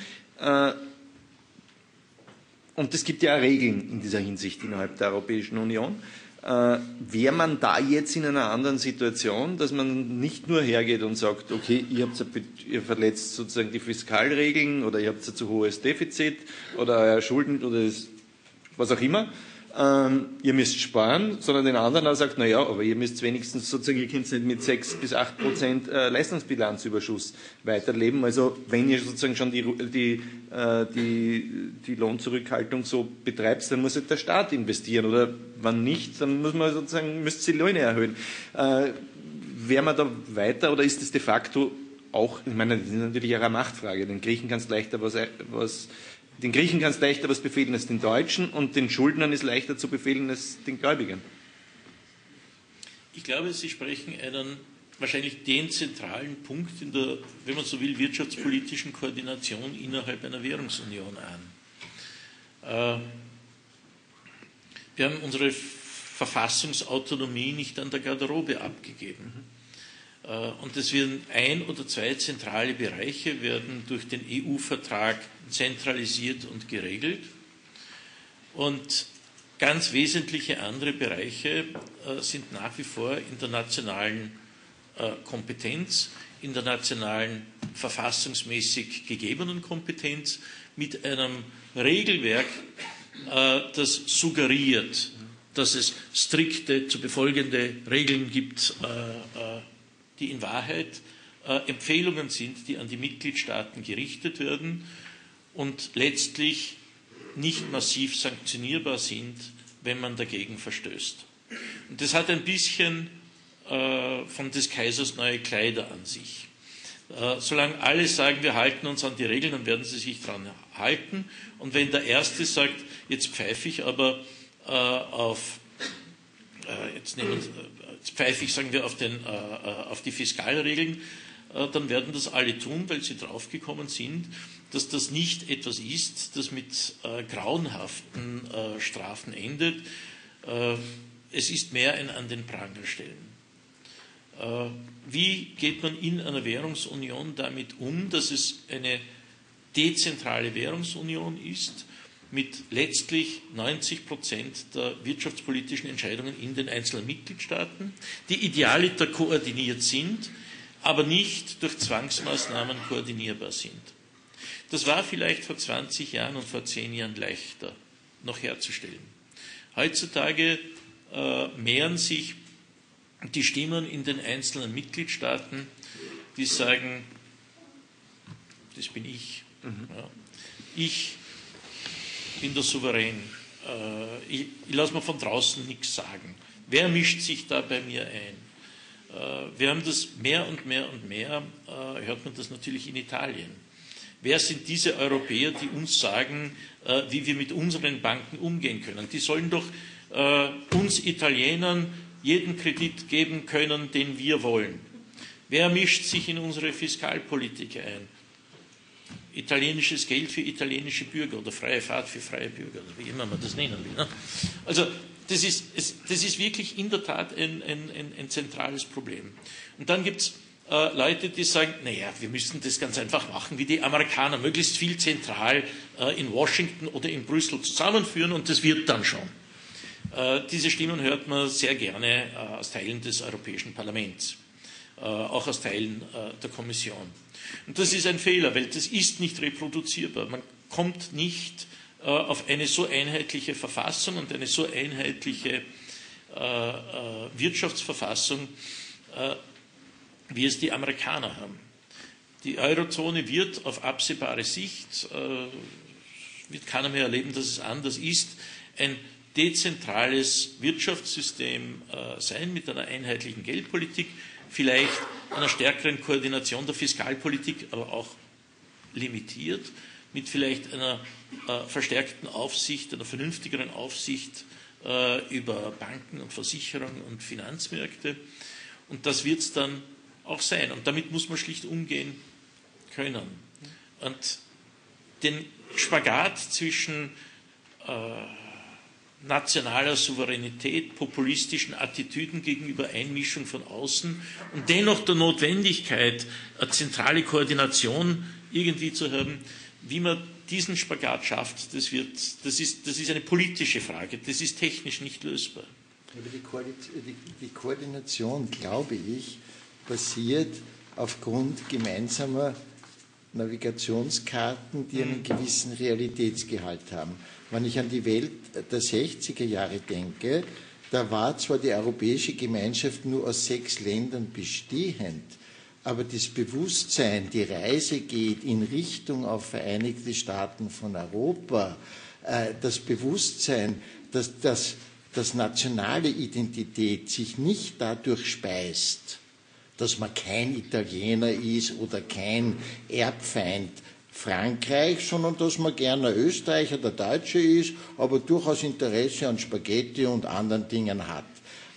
Und 2.74 2.94
es 2.94 3.04
gibt 3.04 3.22
ja 3.22 3.34
Regeln 3.34 3.90
in 3.90 4.00
dieser 4.00 4.20
Hinsicht 4.20 4.64
innerhalb 4.64 4.96
der 4.96 5.08
Europäischen 5.08 5.58
Union. 5.58 5.96
Äh, 6.42 6.78
Wäre 7.00 7.34
man 7.34 7.60
da 7.60 7.78
jetzt 7.78 8.16
in 8.16 8.24
einer 8.24 8.50
anderen 8.50 8.78
Situation, 8.78 9.58
dass 9.58 9.72
man 9.72 10.18
nicht 10.18 10.48
nur 10.48 10.62
hergeht 10.62 11.02
und 11.02 11.16
sagt, 11.16 11.52
okay, 11.52 11.84
ihr, 11.90 12.06
habt, 12.06 12.24
ihr 12.66 12.80
verletzt 12.80 13.34
sozusagen 13.34 13.70
die 13.70 13.80
Fiskalregeln 13.80 14.84
oder 14.84 14.98
ihr 15.00 15.08
habt 15.08 15.28
ein 15.28 15.34
zu 15.34 15.48
hohes 15.50 15.82
Defizit 15.82 16.38
oder 16.78 17.00
euer 17.00 17.20
Schulden 17.20 17.62
oder 17.62 17.82
was 18.78 18.90
auch 18.90 19.00
immer, 19.02 19.30
ähm, 19.76 20.26
ihr 20.42 20.52
müsst 20.52 20.80
sparen, 20.80 21.38
sondern 21.40 21.64
den 21.64 21.76
anderen 21.76 22.06
auch 22.06 22.14
sagt, 22.14 22.38
naja, 22.38 22.60
aber 22.60 22.82
ihr 22.82 22.96
müsst 22.96 23.22
wenigstens 23.22 23.70
sozusagen, 23.70 23.98
ihr 23.98 24.08
könnt 24.08 24.30
nicht 24.30 24.44
mit 24.44 24.62
6 24.62 24.96
bis 24.96 25.14
8 25.14 25.38
Prozent 25.38 25.88
äh, 25.88 26.08
Leistungsbilanzüberschuss 26.08 27.34
weiterleben. 27.62 28.24
Also 28.24 28.56
wenn 28.68 28.88
ihr 28.88 29.00
sozusagen 29.00 29.36
schon 29.36 29.52
die, 29.52 29.62
die, 29.62 30.22
äh, 30.50 30.86
die, 30.94 31.72
die 31.86 31.94
Lohnzurückhaltung 31.94 32.84
so 32.84 33.06
betreibt, 33.24 33.70
dann 33.70 33.82
muss 33.82 33.94
halt 33.94 34.10
der 34.10 34.16
Staat 34.16 34.52
investieren 34.52 35.06
oder 35.06 35.32
wann 35.60 35.84
nicht, 35.84 36.20
dann 36.20 36.42
muss 36.42 36.54
man 36.54 36.72
sozusagen, 36.72 37.22
müsst 37.22 37.46
die 37.46 37.52
Löhne 37.52 37.80
erhöhen. 37.80 38.16
Äh, 38.54 38.88
Wäre 39.62 39.82
man 39.82 39.96
da 39.96 40.10
weiter 40.28 40.72
oder 40.72 40.82
ist 40.82 41.00
es 41.02 41.12
de 41.12 41.20
facto 41.20 41.70
auch, 42.12 42.40
ich 42.44 42.54
meine, 42.54 42.76
das 42.76 42.88
ist 42.88 42.94
natürlich 42.94 43.36
eine 43.36 43.48
Machtfrage. 43.48 44.06
Den 44.06 44.20
Griechen 44.20 44.48
kannst 44.48 44.70
leichter 44.70 45.00
was, 45.00 45.16
was 45.50 45.88
den 46.42 46.52
Griechen 46.52 46.80
kann 46.80 46.90
es 46.90 47.00
leichter 47.00 47.28
was 47.28 47.40
befehlen 47.40 47.74
als 47.74 47.86
den 47.86 48.00
Deutschen 48.00 48.50
und 48.50 48.76
den 48.76 48.88
Schuldnern 48.88 49.32
ist 49.32 49.42
leichter 49.42 49.76
zu 49.76 49.88
befehlen 49.88 50.30
als 50.30 50.62
den 50.64 50.80
Gläubigen. 50.80 51.20
Ich 53.12 53.24
glaube, 53.24 53.52
Sie 53.52 53.68
sprechen 53.68 54.14
einen 54.20 54.56
wahrscheinlich 54.98 55.44
den 55.44 55.70
zentralen 55.70 56.42
Punkt 56.42 56.80
in 56.80 56.92
der, 56.92 57.18
wenn 57.44 57.56
man 57.56 57.64
so 57.64 57.80
will, 57.80 57.98
wirtschaftspolitischen 57.98 58.92
Koordination 58.92 59.78
innerhalb 59.78 60.24
einer 60.24 60.42
Währungsunion 60.42 61.16
an. 62.62 62.62
Äh, 62.62 63.00
wir 64.96 65.06
haben 65.06 65.16
unsere 65.22 65.50
Verfassungsautonomie 65.50 67.52
nicht 67.52 67.78
an 67.78 67.90
der 67.90 68.00
Garderobe 68.00 68.60
abgegeben. 68.60 69.32
Äh, 70.24 70.50
und 70.62 70.76
es 70.76 70.92
werden 70.92 71.24
ein 71.32 71.62
oder 71.62 71.86
zwei 71.86 72.14
zentrale 72.14 72.74
Bereiche 72.74 73.42
werden 73.42 73.84
durch 73.88 74.06
den 74.08 74.24
EU-Vertrag 74.28 75.18
zentralisiert 75.48 76.44
und 76.44 76.68
geregelt. 76.68 77.24
Und 78.54 79.06
ganz 79.58 79.92
wesentliche 79.92 80.60
andere 80.60 80.92
Bereiche 80.92 81.64
äh, 82.06 82.20
sind 82.20 82.52
nach 82.52 82.76
wie 82.78 82.84
vor 82.84 83.16
in 83.16 83.38
der 83.40 83.48
nationalen 83.48 84.32
äh, 84.96 85.10
Kompetenz, 85.24 86.10
in 86.42 86.54
der 86.54 86.62
nationalen 86.62 87.46
verfassungsmäßig 87.74 89.06
gegebenen 89.06 89.60
Kompetenz 89.60 90.40
mit 90.74 91.04
einem 91.04 91.44
Regelwerk, 91.76 92.46
das 93.26 94.00
suggeriert, 94.06 95.12
dass 95.52 95.74
es 95.74 95.94
strikte 96.14 96.88
zu 96.88 96.98
befolgende 96.98 97.74
Regeln 97.90 98.30
gibt, 98.30 98.74
die 100.20 100.30
in 100.30 100.42
Wahrheit 100.42 101.00
Empfehlungen 101.66 102.28
sind, 102.28 102.68
die 102.68 102.76
an 102.76 102.88
die 102.88 102.98
Mitgliedstaaten 102.98 103.82
gerichtet 103.82 104.40
werden 104.40 104.86
und 105.54 105.90
letztlich 105.94 106.76
nicht 107.34 107.72
massiv 107.72 108.14
sanktionierbar 108.14 108.98
sind, 108.98 109.36
wenn 109.80 109.98
man 110.00 110.16
dagegen 110.16 110.58
verstößt. 110.58 111.24
Und 111.88 112.00
das 112.00 112.12
hat 112.12 112.28
ein 112.28 112.44
bisschen 112.44 113.08
von 113.66 114.50
des 114.50 114.68
Kaisers 114.68 115.16
neue 115.16 115.38
Kleider 115.38 115.90
an 115.90 116.04
sich. 116.04 116.48
solange 117.38 117.80
alle 117.80 118.06
sagen, 118.06 118.42
wir 118.42 118.54
halten 118.54 118.86
uns 118.86 119.02
an 119.02 119.16
die 119.16 119.24
Regeln, 119.24 119.52
dann 119.52 119.66
werden 119.66 119.84
sie 119.84 119.98
sich 119.98 120.20
daran 120.20 120.50
halten. 120.74 121.24
Und 121.58 121.72
wenn 121.72 121.90
der 121.90 122.04
Erste 122.04 122.44
sagt, 122.44 122.84
jetzt 123.08 123.28
pfeife 123.28 123.68
ich 123.68 123.84
aber 123.84 124.20
äh, 124.66 124.72
auf, 124.72 125.58
äh, 126.66 126.94
jetzt, 126.94 127.16
nehmen, 127.16 127.32
äh, 127.32 127.79
pfeife 128.08 128.44
ich, 128.44 128.52
sagen 128.52 128.72
wir, 128.72 128.84
auf, 128.84 128.96
den, 128.96 129.24
äh, 129.24 129.28
äh, 129.28 129.84
auf 129.90 130.02
die 130.02 130.12
Fiskalregeln, 130.12 131.00
äh, 131.54 131.68
dann 131.68 131.88
werden 131.88 132.12
das 132.12 132.32
alle 132.32 132.58
tun, 132.58 132.84
weil 132.88 133.02
sie 133.02 133.16
draufgekommen 133.16 133.88
sind, 133.88 134.26
dass 134.70 134.88
das 134.88 135.10
nicht 135.10 135.50
etwas 135.50 135.78
ist, 135.80 136.36
das 136.36 136.52
mit 136.52 136.94
grauenhaften 137.02 138.42
Strafen 138.78 139.32
endet. 139.32 139.84
es 141.32 141.50
ist 141.50 141.72
mehr 141.72 141.94
ein 141.94 142.08
an 142.08 142.28
den 142.28 142.46
Pranger 142.46 142.84
stellen. 142.84 143.26
Wie 145.08 145.46
geht 145.58 145.82
man 145.82 145.98
in 145.98 146.20
einer 146.20 146.44
Währungsunion 146.44 147.34
damit 147.34 147.80
um, 147.80 148.10
dass 148.10 148.30
es 148.30 148.60
eine 148.68 149.00
dezentrale 149.74 150.54
Währungsunion 150.54 151.44
ist, 151.44 151.84
mit 152.30 152.64
letztlich 152.70 153.42
90 153.54 154.06
Prozent 154.06 154.74
der 154.74 154.94
wirtschaftspolitischen 155.04 155.90
Entscheidungen 155.90 156.40
in 156.40 156.54
den 156.54 156.68
einzelnen 156.68 157.06
Mitgliedstaaten, 157.06 157.92
die 158.28 158.44
idealiter 158.44 159.06
koordiniert 159.06 159.82
sind, 159.82 160.30
aber 160.82 161.02
nicht 161.02 161.62
durch 161.62 161.78
Zwangsmaßnahmen 161.78 162.76
koordinierbar 162.88 163.52
sind. 163.52 163.80
Das 164.70 164.86
war 164.86 165.02
vielleicht 165.02 165.44
vor 165.44 165.56
20 165.56 166.12
Jahren 166.12 166.36
und 166.36 166.46
vor 166.46 166.64
10 166.64 166.94
Jahren 166.94 167.16
leichter 167.16 167.74
noch 168.22 168.40
herzustellen. 168.40 169.00
Heutzutage 169.74 170.58
äh, 171.12 171.48
mehren 171.56 171.98
sich 171.98 172.36
die 173.34 173.42
Stimmen 173.42 173.88
in 173.88 174.04
den 174.04 174.20
einzelnen 174.20 174.72
Mitgliedstaaten, 174.72 175.66
die 176.36 176.46
sagen, 176.46 177.04
das 178.76 178.88
bin 178.88 179.04
ich, 179.04 179.44
Mhm. 179.62 179.88
Ja. 179.94 180.10
Ich 180.76 181.16
bin 182.40 182.54
der 182.54 182.62
Souverän. 182.62 183.16
Äh, 183.66 184.34
ich, 184.34 184.46
ich 184.68 184.74
lasse 184.74 184.94
mir 184.94 185.02
von 185.02 185.18
draußen 185.18 185.66
nichts 185.66 185.94
sagen. 185.94 186.34
Wer 186.66 186.88
mischt 186.88 187.20
sich 187.20 187.46
da 187.46 187.60
bei 187.60 187.80
mir 187.80 188.02
ein? 188.02 189.16
Äh, 189.16 189.58
wir 189.58 189.70
haben 189.70 189.84
das 189.84 190.16
mehr 190.22 190.46
und 190.48 190.66
mehr 190.66 190.90
und 190.90 191.08
mehr, 191.08 191.42
äh, 191.66 192.06
hört 192.06 192.24
man 192.24 192.34
das 192.34 192.50
natürlich 192.50 192.88
in 192.88 192.96
Italien. 192.96 193.50
Wer 194.22 194.38
sind 194.38 194.68
diese 194.68 194.96
Europäer, 194.98 195.52
die 195.52 195.68
uns 195.68 195.98
sagen, 195.98 196.54
wie 197.08 197.24
wir 197.24 197.34
mit 197.34 197.52
unseren 197.52 198.02
Banken 198.02 198.36
umgehen 198.36 198.82
können? 198.82 199.08
Die 199.10 199.18
sollen 199.18 199.48
doch 199.48 199.64
uns 200.74 201.06
Italienern 201.06 201.90
jeden 202.22 202.58
Kredit 202.58 203.08
geben 203.08 203.46
können, 203.46 203.90
den 203.92 204.18
wir 204.18 204.42
wollen. 204.42 204.78
Wer 205.48 205.70
mischt 205.70 206.04
sich 206.04 206.28
in 206.28 206.36
unsere 206.36 206.74
Fiskalpolitik 206.74 207.78
ein? 207.78 208.08
Italienisches 209.34 210.06
Geld 210.06 210.30
für 210.30 210.40
italienische 210.40 211.04
Bürger 211.04 211.38
oder 211.38 211.52
freie 211.52 211.80
Fahrt 211.80 212.08
für 212.08 212.20
freie 212.20 212.48
Bürger, 212.48 212.80
oder 212.80 212.98
wie 212.98 213.08
immer 213.08 213.26
man 213.26 213.40
das 213.40 213.56
nennen 213.56 213.84
will. 213.84 213.92
Ne? 213.92 214.08
Also 214.66 214.86
das 215.28 215.44
ist, 215.44 215.64
das 215.76 216.24
ist 216.24 216.38
wirklich 216.38 216.78
in 216.78 216.90
der 216.90 217.04
Tat 217.04 217.36
ein, 217.36 217.62
ein, 217.62 217.90
ein, 217.90 218.12
ein 218.18 218.30
zentrales 218.30 218.84
Problem. 218.84 219.32
Und 219.78 219.88
dann 219.88 220.02
gibt 220.02 220.20
es 220.20 220.34
äh, 220.70 220.94
Leute, 220.96 221.28
die 221.28 221.44
sagen, 221.44 221.74
naja, 221.84 222.12
wir 222.20 222.28
müssen 222.28 222.60
das 222.60 222.78
ganz 222.80 222.98
einfach 222.98 223.28
machen 223.32 223.58
wie 223.58 223.64
die 223.64 223.82
Amerikaner, 223.82 224.38
möglichst 224.38 224.76
viel 224.76 224.96
zentral 224.96 225.64
äh, 225.98 226.18
in 226.18 226.32
Washington 226.32 226.88
oder 226.88 227.08
in 227.08 227.24
Brüssel 227.24 227.60
zusammenführen 227.60 228.32
und 228.32 228.48
das 228.48 228.62
wird 228.62 228.88
dann 228.88 229.04
schon. 229.04 229.22
Äh, 230.16 230.40
diese 230.50 230.70
Stimmen 230.70 231.00
hört 231.00 231.28
man 231.28 231.48
sehr 231.48 231.74
gerne 231.74 232.24
äh, 232.32 232.36
aus 232.36 232.72
Teilen 232.72 233.00
des 233.00 233.22
Europäischen 233.22 233.74
Parlaments, 233.74 234.36
auch 235.04 235.46
aus 235.46 235.60
Teilen 235.60 236.02
äh, 236.14 236.32
der 236.42 236.50
Kommission. 236.50 237.10
Und 237.66 237.78
das 237.78 237.92
ist 237.92 238.06
ein 238.06 238.18
Fehler, 238.18 238.54
weil 238.54 238.66
das 238.66 238.86
ist 238.86 239.20
nicht 239.20 239.40
reproduzierbar. 239.40 240.26
Man 240.26 240.42
kommt 240.68 241.12
nicht 241.12 241.66
äh, 242.02 242.06
auf 242.06 242.48
eine 242.48 242.66
so 242.66 242.86
einheitliche 242.86 243.54
Verfassung 243.54 244.16
und 244.16 244.32
eine 244.32 244.46
so 244.46 244.66
einheitliche 244.70 245.62
äh, 246.34 246.70
äh 246.70 247.28
Wirtschaftsverfassung, 247.36 248.48
äh, 249.16 249.34
wie 250.28 250.44
es 250.44 250.58
die 250.58 250.72
Amerikaner 250.72 251.36
haben. 251.36 251.58
Die 252.44 252.58
Eurozone 252.58 253.28
wird 253.28 253.66
auf 253.66 253.84
absehbare 253.84 254.44
Sicht, 254.44 255.08
äh, 255.12 256.52
wird 256.52 256.66
keiner 256.66 256.88
mehr 256.88 257.04
erleben, 257.04 257.32
dass 257.34 257.44
es 257.46 257.60
anders 257.60 257.98
ist, 257.98 258.30
ein 258.78 258.96
dezentrales 259.36 260.56
Wirtschaftssystem 260.60 261.82
äh, 261.92 262.20
sein 262.20 262.52
mit 262.52 262.68
einer 262.68 262.86
einheitlichen 262.86 263.42
Geldpolitik, 263.42 264.08
vielleicht 264.50 264.92
einer 265.30 265.48
stärkeren 265.48 266.00
Koordination 266.00 266.66
der 266.66 266.74
Fiskalpolitik, 266.74 267.68
aber 267.70 267.92
auch 267.92 268.08
limitiert, 268.92 269.64
mit 270.12 270.28
vielleicht 270.28 270.72
einer 270.74 271.00
äh, 271.46 271.60
verstärkten 271.68 272.28
Aufsicht, 272.28 272.92
einer 272.92 273.04
vernünftigeren 273.04 273.70
Aufsicht 273.70 274.44
äh, 274.84 275.24
über 275.28 275.70
Banken 275.72 276.20
und 276.20 276.32
Versicherungen 276.32 277.02
und 277.02 277.22
Finanzmärkte. 277.22 278.16
Und 278.88 279.06
das 279.06 279.24
wird 279.24 279.38
es 279.38 279.52
dann 279.52 279.82
auch 280.24 280.40
sein. 280.40 280.72
Und 280.72 280.86
damit 280.86 281.12
muss 281.12 281.28
man 281.28 281.38
schlicht 281.38 281.64
umgehen 281.64 282.20
können. 282.94 283.22
Und 284.00 284.38
den 285.22 285.44
Spagat 285.76 286.38
zwischen 286.38 287.10
äh, 287.86 287.90
nationaler 289.26 289.96
Souveränität, 289.96 290.96
populistischen 290.96 291.74
Attitüden 291.74 292.42
gegenüber 292.42 292.88
Einmischung 292.88 293.44
von 293.44 293.62
außen 293.66 294.20
und 294.54 294.68
dennoch 294.68 295.04
der 295.04 295.14
Notwendigkeit, 295.14 296.26
eine 296.58 296.70
zentrale 296.70 297.22
Koordination 297.22 298.24
irgendwie 298.50 298.92
zu 298.92 299.10
haben, 299.10 299.38
wie 299.82 300.00
man 300.00 300.22
diesen 300.48 300.76
Spagat 300.76 301.24
schafft, 301.24 301.74
das, 301.74 301.92
wird, 301.92 302.16
das, 302.44 302.60
ist, 302.60 302.86
das 302.86 302.98
ist 302.98 303.10
eine 303.10 303.20
politische 303.20 303.80
Frage, 303.80 304.18
das 304.18 304.40
ist 304.40 304.58
technisch 304.58 305.00
nicht 305.00 305.22
lösbar. 305.22 305.64
Aber 306.12 306.62
die, 306.64 307.14
die 307.40 307.48
Koordination, 307.48 308.50
glaube 308.50 308.96
ich, 308.96 309.38
basiert 309.86 310.56
aufgrund 310.96 311.68
gemeinsamer 311.68 312.54
Navigationskarten, 313.32 314.88
die 314.88 315.02
einen 315.02 315.22
gewissen 315.22 315.72
Realitätsgehalt 315.74 316.90
haben. 316.90 317.14
Wenn 317.50 317.64
ich 317.64 317.78
an 317.78 317.88
die 317.90 318.04
Welt 318.04 318.30
der 318.70 318.80
60er 318.80 319.44
Jahre 319.44 319.80
denke, 319.80 320.44
da 320.90 321.10
war 321.10 321.36
zwar 321.38 321.58
die 321.58 321.72
Europäische 321.72 322.34
Gemeinschaft 322.34 323.04
nur 323.04 323.26
aus 323.28 323.46
sechs 323.46 323.80
Ländern 323.80 324.30
bestehend, 324.32 325.24
aber 325.82 326.04
das 326.04 326.26
Bewusstsein, 326.28 327.30
die 327.30 327.44
Reise 327.44 328.00
geht 328.00 328.44
in 328.44 328.62
Richtung 328.62 329.24
auf 329.24 329.46
Vereinigte 329.46 330.12
Staaten 330.12 330.68
von 330.68 330.94
Europa, 330.94 331.76
äh, 332.24 332.52
das 332.60 332.78
Bewusstsein, 332.78 333.80
dass, 334.12 334.38
dass, 334.40 334.74
dass 335.14 335.34
nationale 335.34 336.08
Identität 336.08 337.08
sich 337.10 337.38
nicht 337.38 337.74
dadurch 337.78 338.26
speist, 338.30 339.18
dass 339.78 339.98
man 339.98 340.12
kein 340.12 340.54
Italiener 340.56 341.30
ist 341.30 341.78
oder 341.78 342.00
kein 342.02 342.56
Erbfeind 342.88 343.70
Frankreich, 344.12 345.06
sondern 345.06 345.36
dass 345.38 345.58
man 345.58 345.76
gerne 345.76 346.12
Österreicher, 346.12 346.78
der 346.78 346.90
Deutsche 346.90 347.38
ist, 347.38 347.74
aber 347.96 348.18
durchaus 348.18 348.62
Interesse 348.62 349.28
an 349.28 349.38
Spaghetti 349.38 350.06
und 350.06 350.26
anderen 350.26 350.68
Dingen 350.68 351.06
hat. 351.08 351.24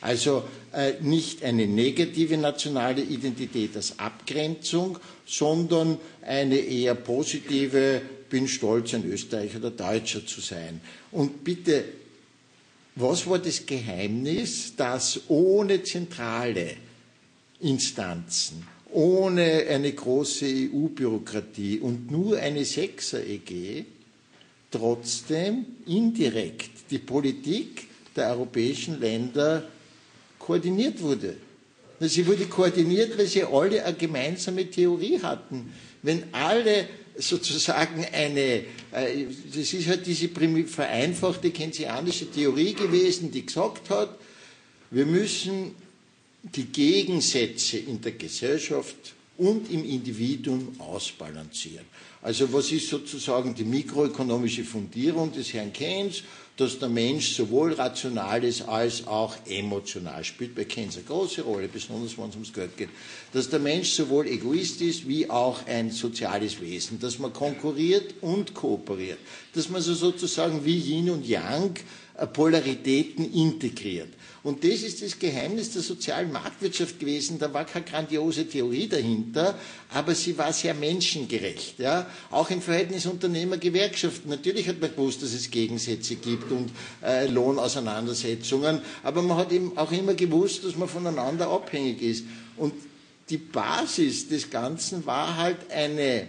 Also 0.01 0.43
äh, 0.73 0.95
nicht 0.99 1.43
eine 1.43 1.65
negative 1.65 2.37
nationale 2.37 3.01
Identität 3.01 3.75
als 3.77 3.97
Abgrenzung, 3.99 4.99
sondern 5.25 5.97
eine 6.21 6.57
eher 6.57 6.95
positive, 6.95 8.01
bin 8.29 8.47
stolz, 8.47 8.93
ein 8.93 9.05
Österreicher 9.05 9.59
oder 9.59 9.71
Deutscher 9.71 10.25
zu 10.25 10.41
sein. 10.41 10.81
Und 11.11 11.43
bitte, 11.43 11.85
was 12.95 13.25
war 13.27 13.39
das 13.39 13.65
Geheimnis, 13.65 14.75
dass 14.75 15.21
ohne 15.29 15.83
zentrale 15.83 16.75
Instanzen 17.61 18.72
ohne 18.93 19.65
eine 19.69 19.91
große 19.91 20.45
EU-Bürokratie 20.73 21.79
und 21.79 22.11
nur 22.11 22.37
eine 22.37 22.63
Sechser-EG 22.65 23.85
trotzdem 24.71 25.65
indirekt 25.85 26.71
die 26.89 26.97
Politik 26.99 27.87
der 28.15 28.29
europäischen 28.31 28.99
Länder 28.99 29.63
koordiniert 30.39 31.01
wurde. 31.01 31.35
Sie 31.99 32.25
wurde 32.27 32.45
koordiniert, 32.45 33.17
weil 33.17 33.27
sie 33.27 33.43
alle 33.43 33.83
eine 33.85 33.95
gemeinsame 33.95 34.69
Theorie 34.69 35.19
hatten. 35.21 35.71
Wenn 36.01 36.23
alle 36.33 36.87
sozusagen 37.17 38.05
eine, 38.11 38.63
äh, 38.91 39.25
das 39.55 39.73
ist 39.73 39.87
halt 39.87 40.05
diese 40.05 40.27
vereinfachte 40.29 41.51
keynesianische 41.51 42.29
Theorie 42.29 42.73
gewesen, 42.73 43.31
die 43.31 43.45
gesagt 43.45 43.89
hat, 43.89 44.17
wir 44.91 45.05
müssen 45.05 45.75
die 46.43 46.65
Gegensätze 46.65 47.77
in 47.77 48.01
der 48.01 48.13
Gesellschaft 48.13 49.13
und 49.37 49.71
im 49.71 49.83
Individuum 49.83 50.79
ausbalancieren. 50.79 51.85
Also 52.21 52.51
was 52.53 52.71
ist 52.71 52.89
sozusagen 52.89 53.55
die 53.55 53.63
mikroökonomische 53.63 54.63
Fundierung 54.63 55.31
des 55.31 55.53
Herrn 55.53 55.73
Keynes? 55.73 56.23
dass 56.55 56.77
der 56.77 56.89
Mensch 56.89 57.33
sowohl 57.35 57.73
Rationales 57.73 58.61
als 58.61 59.07
auch 59.07 59.35
emotional 59.47 60.23
spielt. 60.23 60.53
Bei 60.53 60.65
Keynes 60.65 60.97
eine 60.97 61.05
große 61.05 61.41
Rolle, 61.41 61.67
besonders 61.67 62.15
wenn 62.17 62.29
es 62.29 62.35
ums 62.35 62.53
Geld 62.53 62.77
geht. 62.77 62.89
Dass 63.33 63.49
der 63.49 63.59
Mensch 63.59 63.89
sowohl 63.89 64.27
Egoist 64.27 64.81
ist 64.81 65.07
wie 65.07 65.27
auch 65.29 65.65
ein 65.65 65.89
soziales 65.89 66.61
Wesen. 66.61 66.99
Dass 66.99 67.17
man 67.17 67.33
konkurriert 67.33 68.13
und 68.21 68.53
kooperiert. 68.53 69.17
Dass 69.55 69.69
man 69.69 69.81
so 69.81 69.95
sozusagen 69.95 70.63
wie 70.63 70.77
Yin 70.77 71.09
und 71.09 71.27
Yang 71.27 71.79
äh, 72.17 72.27
Polaritäten 72.27 73.33
integriert. 73.33 74.09
Und 74.43 74.65
das 74.65 74.81
ist 74.81 75.01
das 75.01 75.17
Geheimnis 75.19 75.71
der 75.71 75.81
sozialen 75.81 76.29
Marktwirtschaft 76.33 76.99
gewesen. 76.99 77.39
Da 77.39 77.53
war 77.53 77.63
keine 77.63 77.85
grandiose 77.85 78.45
Theorie 78.45 78.89
dahinter, 78.89 79.57
aber 79.89 80.13
sie 80.13 80.37
war 80.37 80.51
sehr 80.51 80.73
menschengerecht. 80.73 81.79
Ja? 81.79 82.07
Auch 82.29 82.49
im 82.49 82.61
Verhältnis 82.61 83.05
Unternehmer-Gewerkschaften. 83.05 84.27
Natürlich 84.29 84.67
hat 84.67 84.81
man 84.81 84.91
gewusst, 84.91 85.23
dass 85.23 85.33
es 85.33 85.49
Gegensätze 85.49 86.15
gibt 86.15 86.51
und 86.51 86.71
äh, 87.01 87.27
Lohnauseinandersetzungen, 87.27 88.81
aber 89.01 89.21
man 89.21 89.37
hat 89.37 89.53
eben 89.53 89.77
auch 89.77 89.93
immer 89.93 90.13
gewusst, 90.13 90.65
dass 90.65 90.75
man 90.75 90.89
voneinander 90.89 91.47
abhängig 91.47 92.01
ist. 92.01 92.25
Und 92.57 92.73
die 93.29 93.37
Basis 93.37 94.27
des 94.27 94.49
Ganzen 94.49 95.05
war 95.05 95.37
halt 95.37 95.71
eine 95.71 96.27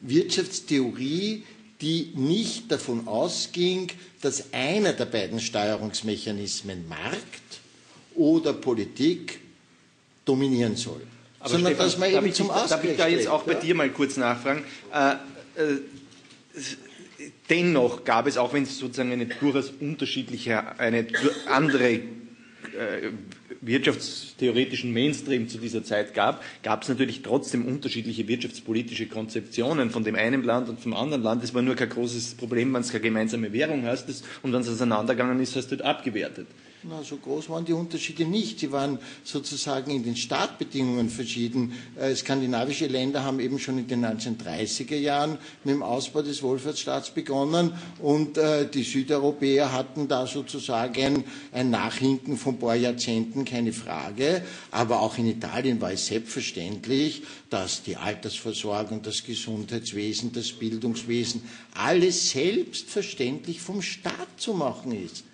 Wirtschaftstheorie, 0.00 1.44
die 1.80 2.12
nicht 2.14 2.70
davon 2.72 3.06
ausging, 3.06 3.88
dass 4.22 4.52
einer 4.52 4.92
der 4.92 5.06
beiden 5.06 5.40
Steuerungsmechanismen 5.40 6.88
Markt 6.88 7.60
oder 8.14 8.52
Politik 8.52 9.40
dominieren 10.24 10.76
soll. 10.76 11.02
Aber 11.40 11.50
sondern 11.50 11.74
Stefan, 11.74 11.86
dass 11.86 11.98
man 11.98 12.10
eben 12.10 12.34
zum 12.34 12.50
Ausgleich 12.50 12.68
Darf 12.68 12.84
ich 12.84 12.96
da 12.96 13.08
jetzt 13.08 13.28
auch 13.28 13.42
bei 13.42 13.52
ja? 13.52 13.60
dir 13.60 13.74
mal 13.74 13.90
kurz 13.90 14.16
nachfragen? 14.16 14.64
Äh, 14.92 15.12
äh, 15.62 15.80
dennoch 17.48 18.04
gab 18.04 18.26
es, 18.26 18.36
auch 18.36 18.52
wenn 18.52 18.64
es 18.64 18.78
sozusagen 18.78 19.12
eine 19.12 19.26
durchaus 19.26 19.70
unterschiedliche, 19.80 20.78
eine 20.78 21.06
andere 21.46 21.92
äh, 21.92 22.00
wirtschaftstheoretischen 23.60 24.92
Mainstream 24.92 25.48
zu 25.48 25.58
dieser 25.58 25.84
Zeit 25.84 26.14
gab, 26.14 26.42
gab 26.62 26.82
es 26.82 26.88
natürlich 26.88 27.22
trotzdem 27.22 27.66
unterschiedliche 27.66 28.28
wirtschaftspolitische 28.28 29.06
Konzeptionen 29.06 29.90
von 29.90 30.04
dem 30.04 30.14
einen 30.14 30.42
Land 30.44 30.68
und 30.68 30.80
vom 30.80 30.94
anderen 30.94 31.22
Land. 31.22 31.44
Es 31.44 31.54
war 31.54 31.62
nur 31.62 31.74
kein 31.74 31.88
großes 31.88 32.34
Problem, 32.34 32.72
wenn 32.74 32.82
es 32.82 32.90
keine 32.90 33.02
gemeinsame 33.02 33.52
Währung 33.52 33.84
hast 33.84 34.08
und 34.42 34.52
wenn 34.52 34.60
es 34.60 34.68
auseinandergegangen 34.68 35.40
ist, 35.40 35.56
hast 35.56 35.72
du 35.72 35.84
abgewertet. 35.84 36.46
Na, 36.88 37.02
so 37.02 37.16
groß 37.16 37.48
waren 37.48 37.64
die 37.64 37.72
Unterschiede 37.72 38.24
nicht. 38.24 38.60
Sie 38.60 38.70
waren 38.70 39.00
sozusagen 39.24 39.90
in 39.90 40.04
den 40.04 40.14
Startbedingungen 40.14 41.10
verschieden. 41.10 41.72
Äh, 41.96 42.14
skandinavische 42.14 42.86
Länder 42.86 43.24
haben 43.24 43.40
eben 43.40 43.58
schon 43.58 43.78
in 43.78 43.88
den 43.88 44.06
1930er 44.06 44.94
Jahren 44.94 45.32
mit 45.64 45.74
dem 45.74 45.82
Ausbau 45.82 46.22
des 46.22 46.44
Wohlfahrtsstaats 46.44 47.10
begonnen 47.10 47.72
und 48.00 48.38
äh, 48.38 48.68
die 48.70 48.84
Südeuropäer 48.84 49.72
hatten 49.72 50.06
da 50.06 50.28
sozusagen 50.28 51.24
ein 51.52 51.70
Nachhinken 51.70 52.36
von 52.36 52.54
ein 52.54 52.58
paar 52.60 52.76
Jahrzehnten, 52.76 53.44
keine 53.44 53.72
Frage. 53.72 54.42
Aber 54.70 55.00
auch 55.00 55.18
in 55.18 55.26
Italien 55.26 55.80
war 55.80 55.90
es 55.90 56.06
selbstverständlich, 56.06 57.22
dass 57.50 57.82
die 57.82 57.96
Altersversorgung, 57.96 59.02
das 59.02 59.24
Gesundheitswesen, 59.24 60.32
das 60.32 60.52
Bildungswesen 60.52 61.42
alles 61.74 62.30
selbstverständlich 62.30 63.60
vom 63.60 63.82
Staat 63.82 64.28
zu 64.36 64.54
machen 64.54 64.92
ist. 64.92 65.24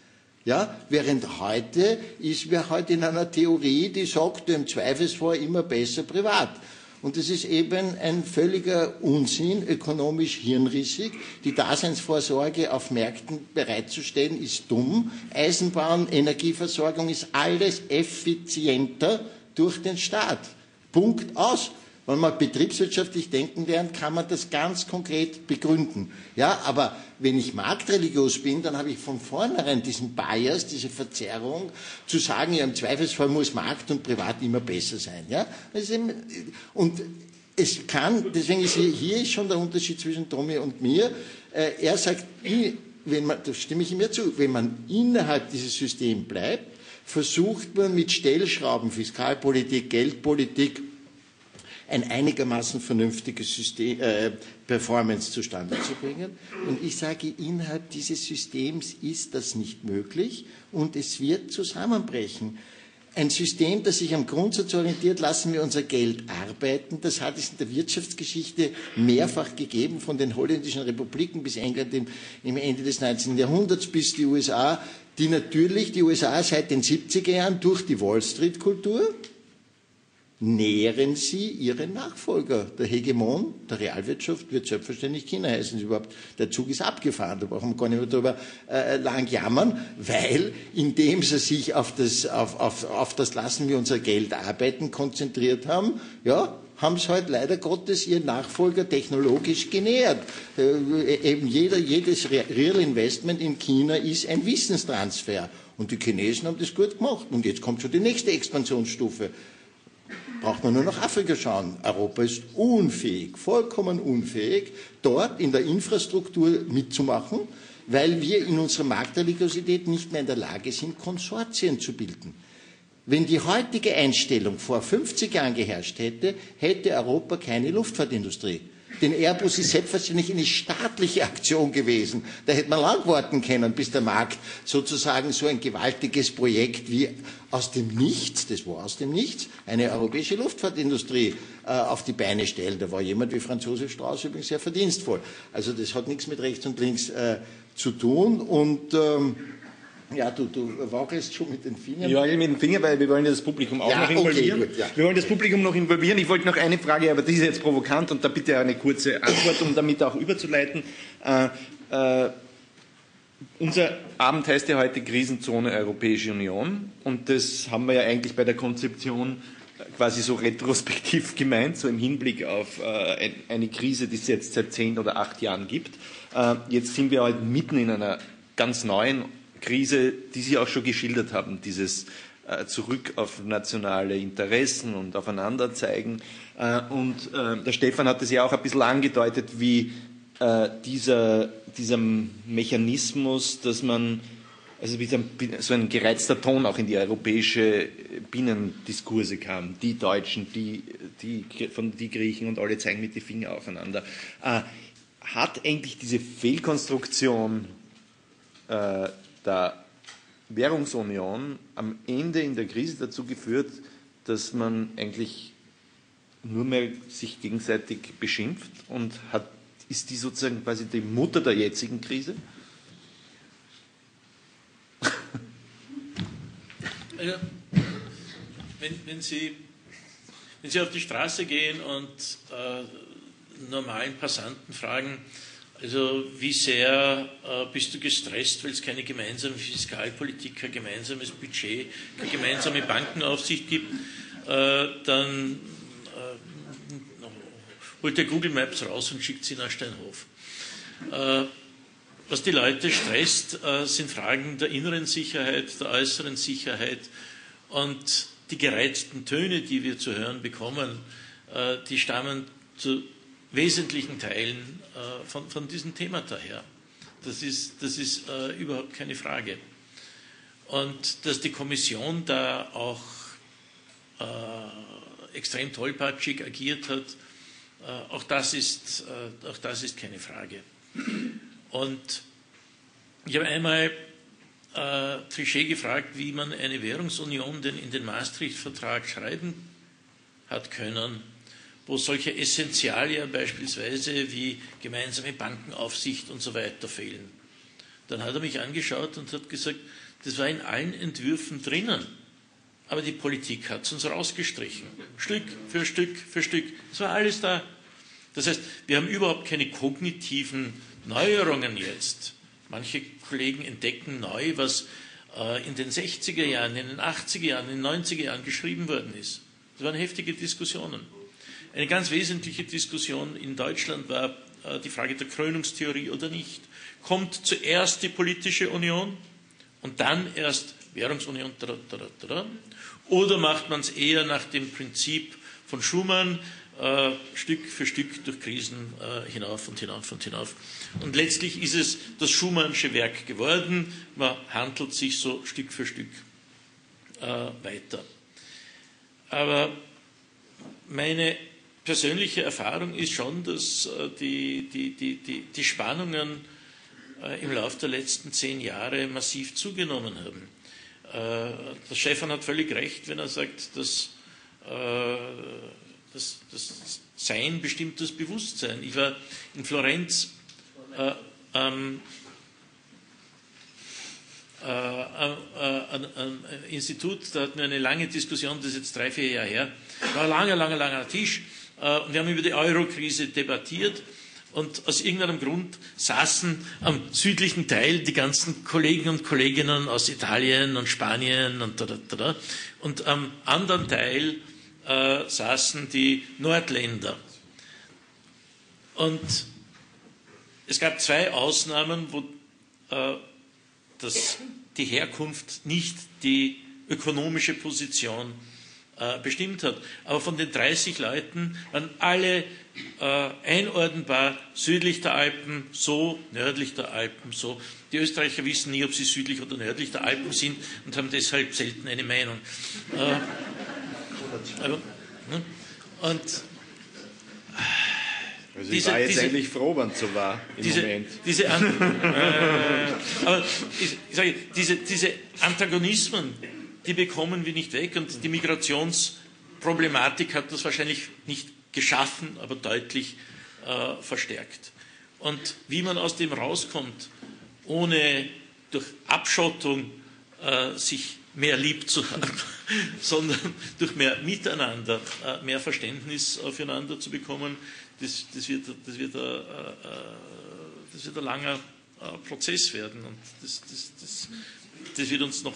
Ja, 0.45 0.77
während 0.89 1.41
heute 1.41 1.99
ist 2.19 2.51
wir 2.51 2.69
heute 2.69 2.95
in 2.95 3.05
einer 3.05 3.31
Theorie, 3.31 3.91
die 3.91 4.07
sagt, 4.07 4.51
im 4.51 4.67
Zweifelsfall 4.67 5.37
immer 5.37 5.63
besser 5.63 6.03
privat. 6.03 6.51
Und 7.01 7.17
das 7.17 7.31
ist 7.31 7.45
eben 7.45 7.99
ein 7.99 8.23
völliger 8.25 8.95
Unsinn, 9.03 9.67
ökonomisch 9.67 10.37
hirnrissig. 10.37 11.13
Die 11.45 11.55
Daseinsvorsorge 11.55 12.73
auf 12.73 12.93
Märkten 12.93 13.49
bereitzustellen, 13.55 14.41
ist 14.41 14.65
dumm. 14.69 15.11
Eisenbahn, 15.35 16.09
Energieversorgung 16.09 17.09
ist 17.09 17.29
alles 17.33 17.83
effizienter 17.89 19.21
durch 19.57 19.83
den 19.83 19.97
Staat. 19.97 20.41
Punkt 20.93 21.37
aus. 21.37 21.73
Wenn 22.13 22.19
man 22.21 22.37
betriebswirtschaftlich 22.37 23.31
denken 23.31 23.65
lernt, 23.67 23.95
kann 23.95 24.13
man 24.13 24.29
das 24.29 24.51
ganz 24.51 24.87
konkret 24.87 25.47
begründen. 25.47 26.13
Ja, 26.37 26.61
aber 26.65 26.95
wenn 27.19 27.39
ich 27.39 27.55
marktreligiös 27.55 28.43
bin, 28.43 28.63
dann 28.63 28.77
habe 28.77 28.91
ich 28.91 28.99
von 28.99 29.19
vornherein 29.19 29.83
diesen 29.83 30.15
Bias, 30.15 30.67
diese 30.67 30.91
Verzerrung, 30.91 31.71
zu 32.07 32.19
sagen, 32.19 32.53
ja, 32.53 32.65
im 32.65 32.75
Zweifelsfall 32.75 33.29
muss 33.29 33.55
Markt 33.55 33.91
und 33.91 34.03
Privat 34.03 34.43
immer 34.43 34.61
besser 34.61 34.99
sein. 34.99 35.25
Ja, 35.31 35.47
und 36.75 37.01
es 37.57 37.87
kann, 37.87 38.31
deswegen 38.31 38.63
ist 38.63 38.75
hier 38.75 39.17
ist 39.17 39.31
schon 39.31 39.49
der 39.49 39.57
Unterschied 39.59 39.99
zwischen 39.99 40.29
Tommy 40.29 40.59
und 40.59 40.83
mir. 40.83 41.11
Äh, 41.51 41.71
er 41.81 41.97
sagt, 41.97 42.27
wenn 43.07 43.25
man, 43.25 43.39
da 43.43 43.55
stimme 43.55 43.85
ich 43.85 43.93
ihm 43.93 44.03
ja 44.03 44.11
zu, 44.11 44.37
wenn 44.37 44.51
man 44.51 44.85
innerhalb 44.87 45.51
dieses 45.51 45.75
Systems 45.75 46.29
bleibt, 46.29 46.77
versucht 47.07 47.75
man 47.75 47.95
mit 47.95 48.13
Stellschrauben, 48.13 48.91
Fiskalpolitik, 48.91 49.89
Geldpolitik, 49.89 50.92
ein 51.93 52.11
einigermaßen 52.11 52.81
vernünftiges 52.81 53.55
System, 53.55 54.01
äh, 54.01 54.33
Performance 54.67 55.31
zustande 55.31 55.77
zu 55.83 55.95
bringen. 55.95 56.37
Und 56.67 56.83
ich 56.83 56.97
sage, 56.97 57.33
innerhalb 57.39 57.91
dieses 57.91 58.25
Systems 58.27 58.95
ist 59.03 59.35
das 59.35 59.55
nicht 59.55 59.85
möglich 59.85 60.47
und 60.73 60.97
es 60.97 61.21
wird 61.21 61.53
zusammenbrechen. 61.53 62.59
Ein 63.15 63.29
System, 63.29 63.83
das 63.83 63.99
sich 63.99 64.15
am 64.15 64.27
Grundsatz 64.27 64.73
orientiert, 64.73 65.21
lassen 65.21 65.53
wir 65.53 65.63
unser 65.63 65.83
Geld 65.83 66.25
arbeiten. 66.47 66.99
Das 67.03 67.21
hat 67.21 67.37
es 67.37 67.51
in 67.51 67.59
der 67.59 67.71
Wirtschaftsgeschichte 67.71 68.71
mehrfach 68.97 69.55
gegeben, 69.55 70.01
von 70.01 70.17
den 70.17 70.35
holländischen 70.35 70.81
Republiken 70.81 71.43
bis 71.43 71.57
England 71.57 71.93
im, 71.93 72.07
im 72.43 72.57
Ende 72.57 72.83
des 72.83 73.03
19. 73.03 73.37
Jahrhunderts 73.37 73.87
bis 73.87 74.15
die 74.15 74.25
USA, 74.25 74.83
die 75.19 75.29
natürlich 75.29 75.93
die 75.93 76.03
USA 76.03 76.43
seit 76.43 76.71
den 76.71 76.83
70er 76.83 77.33
Jahren 77.33 77.61
durch 77.61 77.85
die 77.85 78.01
Wall 78.01 78.23
Street 78.23 78.59
Kultur, 78.59 79.15
nähren 80.43 81.15
sie 81.15 81.51
ihren 81.51 81.93
Nachfolger. 81.93 82.67
Der 82.77 82.87
Hegemon 82.87 83.55
der 83.71 83.79
Realwirtschaft 83.79 84.51
wird 84.51 84.67
selbstverständlich 84.67 85.25
China 85.25 85.49
heißen. 85.49 85.81
Überhaupt, 85.81 86.13
der 86.37 86.51
Zug 86.51 86.69
ist 86.69 86.83
abgefahren, 86.83 87.39
da 87.39 87.47
brauchen 87.47 87.71
wir 87.71 87.77
gar 87.77 87.89
nicht 87.89 87.99
mehr 88.01 88.09
darüber 88.09 88.37
äh, 88.69 88.97
lang 88.97 89.29
jammern, 89.29 89.81
weil 89.99 90.53
indem 90.75 91.23
sie 91.23 91.39
sich 91.39 91.75
auf 91.75 91.95
das, 91.95 92.27
auf, 92.27 92.59
auf, 92.59 92.91
auf 92.91 93.15
das 93.15 93.35
Lassen 93.35 93.69
wir 93.69 93.79
unser 93.79 94.01
Geld 94.01 94.33
arbeiten 94.33 94.91
konzentriert 94.91 95.69
haben, 95.69 96.01
ja, 96.25 96.59
haben 96.77 96.99
sie 96.99 97.09
halt 97.09 97.29
leider 97.29 97.57
Gottes 97.59 98.09
ihren 98.09 98.25
Nachfolger 98.25 98.89
technologisch 98.89 99.71
genähert. 99.71 100.25
Äh, 100.59 101.15
eben 101.23 101.47
jeder, 101.47 101.79
jedes 101.79 102.29
Real 102.33 102.81
Investment 102.81 103.41
in 103.41 103.61
China 103.61 103.95
ist 103.95 104.29
ein 104.29 104.45
Wissenstransfer. 104.45 105.49
Und 105.79 105.93
die 105.93 105.99
Chinesen 106.03 106.49
haben 106.49 106.59
das 106.59 106.75
gut 106.75 106.99
gemacht. 106.99 107.27
Und 107.31 107.47
jetzt 107.47 107.61
kommt 107.61 107.81
schon 107.81 107.93
die 107.93 108.01
nächste 108.01 108.33
Expansionsstufe 108.33 109.31
braucht 110.43 110.65
man 110.65 110.75
nur 110.75 110.83
nach 110.85 111.01
Afrika 111.01 111.37
schauen. 111.37 111.77
Europa 111.85 112.23
ist 112.25 112.43
unfähig, 112.55 113.39
vollkommen 113.39 114.01
unfähig, 114.01 114.73
dort 115.01 115.41
in 115.41 115.53
der 115.53 115.65
Infrastruktur 115.65 116.65
mitzumachen, 116.69 117.41
weil 117.87 118.21
wir 118.21 118.45
in 118.47 118.59
unserer 118.59 118.85
Marktreligiosität 118.85 119.87
nicht 119.87 120.11
mehr 120.11 120.21
in 120.23 120.27
der 120.27 120.37
Lage 120.37 120.73
sind, 120.73 120.99
Konsortien 120.99 121.79
zu 121.81 121.93
bilden. 121.93 122.35
Wenn 123.07 123.27
die 123.27 123.41
heutige 123.41 123.95
Einstellung 123.95 124.59
vor 124.59 124.83
50 124.83 125.33
Jahren 125.33 125.55
geherrscht 125.55 125.99
hätte, 125.99 126.35
hätte 126.59 126.91
Europa 126.91 127.37
keine 127.37 127.71
Luftfahrtindustrie. 127.71 128.61
Denn 129.03 129.13
Airbus 129.13 129.59
ist 129.59 129.73
selbstverständlich 129.73 130.31
eine 130.31 130.47
staatliche 130.47 131.25
Aktion 131.25 131.73
gewesen. 131.73 132.25
Da 132.47 132.53
hätte 132.53 132.71
man 132.71 132.81
lang 132.81 133.05
warten 133.05 133.43
können, 133.43 133.73
bis 133.73 133.91
der 133.91 134.01
Markt 134.01 134.39
sozusagen 134.65 135.33
so 135.33 135.49
ein 135.49 135.61
gewaltiges 135.61 136.31
Projekt 136.31 136.89
wie 136.89 137.09
aus 137.51 137.73
dem 137.73 137.89
Nichts, 137.89 138.47
das 138.47 138.65
war 138.65 138.85
aus 138.85 138.97
dem 138.97 139.11
Nichts, 139.11 139.49
eine 139.67 139.91
europäische 139.91 140.37
Luftfahrtindustrie 140.37 141.35
äh, 141.67 141.71
auf 141.71 142.05
die 142.05 142.13
Beine 142.13 142.47
stellen. 142.47 142.79
Da 142.79 142.91
war 142.93 143.01
jemand 143.01 143.33
wie 143.35 143.41
Franz 143.41 143.65
Josef 143.65 143.91
Strauß 143.91 144.25
übrigens 144.25 144.49
sehr 144.49 144.61
verdienstvoll. 144.61 145.21
Also 145.53 145.73
das 145.73 145.95
hat 145.95 146.07
nichts 146.07 146.29
mit 146.29 146.39
rechts 146.39 146.65
und 146.65 146.79
links 146.79 147.11
äh, 147.11 147.39
zu 147.75 147.91
tun. 147.91 148.41
Und 148.41 148.95
ähm, 148.95 149.35
ja, 150.15 150.31
du, 150.31 150.47
du 150.47 150.93
wackelst 150.93 151.35
schon 151.35 151.51
mit 151.51 151.65
den 151.65 151.77
Fingern. 151.77 152.11
Ja, 152.11 152.25
mit 152.25 152.41
den 152.41 152.59
Fingern, 152.59 152.83
weil 152.83 152.99
wir 152.99 153.09
wollen 153.09 153.25
das 153.25 153.43
Publikum 153.43 153.81
auch 153.81 153.91
ja, 153.91 154.03
noch 154.03 154.11
involvieren. 154.11 154.61
Okay, 154.61 154.69
gut, 154.69 154.79
ja. 154.79 154.87
Wir 154.95 155.05
wollen 155.05 155.17
das 155.17 155.27
Publikum 155.27 155.63
noch 155.63 155.75
involvieren. 155.75 156.19
Ich 156.19 156.29
wollte 156.29 156.47
noch 156.47 156.57
eine 156.57 156.79
Frage, 156.79 157.11
aber 157.11 157.23
die 157.23 157.33
ist 157.33 157.43
jetzt 157.43 157.63
provokant 157.63 158.11
und 158.11 158.25
da 158.25 158.29
bitte 158.29 158.59
eine 158.59 158.75
kurze 158.75 159.23
Antwort, 159.23 159.63
um 159.63 159.75
damit 159.75 160.03
auch 160.03 160.15
überzuleiten. 160.15 160.83
Äh, 161.25 161.49
äh, 161.91 162.31
unser 163.59 163.99
Abend 164.19 164.47
heißt 164.47 164.69
ja 164.69 164.79
heute 164.79 165.03
Krisenzone 165.03 165.73
Europäische 165.73 166.33
Union 166.33 166.93
und 167.05 167.29
das 167.29 167.69
haben 167.71 167.87
wir 167.87 167.95
ja 167.95 168.03
eigentlich 168.03 168.35
bei 168.35 168.45
der 168.45 168.55
Konzeption 168.55 169.43
quasi 169.97 170.23
so 170.23 170.35
retrospektiv 170.35 171.35
gemeint, 171.37 171.77
so 171.77 171.89
im 171.89 171.99
Hinblick 171.99 172.45
auf 172.45 172.81
äh, 172.81 173.31
eine 173.49 173.69
Krise, 173.69 174.09
die 174.09 174.17
es 174.17 174.27
jetzt 174.27 174.55
seit 174.55 174.73
zehn 174.73 174.99
oder 174.99 175.17
acht 175.17 175.43
Jahren 175.43 175.67
gibt. 175.67 175.97
Äh, 176.35 176.57
jetzt 176.69 176.95
sind 176.95 177.11
wir 177.11 177.23
halt 177.23 177.45
mitten 177.45 177.79
in 177.79 177.91
einer 177.91 178.19
ganz 178.57 178.85
neuen 178.85 179.25
Krise, 179.63 180.13
die 180.35 180.43
Sie 180.43 180.59
auch 180.59 180.69
schon 180.69 180.85
geschildert 180.85 181.33
haben, 181.33 181.61
dieses 181.63 182.07
äh, 182.47 182.67
Zurück 182.67 183.15
auf 183.17 183.43
nationale 183.45 184.17
Interessen 184.19 184.95
und 184.95 185.17
aufeinander 185.17 185.73
zeigen. 185.73 186.21
Äh, 186.59 186.81
und 186.91 187.33
äh, 187.33 187.63
der 187.63 187.73
Stefan 187.73 188.07
hat 188.07 188.21
es 188.21 188.31
ja 188.31 188.45
auch 188.45 188.53
ein 188.53 188.63
bisschen 188.63 188.83
angedeutet, 188.83 189.59
wie 189.59 189.93
äh, 190.41 190.69
dieser, 190.85 191.49
dieser 191.79 191.97
Mechanismus, 191.97 193.61
dass 193.61 193.83
man 193.83 194.21
also 194.83 194.99
wie 194.99 195.07
so 195.07 195.75
ein 195.75 195.89
gereizter 195.89 196.41
Ton 196.41 196.67
auch 196.67 196.77
in 196.77 196.89
die 196.89 196.97
europäische 196.97 197.89
Binnendiskurse 198.33 199.37
kam. 199.37 199.77
Die 199.81 199.97
Deutschen, 199.97 200.53
die, 200.53 200.83
die, 201.23 201.45
von 201.69 201.97
die 201.97 202.11
Griechen 202.11 202.49
und 202.49 202.59
alle 202.59 202.77
zeigen 202.79 203.01
mit 203.01 203.15
den 203.15 203.23
Finger 203.23 203.53
aufeinander. 203.53 204.03
Äh, 204.43 204.63
hat 205.21 205.65
eigentlich 205.65 205.99
diese 205.99 206.19
Fehlkonstruktion 206.19 207.67
äh, 208.67 209.09
der 209.45 209.85
Währungsunion 210.49 211.59
am 211.75 211.99
Ende 212.07 212.41
in 212.41 212.55
der 212.55 212.67
Krise 212.67 212.97
dazu 212.97 213.25
geführt, 213.25 213.71
dass 214.25 214.53
man 214.53 214.91
eigentlich 214.97 215.53
nur 216.43 216.65
mehr 216.65 216.91
sich 217.09 217.41
gegenseitig 217.41 218.15
beschimpft 218.19 218.71
und 218.89 219.13
hat, 219.33 219.49
ist 219.89 220.11
die 220.11 220.17
sozusagen 220.17 220.63
quasi 220.63 220.87
die 220.87 221.01
Mutter 221.01 221.41
der 221.41 221.55
jetzigen 221.55 222.01
Krise? 222.01 222.35
Also, 227.19 227.35
wenn, 228.81 229.01
wenn, 229.07 229.21
Sie, 229.21 229.57
wenn 230.61 230.71
Sie 230.71 230.81
auf 230.81 230.91
die 230.91 231.01
Straße 231.01 231.47
gehen 231.47 231.81
und 231.81 232.09
äh, 232.51 232.83
normalen 233.71 234.17
Passanten 234.17 234.73
fragen, 234.75 235.19
also 235.83 236.25
wie 236.39 236.53
sehr 236.53 237.29
äh, 237.45 237.67
bist 237.73 237.93
du 237.93 237.99
gestresst, 237.99 238.63
weil 238.63 238.71
es 238.71 238.81
keine 238.81 239.03
gemeinsame 239.03 239.55
Fiskalpolitik, 239.55 240.57
kein 240.57 240.73
gemeinsames 240.73 241.33
Budget, 241.33 241.89
keine 242.17 242.31
gemeinsame 242.31 242.83
Bankenaufsicht 242.83 243.69
gibt, 243.69 243.93
äh, 244.47 244.89
dann 245.05 245.59
äh, 246.15 246.95
holt 248.03 248.17
der 248.17 248.27
Google 248.27 248.53
Maps 248.53 248.85
raus 248.87 249.11
und 249.11 249.23
schickt 249.25 249.45
sie 249.45 249.57
nach 249.57 249.71
Steinhof. 249.71 250.27
Äh, 251.11 251.47
was 252.29 252.43
die 252.43 252.53
Leute 252.53 252.91
stresst, 252.91 253.63
äh, 253.65 253.85
sind 253.85 254.11
Fragen 254.11 254.59
der 254.59 254.71
inneren 254.71 255.07
Sicherheit, 255.07 255.81
der 255.81 255.91
äußeren 255.91 256.37
Sicherheit 256.37 257.01
und 257.69 258.27
die 258.51 258.59
gereizten 258.59 259.25
Töne, 259.25 259.63
die 259.63 259.83
wir 259.83 259.99
zu 259.99 260.15
hören 260.15 260.43
bekommen, 260.43 261.01
äh, 261.53 261.79
die 261.89 261.99
stammen 261.99 262.47
zu 262.77 263.03
wesentlichen 263.53 264.19
Teilen 264.19 264.81
äh, 264.95 265.25
von, 265.27 265.49
von 265.51 265.69
diesem 265.69 265.95
Thema 265.95 266.23
daher. 266.23 266.65
Das 267.25 267.43
ist, 267.43 267.83
das 267.83 267.99
ist 267.99 268.25
überhaupt 268.59 268.95
keine 268.95 269.15
Frage. 269.15 269.57
Und 270.67 271.25
dass 271.25 271.41
die 271.41 271.53
Kommission 271.53 272.25
da 272.25 272.69
auch 272.73 273.01
extrem 275.33 275.73
tollpatschig 275.73 276.45
agiert 276.45 276.89
hat, 276.89 277.05
auch 278.09 278.25
das 278.25 278.55
ist, 278.55 279.05
auch 279.49 279.59
das 279.59 279.85
ist 279.85 279.97
keine 279.97 280.19
Frage. 280.19 280.65
Und 281.71 282.23
ich 283.25 283.37
habe 283.37 283.47
einmal 283.47 283.93
äh, 284.75 285.19
Trichet 285.29 285.69
gefragt, 285.69 286.17
wie 286.17 286.33
man 286.33 286.53
eine 286.53 286.83
Währungsunion 286.83 287.63
denn 287.63 287.79
in 287.79 287.91
den 287.91 288.05
Maastricht-Vertrag 288.05 289.07
schreiben 289.07 289.55
hat 290.49 290.71
können, 290.71 291.23
wo 291.87 291.97
solche 291.97 292.37
Essentialien 292.37 293.31
beispielsweise 293.31 294.31
wie 294.33 294.61
gemeinsame 294.81 295.33
Bankenaufsicht 295.33 296.31
und 296.31 296.41
so 296.41 296.55
weiter 296.55 296.89
fehlen. 296.89 297.31
Dann 298.09 298.23
hat 298.23 298.35
er 298.35 298.41
mich 298.41 298.61
angeschaut 298.61 299.17
und 299.19 299.33
hat 299.33 299.49
gesagt, 299.49 299.79
das 300.25 300.39
war 300.39 300.49
in 300.49 300.61
allen 300.61 300.95
Entwürfen 300.95 301.63
drinnen. 301.63 302.07
Aber 302.89 303.03
die 303.03 303.13
Politik 303.13 303.71
hat 303.71 303.85
es 303.85 303.93
uns 303.93 304.05
rausgestrichen. 304.05 304.87
Stück 305.17 305.45
für 305.69 305.87
Stück 305.87 306.17
für 306.17 306.43
Stück. 306.43 306.65
Es 306.93 307.01
war 307.01 307.11
alles 307.11 307.41
da. 307.41 307.63
Das 308.35 308.47
heißt, 308.47 308.61
wir 308.87 308.99
haben 308.99 309.09
überhaupt 309.09 309.47
keine 309.47 309.71
kognitiven 309.71 310.75
Neuerungen 311.07 311.77
jetzt. 311.77 312.35
Manche 312.69 313.03
Kollegen 313.29 313.65
entdecken 313.65 314.21
neu, 314.21 314.57
was 314.57 314.87
äh, 315.37 315.67
in 315.67 315.75
den 315.75 315.91
60er 315.91 316.45
Jahren, 316.45 316.77
in 316.77 316.89
den 316.89 317.01
80er 317.01 317.41
Jahren, 317.41 317.69
in 317.69 317.83
den 317.83 317.87
90er 317.87 318.23
Jahren 318.23 318.45
geschrieben 318.45 318.89
worden 318.89 319.15
ist. 319.19 319.41
Das 319.77 319.87
waren 319.87 319.95
heftige 319.95 320.33
Diskussionen. 320.33 321.01
Eine 321.75 321.87
ganz 321.87 322.11
wesentliche 322.11 322.65
Diskussion 322.65 323.35
in 323.35 323.57
Deutschland 323.57 324.09
war 324.11 324.37
äh, 324.65 324.79
die 324.81 324.91
Frage 324.91 325.15
der 325.15 325.27
Krönungstheorie 325.27 326.11
oder 326.11 326.29
nicht. 326.29 326.61
Kommt 327.03 327.47
zuerst 327.47 328.03
die 328.03 328.11
politische 328.11 328.69
Union 328.69 329.17
und 329.81 329.99
dann 329.99 330.35
erst 330.35 330.75
Währungsunion? 330.93 331.53
Oder 333.09 333.39
macht 333.39 333.71
man 333.71 333.81
es 333.81 333.89
eher 333.89 334.27
nach 334.27 334.45
dem 334.45 334.71
Prinzip 334.71 335.35
von 335.67 335.81
Schumann, 335.81 336.39
äh, 336.79 337.13
Stück 337.35 337.67
für 337.67 337.87
Stück 337.87 338.23
durch 338.27 338.39
Krisen 338.41 338.93
äh, 339.01 339.31
hinauf 339.31 339.67
und 339.69 339.81
hinauf 339.81 340.13
und 340.13 340.23
hinauf. 340.23 340.55
Und 341.01 341.17
letztlich 341.17 341.63
ist 341.63 341.75
es 341.75 341.99
das 342.19 342.31
Schumannsche 342.31 342.93
Werk 342.93 343.27
geworden. 343.27 343.95
Man 344.17 344.37
handelt 344.51 344.93
sich 344.93 345.19
so 345.19 345.43
Stück 345.47 345.73
für 345.73 345.87
Stück 345.87 346.11
weiter. 347.63 348.05
Aber 349.31 349.71
meine 350.89 351.37
persönliche 351.85 352.43
Erfahrung 352.43 352.95
ist 352.95 353.13
schon, 353.13 353.45
dass 353.45 353.87
äh, 353.87 354.09
die, 354.19 354.69
die, 354.69 354.95
die, 354.95 355.17
die, 355.17 355.43
die 355.55 355.65
Spannungen 355.65 356.45
äh, 357.23 357.43
im 357.43 357.53
Laufe 357.53 357.79
der 357.81 357.89
letzten 357.89 358.33
zehn 358.33 358.61
Jahre 358.61 359.07
massiv 359.09 359.55
zugenommen 359.55 360.15
haben. 360.17 360.49
Äh, 361.13 361.53
der 361.91 361.95
Stefan 361.95 362.31
hat 362.31 362.45
völlig 362.45 362.73
recht, 362.75 363.09
wenn 363.09 363.19
er 363.19 363.29
sagt, 363.29 363.77
dass 363.77 364.11
das, 366.13 366.39
das 366.53 367.01
Sein 367.17 367.61
bestimmt 367.61 368.01
das 368.01 368.13
Bewusstsein. 368.13 368.81
Ich 368.85 368.95
war 368.95 369.17
in 369.57 369.65
Florenz 369.65 370.31
äh, 370.97 371.13
ähm, 371.55 372.01
äh, 374.63 374.67
ein 374.67 376.45
Institut, 376.71 377.23
da 377.33 377.41
hatten 377.41 377.59
wir 377.59 377.65
eine 377.65 377.81
lange 377.81 378.07
Diskussion, 378.07 378.59
das 378.59 378.69
ist 378.69 378.77
jetzt 378.77 378.97
drei, 378.97 379.11
vier 379.11 379.33
Jahre 379.33 379.49
her, 379.49 379.73
war 380.15 380.23
ein 380.23 380.31
langer, 380.31 380.55
langer, 380.55 380.77
langer 380.77 381.09
Tisch 381.09 381.41
äh, 381.41 381.43
und 381.83 382.13
wir 382.13 382.21
haben 382.21 382.29
über 382.29 382.43
die 382.43 382.55
Euro-Krise 382.55 383.27
debattiert 383.27 384.05
und 384.53 384.87
aus 384.87 385.01
irgendeinem 385.01 385.41
Grund 385.41 385.79
saßen 385.97 386.65
am 386.83 387.01
südlichen 387.13 387.67
Teil 387.67 388.01
die 388.05 388.13
ganzen 388.13 388.65
Kollegen 388.65 389.09
und 389.09 389.25
Kolleginnen 389.25 389.89
aus 389.89 390.09
Italien 390.09 390.77
und 390.77 390.89
Spanien 390.89 391.61
und 391.61 391.81
da, 391.81 391.87
da, 391.87 392.17
da, 392.17 392.37
und 392.81 393.07
am 393.07 393.33
anderen 393.47 393.89
Teil 393.89 394.37
äh, 394.87 395.29
saßen 395.29 395.89
die 395.89 396.23
Nordländer. 396.39 397.17
Und 398.95 399.47
es 400.69 400.79
gab 400.79 401.01
zwei 401.01 401.33
Ausnahmen, 401.33 402.13
wo 402.13 402.21
äh, 402.91 403.17
das, 403.99 404.39
die 404.77 404.85
Herkunft 404.85 405.67
nicht 405.67 405.97
die 406.23 406.59
ökonomische 406.89 407.55
Position 407.55 408.35
äh, 409.03 409.19
bestimmt 409.21 409.65
hat. 409.65 409.77
Aber 410.05 410.21
von 410.21 410.37
den 410.37 410.53
30 410.53 410.99
Leuten 411.01 411.59
waren 411.73 411.91
alle 411.99 412.45
äh, 413.01 413.31
einordnbar 413.45 414.39
südlich 414.55 415.01
der 415.01 415.15
Alpen 415.15 415.65
so, 415.73 416.21
nördlich 416.31 416.75
der 416.75 416.93
Alpen 416.93 417.33
so. 417.33 417.61
Die 417.91 417.97
Österreicher 417.97 418.45
wissen 418.45 418.71
nie, 418.71 418.85
ob 418.85 418.95
sie 418.95 419.05
südlich 419.05 419.43
oder 419.43 419.57
nördlich 419.57 419.91
der 419.91 420.05
Alpen 420.05 420.31
sind 420.31 420.57
und 420.87 420.97
haben 420.97 421.11
deshalb 421.11 421.53
selten 421.53 421.89
eine 421.89 422.05
Meinung. 422.05 422.39
Äh, 422.93 423.17
aber, 424.63 424.79
ne? 425.31 425.43
Und 426.01 426.21
also 428.55 428.69
ich 428.69 428.69
diese, 428.71 428.91
war 428.93 428.99
jetzt 429.01 429.11
diese, 429.11 429.21
eigentlich 429.23 429.49
froh, 429.49 429.77
wenn 429.77 429.91
es 429.91 429.99
so 429.99 430.15
war 430.15 430.41
im 430.57 430.63
diese, 430.63 430.83
Moment. 430.83 431.09
Diese, 431.27 431.45
äh, 431.45 431.49
aber 433.25 433.45
ich, 433.81 433.97
ich 434.11 434.17
sage, 434.17 434.35
diese, 434.55 434.77
diese 434.77 435.11
Antagonismen, 435.41 436.35
die 436.87 436.95
bekommen 436.95 437.47
wir 437.47 437.53
nicht 437.53 437.73
weg 437.73 437.97
und 437.97 438.23
die 438.23 438.29
Migrationsproblematik 438.29 440.35
hat 440.35 440.53
das 440.53 440.65
wahrscheinlich 440.65 441.09
nicht 441.27 441.49
geschaffen, 441.73 442.37
aber 442.41 442.55
deutlich 442.55 443.17
äh, 443.67 444.01
verstärkt. 444.03 444.73
Und 445.19 445.57
wie 445.69 445.83
man 445.83 445.99
aus 445.99 446.17
dem 446.17 446.33
rauskommt, 446.33 447.11
ohne 447.65 448.29
durch 448.71 448.87
Abschottung 449.07 449.91
äh, 450.43 450.77
sich 450.77 451.19
mehr 451.35 451.57
lieb 451.57 451.89
zu 451.89 452.09
haben, 452.11 452.31
sondern 453.01 453.55
durch 453.79 453.95
mehr 453.95 454.19
Miteinander, 454.19 455.01
äh, 455.25 455.43
mehr 455.45 455.61
Verständnis 455.61 456.41
füreinander 456.53 456.99
zu 456.99 457.11
bekommen, 457.11 457.57
das, 458.01 458.27
das, 458.35 458.49
wird, 458.49 458.67
das, 458.85 458.99
wird, 458.99 459.15
ein, 459.15 459.21
äh, 459.21 459.25
äh, 459.25 459.75
das 460.93 461.05
wird 461.05 461.19
ein 461.19 461.25
langer, 461.25 461.61
äh, 462.01 462.29
Prozess 462.29 462.75
werden. 462.75 463.05
Und 463.05 463.17
das, 463.41 463.61
das, 463.61 463.93
das, 464.01 464.29
das 464.97 465.11
wird 465.11 465.23
uns 465.23 465.45
noch 465.45 465.55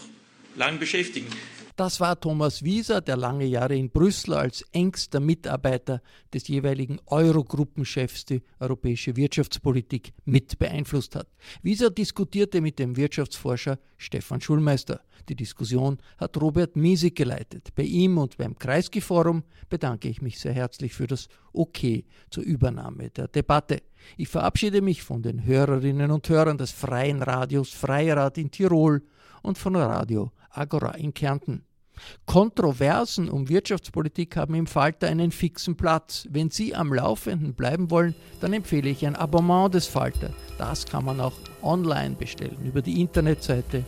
lang 0.56 0.78
beschäftigen. 0.78 1.28
Das 1.76 2.00
war 2.00 2.18
Thomas 2.18 2.64
Wieser, 2.64 3.02
der 3.02 3.18
lange 3.18 3.44
Jahre 3.44 3.76
in 3.76 3.90
Brüssel 3.90 4.32
als 4.32 4.62
engster 4.72 5.20
Mitarbeiter 5.20 6.00
des 6.32 6.48
jeweiligen 6.48 6.98
Eurogruppenchefs 7.04 8.24
die 8.24 8.40
europäische 8.60 9.14
Wirtschaftspolitik 9.14 10.14
mit 10.24 10.58
beeinflusst 10.58 11.16
hat. 11.16 11.28
Wieser 11.60 11.90
diskutierte 11.90 12.62
mit 12.62 12.78
dem 12.78 12.96
Wirtschaftsforscher 12.96 13.78
Stefan 13.98 14.40
Schulmeister. 14.40 15.02
Die 15.28 15.36
Diskussion 15.36 15.98
hat 16.16 16.40
Robert 16.40 16.76
Miesig 16.76 17.14
geleitet. 17.14 17.74
Bei 17.74 17.82
ihm 17.82 18.16
und 18.16 18.38
beim 18.38 18.58
Kreisky-Forum 18.58 19.44
bedanke 19.68 20.08
ich 20.08 20.22
mich 20.22 20.38
sehr 20.38 20.54
herzlich 20.54 20.94
für 20.94 21.06
das 21.06 21.28
Okay 21.52 22.06
zur 22.30 22.44
Übernahme 22.44 23.10
der 23.10 23.28
Debatte. 23.28 23.82
Ich 24.16 24.28
verabschiede 24.28 24.80
mich 24.80 25.02
von 25.02 25.20
den 25.20 25.44
Hörerinnen 25.44 26.10
und 26.10 26.26
Hörern 26.26 26.56
des 26.56 26.70
Freien 26.70 27.22
Radios 27.22 27.68
Freirad 27.68 28.38
in 28.38 28.50
Tirol 28.50 29.02
und 29.42 29.58
von 29.58 29.76
Radio 29.76 30.32
Agora 30.56 30.92
in 30.92 31.14
Kärnten. 31.14 31.64
Kontroversen 32.26 33.30
um 33.30 33.48
Wirtschaftspolitik 33.48 34.36
haben 34.36 34.54
im 34.54 34.66
Falter 34.66 35.06
einen 35.08 35.30
fixen 35.30 35.76
Platz. 35.76 36.28
Wenn 36.30 36.50
Sie 36.50 36.74
am 36.74 36.92
Laufenden 36.92 37.54
bleiben 37.54 37.90
wollen, 37.90 38.14
dann 38.40 38.52
empfehle 38.52 38.90
ich 38.90 39.06
ein 39.06 39.16
Abonnement 39.16 39.72
des 39.72 39.86
Falter. 39.86 40.28
Das 40.58 40.84
kann 40.86 41.06
man 41.06 41.20
auch 41.20 41.32
online 41.62 42.16
bestellen 42.16 42.58
über 42.64 42.82
die 42.82 43.00
Internetseite 43.00 43.84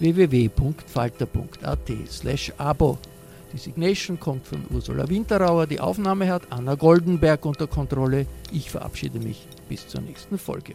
www.falter.at/abo. 0.00 2.98
Die 3.52 3.58
Signation 3.58 4.18
kommt 4.18 4.48
von 4.48 4.64
Ursula 4.70 5.08
Winterauer, 5.08 5.68
die 5.68 5.78
Aufnahme 5.78 6.28
hat 6.28 6.50
Anna 6.50 6.74
Goldenberg 6.74 7.46
unter 7.46 7.68
Kontrolle. 7.68 8.26
Ich 8.50 8.68
verabschiede 8.68 9.20
mich 9.20 9.46
bis 9.68 9.86
zur 9.86 10.00
nächsten 10.00 10.38
Folge. 10.38 10.74